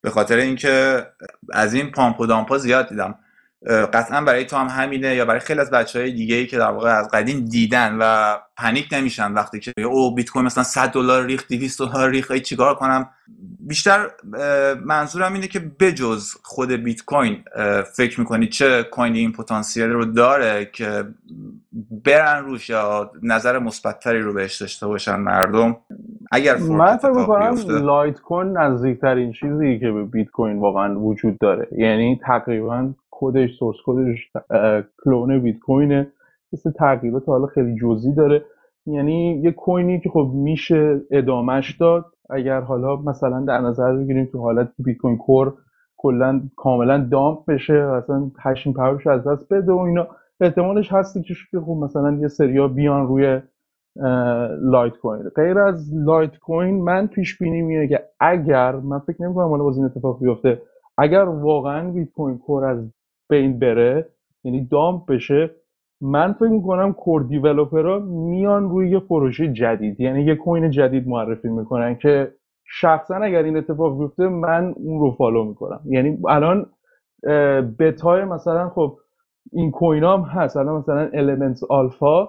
به 0.00 0.10
خاطر 0.10 0.36
اینکه 0.36 1.06
از 1.52 1.74
این 1.74 1.90
pump 1.90 2.20
و 2.20 2.26
dump 2.26 2.52
ا 2.52 2.58
زیاد 2.58 2.88
دیدم. 2.88 3.18
قطعا 3.66 4.20
برای 4.20 4.44
تو 4.44 4.56
هم 4.56 4.66
همینه 4.66 5.14
یا 5.14 5.24
برای 5.24 5.40
خیلی 5.40 5.60
از 5.60 5.70
بچه 5.70 5.98
های 5.98 6.12
دیگه 6.12 6.36
ای 6.36 6.46
که 6.46 6.58
در 6.58 6.70
واقع 6.70 6.90
از 6.90 7.08
قدیم 7.08 7.44
دیدن 7.44 7.98
و 8.00 8.36
panic 8.56 8.88
نمیشن 8.92 9.32
وقتی 9.32 9.60
که 9.60 9.72
او 9.82 10.14
بیت 10.14 10.30
کوین 10.30 10.44
مثلا 10.44 10.64
100 10.64 10.88
دلار 10.92 11.24
ریخت 11.24 11.48
200 11.48 11.78
دلار 11.78 12.10
ریخت 12.10 12.36
چیکار 12.36 12.74
کنم؟ 12.74 13.08
بیشتر 13.60 14.06
منظورم 14.84 15.32
اینه 15.32 15.46
که 15.46 15.60
بجز 15.80 16.34
خود 16.42 16.72
بیت 16.72 17.04
کوین 17.04 17.44
فکر 17.96 18.20
می‌کنی 18.20 18.46
چه 18.46 18.82
کوینی 18.82 19.18
این 19.18 19.32
پتانسیل 19.32 19.90
رو 19.90 20.04
داره 20.04 20.70
که 20.72 21.04
برن 22.04 22.44
روش 22.44 22.70
یا 22.70 23.10
نظر 23.22 23.58
مثبتتری 23.58 24.20
رو 24.20 24.32
بهش 24.32 24.56
داشته 24.56 24.86
باشن 24.86 25.16
مردم؟ 25.16 25.76
اگر 26.32 26.56
من 26.56 26.96
فکر 26.96 27.10
می‌کنم 27.10 27.56
لایت 27.86 28.20
کوین 28.20 28.58
نزدیکترین 28.58 29.32
چیزی 29.32 29.78
که 29.78 29.90
به 29.90 30.04
بیت 30.04 30.28
کوین 30.30 30.58
واقعا 30.58 31.00
وجود 31.00 31.38
داره. 31.38 31.68
یعنی 31.78 32.20
تقریبا 32.26 32.92
کدش 33.20 33.58
source 33.58 33.76
code 33.86 34.17
ش 34.17 34.32
clone 35.04 35.42
بیت 35.42 35.58
کوینه 35.58 36.12
مثل 36.52 36.70
تغییرات 36.70 37.28
حالا 37.28 37.46
خیلی 37.46 37.76
جزئی 37.80 38.14
داره. 38.14 38.44
یعنی 38.86 39.40
یه 39.44 39.50
کوینی 39.52 40.00
که 40.00 40.08
خب 40.08 40.30
میشه 40.34 41.00
ادامش 41.10 41.76
داد. 41.76 42.04
اگر 42.30 42.60
حالا 42.60 42.96
مثلا 42.96 43.40
در 43.40 43.58
نظر 43.60 43.96
بگیریم 43.96 44.28
تو 44.32 44.38
حالت 44.38 44.68
بیت 44.78 44.96
کوین 44.96 45.16
core 45.16 45.54
کلا 45.96 46.40
کاملا 46.56 47.08
dump 47.10 47.38
بشه 47.48 47.74
اصلا 47.74 48.30
hashing 48.40 48.72
power 48.72 48.96
ش 48.96 49.06
از 49.06 49.26
دست 49.26 49.52
بده 49.52 49.72
و 49.72 49.78
اینا 49.78 50.06
احتمالش 50.40 50.92
هستی 50.92 51.22
که 51.22 51.60
خب 51.60 51.78
مثلا 51.82 52.18
یه 52.20 52.28
سریا 52.28 52.68
بیان 52.68 53.06
روی 53.06 53.40
لایت 54.60 54.96
کوین 55.02 55.22
غیر 55.36 55.58
از 55.58 55.90
لایت 55.94 56.38
کوین 56.38 56.84
من 56.84 57.06
پیش 57.06 57.38
بینی 57.38 57.62
میگه 57.62 57.88
که 57.88 58.04
اگر 58.20 58.76
من 58.76 58.98
فکر 58.98 59.22
نمی 59.22 59.34
کنم 59.34 59.48
حالا 59.48 59.64
باز 59.64 59.76
این 59.76 59.86
اتفاق 59.86 60.20
بیفته 60.20 60.62
اگر 60.98 61.24
واقعا 61.24 61.90
بیت 61.90 62.10
کوین 62.10 62.38
core 62.38 62.64
از 62.64 62.92
بین 63.30 63.58
بره 63.58 64.08
یعنی 64.44 64.68
dump 64.70 65.06
بشه. 65.06 65.50
من 66.00 66.32
فکر 66.32 66.48
می‌کنم 66.48 66.92
core 66.92 67.22
developer 67.22 67.90
ها 67.90 67.98
میان 67.98 68.70
روی 68.70 68.90
یه 68.90 68.98
پروژه 68.98 69.52
جدید 69.52 70.00
یعنی 70.00 70.22
یه 70.22 70.34
کوین 70.34 70.70
جدید 70.70 71.08
معرفی 71.08 71.48
می‌کنن 71.48 71.94
که 71.94 72.32
شخصا 72.64 73.14
اگر 73.14 73.42
این 73.42 73.56
اتفاق 73.56 73.98
بیفته 73.98 74.28
من 74.28 74.74
اون 74.76 75.00
رو 75.00 75.10
follow 75.10 75.44
می‌کنم. 75.44 75.80
یعنی 75.86 76.18
الان 76.28 76.66
بتای 77.78 78.24
مثلا 78.24 78.68
خب 78.68 78.96
این 79.52 79.70
کوین 79.70 80.04
هم 80.04 80.20
هست. 80.20 80.56
الان 80.56 80.78
مثلا 80.78 81.10
Elements 81.14 81.64
Alpha 81.70 82.28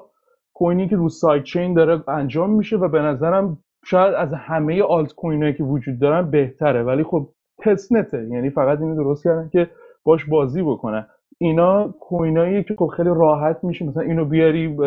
کوینی 0.53 0.87
که 0.87 0.95
رو 0.95 1.09
sidechain 1.09 1.73
داره 1.73 2.09
انجام 2.09 2.49
میشه 2.49 2.77
و 2.77 2.87
به 2.87 3.01
نظرم 3.01 3.57
شاید 3.85 4.13
از 4.13 4.33
همه 4.33 4.83
آلت 4.83 5.13
کوین 5.13 5.53
که 5.53 5.63
وجود 5.63 5.99
دارن 5.99 6.31
بهتره. 6.31 6.83
ولی 6.83 7.03
خب 7.03 7.29
testnet 7.59 8.19
ه 8.19 8.27
یعنی 8.31 8.49
فقط 8.49 8.79
اینو 8.79 8.95
درست 8.95 9.23
کردن 9.23 9.49
که 9.49 9.69
باش 10.03 10.25
بازی 10.25 10.61
بکنن 10.61 11.05
اینا 11.37 11.87
کوینایی 11.99 12.63
که 12.63 12.75
خب 12.77 12.87
خیلی 12.87 13.09
راحت 13.09 13.63
میشه 13.63 13.85
مثلا 13.85 14.03
اینو 14.03 14.25
بیاری 14.25 14.77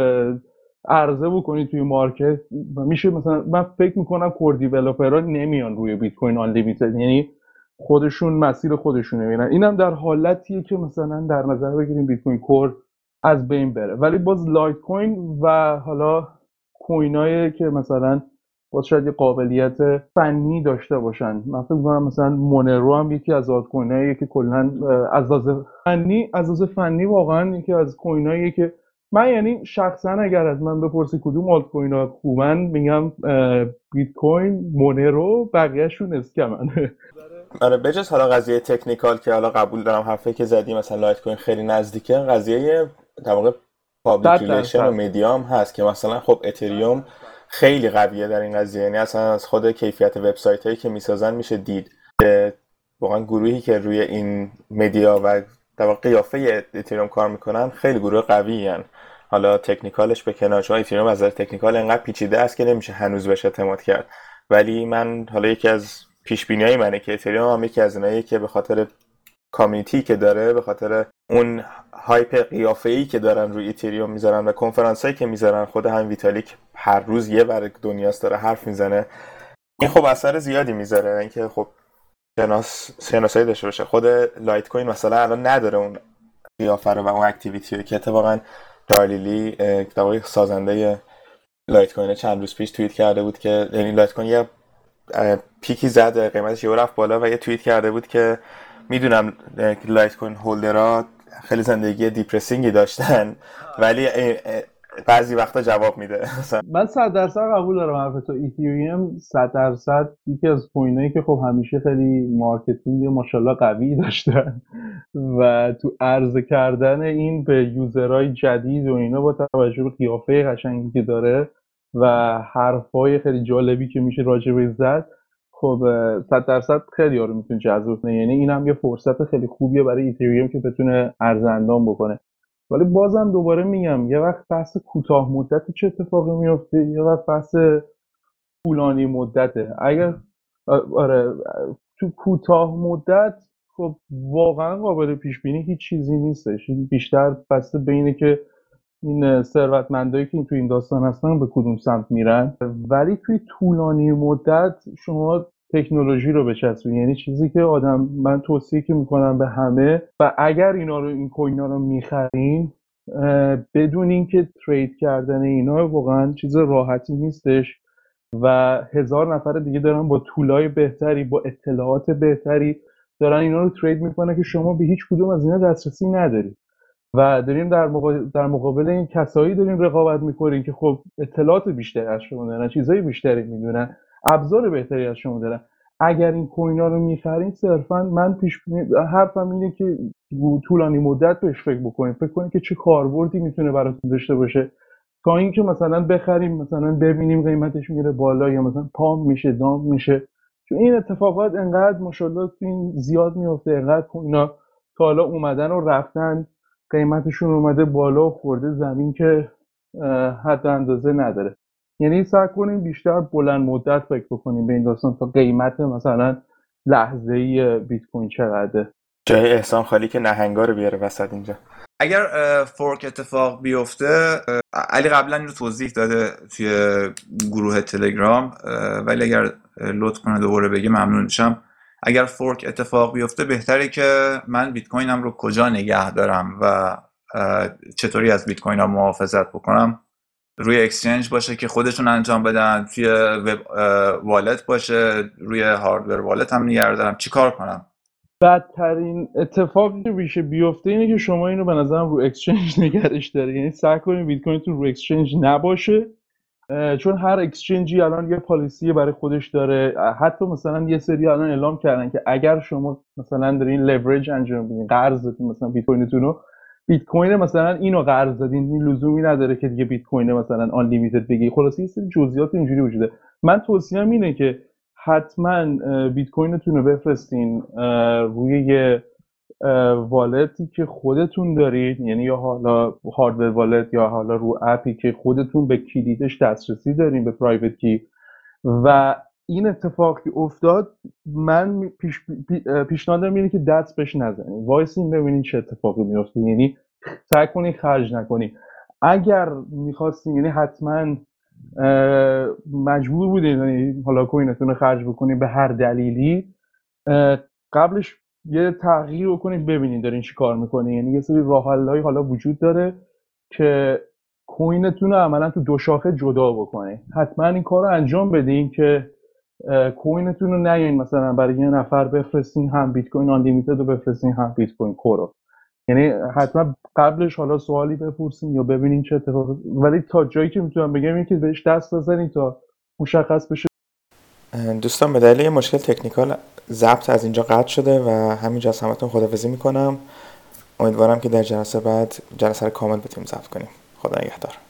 عرضه 0.89 1.29
بکنی 1.29 1.67
توی 1.67 1.81
market. 1.81 2.41
میشه 2.77 3.11
مثلا 3.11 3.43
من 3.43 3.63
فکر 3.63 3.99
می‌کنم 3.99 4.31
core 4.31 4.55
developer 4.55 5.14
ها 5.14 5.21
نمیان 5.21 5.77
روی 5.77 5.97
بیت 5.97 6.15
کوین 6.15 6.39
un 6.39 6.57
یعنی 6.81 7.31
خودشون 7.77 8.33
مسیر 8.33 8.77
خودشون 8.77 9.27
میرن 9.27 9.51
اینم 9.51 9.77
در 9.77 9.91
حالتیه 9.91 10.63
که 10.63 10.77
مثلا 10.77 11.27
در 11.27 11.47
نظر 11.47 11.77
بگیریم 11.77 12.07
بیت 12.07 12.23
کوین 12.23 12.39
core 12.39 12.77
از 13.23 13.49
بین 13.49 13.75
بره. 13.75 13.95
ولی 13.95 14.19
باز 14.19 14.49
لایت 14.49 14.77
کوین 14.77 15.39
و 15.43 15.77
حالا 15.77 16.29
کوینایی 16.75 17.53
که 17.53 17.65
مثلا 17.65 18.23
باز 18.75 18.87
شاید 18.87 19.07
یه 19.07 19.13
قابلیت 19.13 19.77
فنی 20.15 20.63
داشته 20.63 20.99
باشن. 20.99 21.43
من 21.47 21.63
فکر 21.63 21.75
می‌کنم 21.75 22.03
مثلا 22.03 22.29
مونرو 22.29 22.95
هم 22.95 23.13
یکی 23.13 23.33
از 23.33 23.51
alt 23.51 23.67
که 24.19 24.27
کلا 24.27 24.71
از 25.13 25.25
فنی 25.85 26.31
از 26.35 26.63
فنی 26.63 27.05
واقعا 27.05 27.57
یکی 27.57 27.73
از 27.73 27.97
کویناییه 27.97 28.51
که 28.51 28.73
من 29.13 29.29
یعنی 29.29 29.67
شخصا 29.67 30.11
اگر 30.11 30.47
از 30.47 30.63
من 30.63 30.81
بپرسی 30.81 31.21
کدوم 31.25 31.51
آلت 31.51 31.65
کوین 31.65 31.93
ها 31.93 32.07
خوبن 32.07 32.57
میگم 32.57 33.13
بیت 33.95 34.13
کوین 34.17 34.71
مونرو 34.75 35.51
بقیهشون 35.55 36.15
scam 36.15 36.51
ن. 36.51 36.69
آره 37.61 37.77
بجز 37.77 38.09
حالا 38.09 38.29
قضیه 38.29 38.61
technical 38.61 39.17
که 39.17 39.33
حالا 39.33 39.51
قبول 39.51 39.83
دارم 39.83 40.03
حرفی 40.03 40.33
که 40.33 40.45
زدی 40.45 40.75
مثلا 40.75 40.99
لایت 40.99 41.23
کوین 41.23 41.37
خیلی 41.37 41.63
نزدیکه 41.63 42.15
قضیه 42.15 42.87
در 43.25 43.33
واقع 43.33 43.51
پابلیکیشن 44.05 44.87
و 44.87 44.91
میدیام 44.91 45.43
هست 45.43 45.75
که 45.75 45.83
مثلا 45.83 46.21
خب 46.21 46.41
اتریوم 46.45 47.05
خیلی 47.57 47.91
قویه 47.91 48.29
در 48.29 48.41
این 48.41 48.59
قضیه. 48.59 48.83
یعنی 48.83 48.97
اصلا 48.97 49.33
از 49.33 49.47
خود 49.47 49.71
کیفیت 49.71 50.17
وبسایت 50.17 50.65
هایی 50.65 50.77
که 50.77 50.89
می‌سازن 50.89 51.35
میشه 51.35 51.57
دید. 51.57 51.91
واقعا 53.01 53.25
گروهی 53.25 53.61
که 53.61 53.79
روی 53.79 54.01
این 54.01 54.51
مدیا 54.71 55.21
و 55.25 55.43
در 55.77 55.87
واقع 55.87 56.01
قیافه 56.01 56.65
اتریوم 56.75 57.09
کار 57.09 57.29
می‌کنن 57.29 57.71
خیلی 57.71 57.99
گروه 57.99 58.21
قوی 58.21 58.69
هن. 58.69 58.85
حالا 59.29 59.59
تکنیکالش 59.59 60.23
به 60.23 60.33
کنار 60.33 60.63
چون 60.63 60.79
اتریوم 60.79 61.07
از 61.07 61.23
تکنیکال 61.23 61.77
انقدر 61.77 62.03
پیچیده 62.03 62.39
است 62.39 62.57
که 62.57 62.65
نمیشه 62.65 62.93
هنوز 62.93 63.29
بهش 63.29 63.45
اعتماد 63.45 63.83
کرد. 63.83 64.07
ولی 64.51 64.85
من 64.85 65.27
حالا 65.33 65.49
یکی 65.49 65.69
از 65.69 65.99
پیش 66.25 66.47
بینی 66.47 66.77
منه 66.77 67.01
که 67.01 67.15
اتریوم 67.15 67.53
هم 67.53 67.65
یکی 67.65 67.81
از 67.81 67.97
اینایی 67.97 68.23
که 68.23 68.39
به 68.39 68.47
خاطر 68.47 68.87
community 69.51 70.03
که 70.03 70.17
داره 70.17 70.53
به 70.53 70.63
خاطر 70.63 71.07
اون 71.31 71.65
hype 71.93 72.49
قیافه 72.51 72.89
ای 72.89 73.05
که 73.05 73.19
دارن 73.19 73.53
روی 73.53 73.69
اتریوم 73.69 74.11
می‌ذارن 74.11 74.49
و 74.49 74.53
کنفرانس 74.53 75.03
هایی 75.03 75.15
که 75.15 75.27
می‌ذارن 75.27 75.65
خود 75.65 75.87
هم 75.87 76.09
ویتالیک 76.09 76.57
هر 76.75 77.01
روز 77.01 77.29
یه 77.29 77.45
بر 77.45 77.71
دنیاست 77.83 78.23
داره 78.23 78.37
حرف 78.37 78.67
می‌زنه. 78.67 79.07
این 79.81 79.91
خب 79.91 80.05
اثر 80.05 80.39
زیادی 80.39 80.73
می‌ذاره 80.73 81.21
اینکه 81.21 81.49
خب 81.49 81.67
شناس 82.41 82.91
شناسایی 83.11 83.47
داشته 83.47 83.67
باشه. 83.67 83.85
خود 83.85 84.07
لایت 84.41 84.69
کوین 84.69 84.87
مثلا 84.87 85.23
الان 85.23 85.47
نداره 85.47 85.79
اون 85.79 85.99
قیافه 86.59 86.91
رو 86.91 87.03
و 87.03 87.09
اون 87.09 87.27
activity 87.27 87.83
که 87.83 87.97
اتفاقا 87.97 88.39
چارلی 88.89 89.19
لی 89.19 90.21
سازنده 90.25 91.03
لایت 91.69 91.95
کوین 91.95 92.15
چند 92.15 92.41
روز 92.41 92.55
پیش 92.55 92.71
توییت 92.71 92.93
کرده 92.93 93.23
بود 93.23 93.39
که 93.39 93.69
یعنی 93.73 93.93
لایت 93.93 94.15
کوین 94.15 94.29
یه 94.29 94.49
peak 95.61 95.83
ی 95.83 95.89
زد 95.89 96.29
قیمتش 96.33 96.65
یه 96.65 96.71
رفت 96.71 96.95
بالا 96.95 97.21
و 97.21 97.27
یه 97.27 97.37
توییت 97.37 97.61
کرده 97.61 97.91
بود 97.91 98.07
که 98.07 98.39
می‌دونم 98.89 99.33
لایت 99.85 100.17
کوین 100.17 100.35
holder 100.35 100.95
ها 100.95 101.05
خیلی 101.43 101.63
زندگی 101.63 102.11
depressing 102.11 102.65
ی 102.65 102.71
داشتن 102.71 103.37
ولی 103.79 104.07
بعضی 105.07 105.35
وقتا 105.35 105.63
جواب 105.63 105.99
میده. 105.99 106.21
من 106.73 106.87
صد 106.87 107.13
درصد 107.13 107.51
قبول 107.57 107.77
دارم 107.77 107.97
حرف 107.97 108.25
تو. 108.25 108.33
اتریوم 108.33 109.19
صد 109.19 109.53
درصد 109.55 110.09
یکی 110.27 110.49
از 110.49 110.69
کوینایی 110.75 111.11
که 111.11 111.23
خب 111.23 111.41
همیشه 111.49 111.81
خیلی 111.81 112.37
marketing 112.37 113.07
ماشاءالله 113.07 113.55
قوی 113.55 113.97
داشتن. 113.97 114.63
و 115.39 115.73
تو 115.83 115.93
عرضه 116.01 116.43
کردن 116.43 117.03
این 117.03 117.45
به 117.45 117.65
user 117.65 118.10
های 118.10 118.33
جدید 118.33 118.89
و 118.89 118.95
اینا 118.95 119.21
با 119.21 119.33
توجه 119.33 119.83
به 119.83 119.91
قیافه 119.91 120.43
قشنگی 120.43 120.91
که 120.91 121.03
داره 121.03 121.51
و 121.95 122.39
حرفای 122.53 123.19
خیلی 123.19 123.43
جالبی 123.43 123.89
که 123.89 124.01
میشه 124.01 124.23
راجع 124.23 124.53
به 124.53 124.69
زد 124.69 125.07
خب 125.61 125.83
صد 126.31 126.47
درصد 126.47 126.83
خیلی 126.93 127.19
رو 127.19 127.35
می‌تونه 127.35 127.61
جذب 127.61 127.95
کنه. 127.95 128.17
یعنی 128.17 128.33
این 128.33 128.51
هم 128.51 128.67
یه 128.67 128.75
فرصت 128.75 129.25
خیلی 129.25 129.47
خوبیه 129.47 129.83
برای 129.83 130.07
ایتریوم 130.07 130.49
که 130.49 130.59
بتونه 130.59 131.15
ارز 131.21 131.45
اندام 131.45 131.87
بکنه. 131.87 132.21
ولی 132.71 132.85
بازم 132.85 133.33
دوباره 133.33 133.65
میگم 133.65 134.11
یه 134.11 134.19
وقت 134.19 134.49
بحث 134.51 134.77
کوتاه 134.77 135.33
مدت 135.33 135.71
چه 135.77 135.87
اتفاقی 135.87 136.31
میفته 136.31 136.87
یه 136.87 137.03
وقت 137.03 137.27
بحث 137.27 137.55
طولانی 138.67 139.07
مدته. 139.07 139.75
اگر 139.79 140.15
آره 140.97 141.33
تو 141.99 142.11
کوتاه 142.11 142.77
مدت 142.77 143.35
خب 143.77 143.97
واقعا 144.11 144.77
قابل 144.77 145.15
پیش 145.15 145.43
بینی 145.43 145.63
هیچ 145.63 145.81
چیزی 145.81 146.17
نیستش. 146.17 146.71
بیشتر 146.91 147.37
بسته 147.51 147.79
بینه 147.79 148.15
که 148.15 148.41
این 149.05 149.43
ثروتمندایی 149.43 150.27
که 150.27 150.45
تو 150.45 150.55
این 150.55 150.67
داستان 150.67 151.05
هستن 151.05 151.41
به 151.41 151.47
کدوم 151.51 151.77
سمت 151.77 152.11
میرن؟ 152.11 152.57
ولی 152.91 153.19
توی 153.27 153.41
طولانی 153.59 154.13
مدت 154.13 154.75
شما 154.99 155.47
تکنولوژی 155.73 156.33
رو 156.33 156.45
بچسبین. 156.45 156.95
یعنی 156.95 157.15
چیزی 157.15 157.49
که 157.49 157.63
آدم 157.63 158.09
من 158.17 158.41
توصیه 158.41 158.83
که 158.83 158.95
می‌کنم 158.95 159.39
به 159.39 159.47
همه 159.47 160.03
و 160.21 160.33
اگر 160.39 160.73
اینا 160.73 161.01
رو 161.01 161.07
این 161.07 161.29
کوینا 161.29 161.67
رو 161.67 161.79
می‌خرین 161.79 162.73
بدون 163.75 164.11
اینکه 164.11 164.49
ترید 164.67 164.97
کردن 165.01 165.43
اینا 165.43 165.89
واقعا 165.89 166.33
چیز 166.33 166.57
راحتی 166.57 167.15
نیستش 167.15 167.81
و 168.43 168.79
هزار 168.93 169.35
نفر 169.35 169.59
دیگه 169.59 169.81
دارن 169.81 170.09
با 170.09 170.19
طولای 170.19 170.69
بهتری 170.69 171.25
با 171.25 171.43
اطلاعات 171.45 172.11
بهتری 172.11 172.77
دارن 173.21 173.39
اینا 173.39 173.63
رو 173.63 173.71
ترید 173.71 174.03
می‌کنه 174.03 174.37
که 174.37 174.43
شما 174.43 174.75
به 174.75 174.85
هیچ 174.85 175.01
کدوم 175.11 175.29
از 175.29 175.45
اینا 175.45 175.59
دسترسی 175.59 176.09
ندارید. 176.09 176.57
و 177.15 177.43
داریم 177.43 177.69
در, 177.69 177.87
مقابل, 177.87 178.25
در 178.35 178.47
مقابل 178.47 178.89
این 178.89 179.07
کسایی 179.07 179.55
داریم 179.55 179.79
رقابت 179.79 180.23
می‌کنیم 180.23 180.63
که 180.63 180.73
خب 180.73 180.99
اطلاعات 181.19 181.69
بیشتری 181.69 182.07
از 182.07 182.21
شما 182.23 182.47
دارن 182.47 182.69
چیزای 182.69 183.03
بیشتری 183.03 183.43
می‌دونن 183.43 183.97
ابزار 184.33 184.71
بهتری 184.71 185.07
از 185.07 185.17
شما 185.17 185.39
دارن. 185.39 185.61
اگر 186.01 186.33
این 186.33 186.47
کوینا 186.47 186.89
رو 186.89 186.99
می‌خرین 186.99 187.51
صرفا 187.51 188.03
من 188.03 188.35
پیش 188.35 188.61
حرفم 189.13 189.51
اینه 189.51 189.71
که 189.71 189.99
طولانی 190.69 190.99
مدت 190.99 191.41
بهش 191.41 191.63
فکر 191.63 191.81
بکنید 191.81 192.17
فکر 192.17 192.33
کنید 192.33 192.53
که 192.53 192.61
چه 192.61 192.75
کاربردی 192.75 193.39
می‌تونه 193.39 193.73
براتون 193.73 194.11
داشته 194.11 194.35
باشه. 194.35 194.71
تا 195.25 195.37
اینکه 195.37 195.63
مثلا 195.63 196.01
بخریم 196.01 196.57
مثلا 196.57 196.93
ببینیم 196.93 197.43
قیمتش 197.43 197.91
میره 197.91 198.13
بالا 198.13 198.49
یا 198.49 198.63
مثلا 198.63 198.89
پام 198.95 199.27
میشه 199.27 199.53
دام 199.53 199.87
میشه. 199.87 200.23
چون 200.69 200.79
این 200.79 200.95
اتفاقات 200.95 201.55
انقدر 201.55 201.99
ماشاءالله 201.99 202.51
این 202.61 202.93
زیاد 202.97 203.37
میفته 203.37 203.71
انقدر 203.71 204.07
اینا 204.15 204.47
تا 204.99 205.05
حالا 205.05 205.25
اومدن 205.25 205.71
و 205.71 205.89
رفتن. 205.89 206.47
قیمتشون 206.91 207.51
اومده 207.51 207.85
بالا 207.85 208.27
و 208.27 208.31
خورده 208.31 208.73
زمین 208.73 209.13
که 209.13 209.51
حد 210.45 210.67
اندازه 210.67 211.13
نداره. 211.13 211.57
یعنی 212.01 212.25
سعی 212.25 212.49
کنیم 212.57 212.81
بیشتر 212.81 213.21
بلند 213.21 213.67
مدت 213.67 214.03
فکر 214.09 214.25
بکنیم 214.31 214.67
به 214.67 214.73
این 214.73 214.85
داستان 214.85 215.17
تا 215.21 215.27
قیمت 215.27 215.81
مثلا 215.81 216.37
لحظه 216.87 217.35
ای 217.35 217.79
بیت 217.79 218.03
کوین 218.13 218.29
چقدره. 218.29 218.93
جای 219.29 219.53
احسان 219.53 219.83
خالی 219.83 220.09
که 220.09 220.19
نهنگا 220.19 220.65
رو 220.65 220.75
بیاره 220.75 220.99
وسط 220.99 221.33
اینجا. 221.33 221.55
اگر 222.01 222.25
فورک 222.65 223.05
اتفاق 223.09 223.63
بیفته 223.63 224.41
علی 224.91 225.09
قبلا 225.09 225.37
اینو 225.37 225.53
توضیح 225.53 225.91
داده 225.97 226.31
توی 226.57 226.69
گروه 227.53 227.81
تلگرام 227.81 228.55
ولی 229.07 229.25
اگر 229.25 229.53
لطف 229.95 230.21
کنه 230.21 230.41
دوباره 230.41 230.69
بگه 230.69 230.89
ممنون 230.89 231.23
میشم. 231.23 231.63
اگر 232.07 232.25
fork 232.25 232.65
اتفاق 232.69 233.15
بیفته 233.15 233.45
بهتره 233.45 233.89
که 233.89 234.41
من 234.49 234.73
بیت 234.73 234.89
کوینم 234.89 235.23
رو 235.23 235.31
کجا 235.31 235.69
نگه 235.69 236.11
دارم 236.11 236.59
و 236.61 236.97
چطوری 237.97 238.31
از 238.31 238.47
بیت 238.47 238.61
کوین 238.61 238.83
محافظت 238.83 239.49
بکنم. 239.49 240.01
روی 240.59 240.83
exchange 240.83 241.29
باشه 241.29 241.57
که 241.57 241.69
خودشون 241.69 242.09
انجام 242.09 242.43
بدن 242.43 242.87
توی 242.95 243.09
web 243.09 243.59
wallet 244.25 244.67
باشه 244.67 245.31
روی 245.39 245.63
hardware 245.63 246.21
wallet 246.21 246.53
هم 246.53 246.63
نگه 246.63 246.95
دارم. 246.95 247.17
چیکار 247.17 247.51
کنم؟ 247.51 247.87
بدترین 248.41 249.29
اتفاقی 249.37 250.03
که 250.03 250.11
میشه 250.11 250.43
بیفته 250.43 250.91
اینه 250.91 251.07
که 251.07 251.17
شما 251.17 251.49
اینو 251.49 251.65
به 251.65 251.75
نظرم 251.75 252.09
رو 252.09 252.21
exchange 252.21 252.75
نگهش 252.81 253.29
داره 253.29 253.57
یعنی 253.57 253.71
سعی 253.71 254.01
کنید 254.01 254.27
بیت 254.27 254.43
کوینتون 254.43 254.77
رو 254.77 254.89
exchange 254.89 255.35
نباشه. 255.41 256.07
چون 256.99 257.19
هر 257.19 257.41
exchange 257.41 257.94
ی 257.94 258.01
الان 258.01 258.31
یه 258.31 258.37
policy 258.37 258.93
برای 258.93 259.13
خودش 259.13 259.49
داره 259.49 259.95
حتی 260.21 260.45
مثلا 260.45 260.83
یه 260.83 260.99
سری 260.99 261.27
الان 261.27 261.51
اعلام 261.51 261.79
کردن 261.79 262.11
که 262.11 262.23
اگر 262.27 262.61
شما 262.61 263.01
مثلا 263.17 263.59
دارین 263.59 263.83
لورج 263.83 264.31
انجام 264.31 264.69
بدین 264.69 264.87
قرض 264.87 265.41
مثلا 265.41 265.69
بیت 265.69 265.85
کوینتون 265.85 266.21
رو 266.21 266.41
بیت 266.87 267.05
کوین 267.05 267.37
مثلا 267.37 267.75
اینو 267.75 268.03
قرض 268.03 268.39
دادین 268.39 268.65
این 268.65 268.83
لزومی 268.83 269.23
نداره 269.23 269.57
که 269.57 269.69
دیگه 269.69 269.85
بیت 269.85 270.03
کوین 270.03 270.33
مثلا 270.33 270.69
unlimited 270.73 271.27
بگی. 271.27 271.51
خلاصه 271.51 271.79
یه 271.79 271.87
سری 271.87 272.09
جزئیات 272.09 272.55
اینجوری 272.55 272.81
وجوده 272.81 273.11
من 273.43 273.59
توصیهم 273.59 274.11
اینه 274.11 274.33
که 274.33 274.59
حتما 275.05 275.67
بیت 276.09 276.31
کوینتون 276.31 276.77
رو 276.77 276.83
بفرستین 276.83 277.63
روی 278.35 278.63
یه 278.63 279.03
wallet 280.09 280.58
ی 280.58 280.67
که 280.67 280.87
خودتون 280.87 281.55
دارید 281.55 282.01
یعنی 282.01 282.25
یا 282.25 282.37
حالا 282.37 282.95
hardware 283.17 283.49
wallet 283.49 283.95
یا 283.95 284.09
حالا 284.09 284.37
رو 284.37 284.59
app 284.63 284.87
ی 284.87 284.95
که 284.95 285.13
خودتون 285.13 285.67
به 285.67 285.77
کلیدش 285.77 286.43
دسترسی 286.43 286.95
دارین 286.95 287.25
به 287.25 287.31
private 287.31 287.77
key 287.77 288.03
و 288.65 289.17
این 289.47 289.67
اتفاق 289.67 290.21
که 290.25 290.31
افتاد 290.37 290.97
من 291.27 291.89
پیش 291.89 292.21
پیشنهادم 292.89 293.35
اینه 293.35 293.49
که 293.49 293.59
دست 293.59 293.97
بهش 293.97 294.17
نزنید 294.17 294.67
وایسین 294.67 295.11
ببینید 295.11 295.45
چه 295.45 295.59
اتفاقی 295.59 296.03
میفته 296.03 296.41
یعنی 296.41 296.77
سعی 297.25 297.47
کنید 297.47 297.77
خرج 297.77 298.15
نکنید 298.15 298.57
اگر 299.03 299.49
می‌خواستین 299.71 300.37
یعنی 300.37 300.49
حتما 300.49 301.17
مجبور 302.73 303.29
بودین 303.29 303.59
یعنی 303.59 304.03
حالا 304.03 304.25
کوینتون 304.25 304.69
رو 304.69 304.75
خرج 304.75 305.05
بکنید 305.05 305.39
به 305.39 305.47
هر 305.47 305.69
دلیلی 305.69 306.55
قبلش 307.73 308.17
یه 308.45 308.71
تغییر 308.83 309.31
بکنید 309.31 309.67
ببینید 309.67 310.03
دارین 310.03 310.23
چی 310.23 310.35
کار 310.35 310.57
می‌کنین. 310.57 310.95
یعنی 310.95 311.13
یه 311.13 311.21
سری 311.21 311.43
راه 311.43 311.65
حالا 312.03 312.25
وجود 312.25 312.59
داره 312.59 312.95
که 313.51 314.01
کوینتون 314.47 315.11
رو 315.11 315.17
عملا 315.17 315.51
تو 315.51 315.61
دو 315.61 315.79
شاخه 315.79 316.13
جدا 316.13 316.53
بکنه. 316.53 317.03
حتما 317.17 317.47
این 317.47 317.63
کار 317.63 317.83
رو 317.83 317.95
انجام 317.95 318.31
بدین 318.31 318.71
که 318.71 319.11
کوینتون 319.97 320.53
رو 320.53 320.59
نیاین 320.59 320.97
مثلا 320.97 321.33
برای 321.33 321.55
یه 321.55 321.71
نفر 321.71 322.05
بفرستین 322.05 322.71
هم 322.71 322.93
بیت 322.93 323.09
کوین 323.09 323.31
ان 323.31 323.65
رو 323.67 323.85
بفرستین 323.85 324.33
هم 324.33 324.55
بیت 324.57 324.77
کوین 324.77 324.95
کور 324.95 325.20
رو 325.20 325.33
یعنی 325.89 326.13
حتما 326.35 326.75
قبلش 326.97 327.37
حالا 327.37 327.59
سوالی 327.59 327.97
بپرسین 327.97 328.55
یا 328.55 328.63
ببینین 328.63 329.03
چه 329.03 329.17
اتفاقی 329.17 329.53
ولی 329.75 330.01
تا 330.01 330.25
جایی 330.25 330.51
که 330.51 330.61
می‌تونم 330.61 330.93
بگم 330.93 331.15
این 331.15 331.25
که 331.25 331.37
بهش 331.37 331.67
دست 331.67 331.95
بزنین 331.95 332.29
تا 332.29 332.57
مشخص 333.01 333.53
بشه. 333.53 333.69
دوستان 334.83 335.13
به 335.13 335.21
دلیل 335.21 335.49
مشکل 335.49 335.79
technical 335.79 336.35
ضبط 336.73 337.11
از 337.11 337.25
اینجا 337.25 337.43
قطع 337.43 337.67
شده 337.67 338.01
و 338.01 338.37
همینجا 338.37 338.71
از 338.71 338.81
همتون 338.81 339.09
خدافزی 339.09 339.49
می‌کنم. 339.49 339.99
امیدوارم 340.81 341.21
که 341.21 341.29
در 341.29 341.43
جلسه 341.43 341.81
بعد 341.81 342.15
جلسه 342.37 342.71
کامل 342.71 342.97
بتونیم 342.97 343.27
ضبط 343.27 343.47
کنیم. 343.47 343.69
خدا 344.03 344.21
نگهدار. 344.21 344.64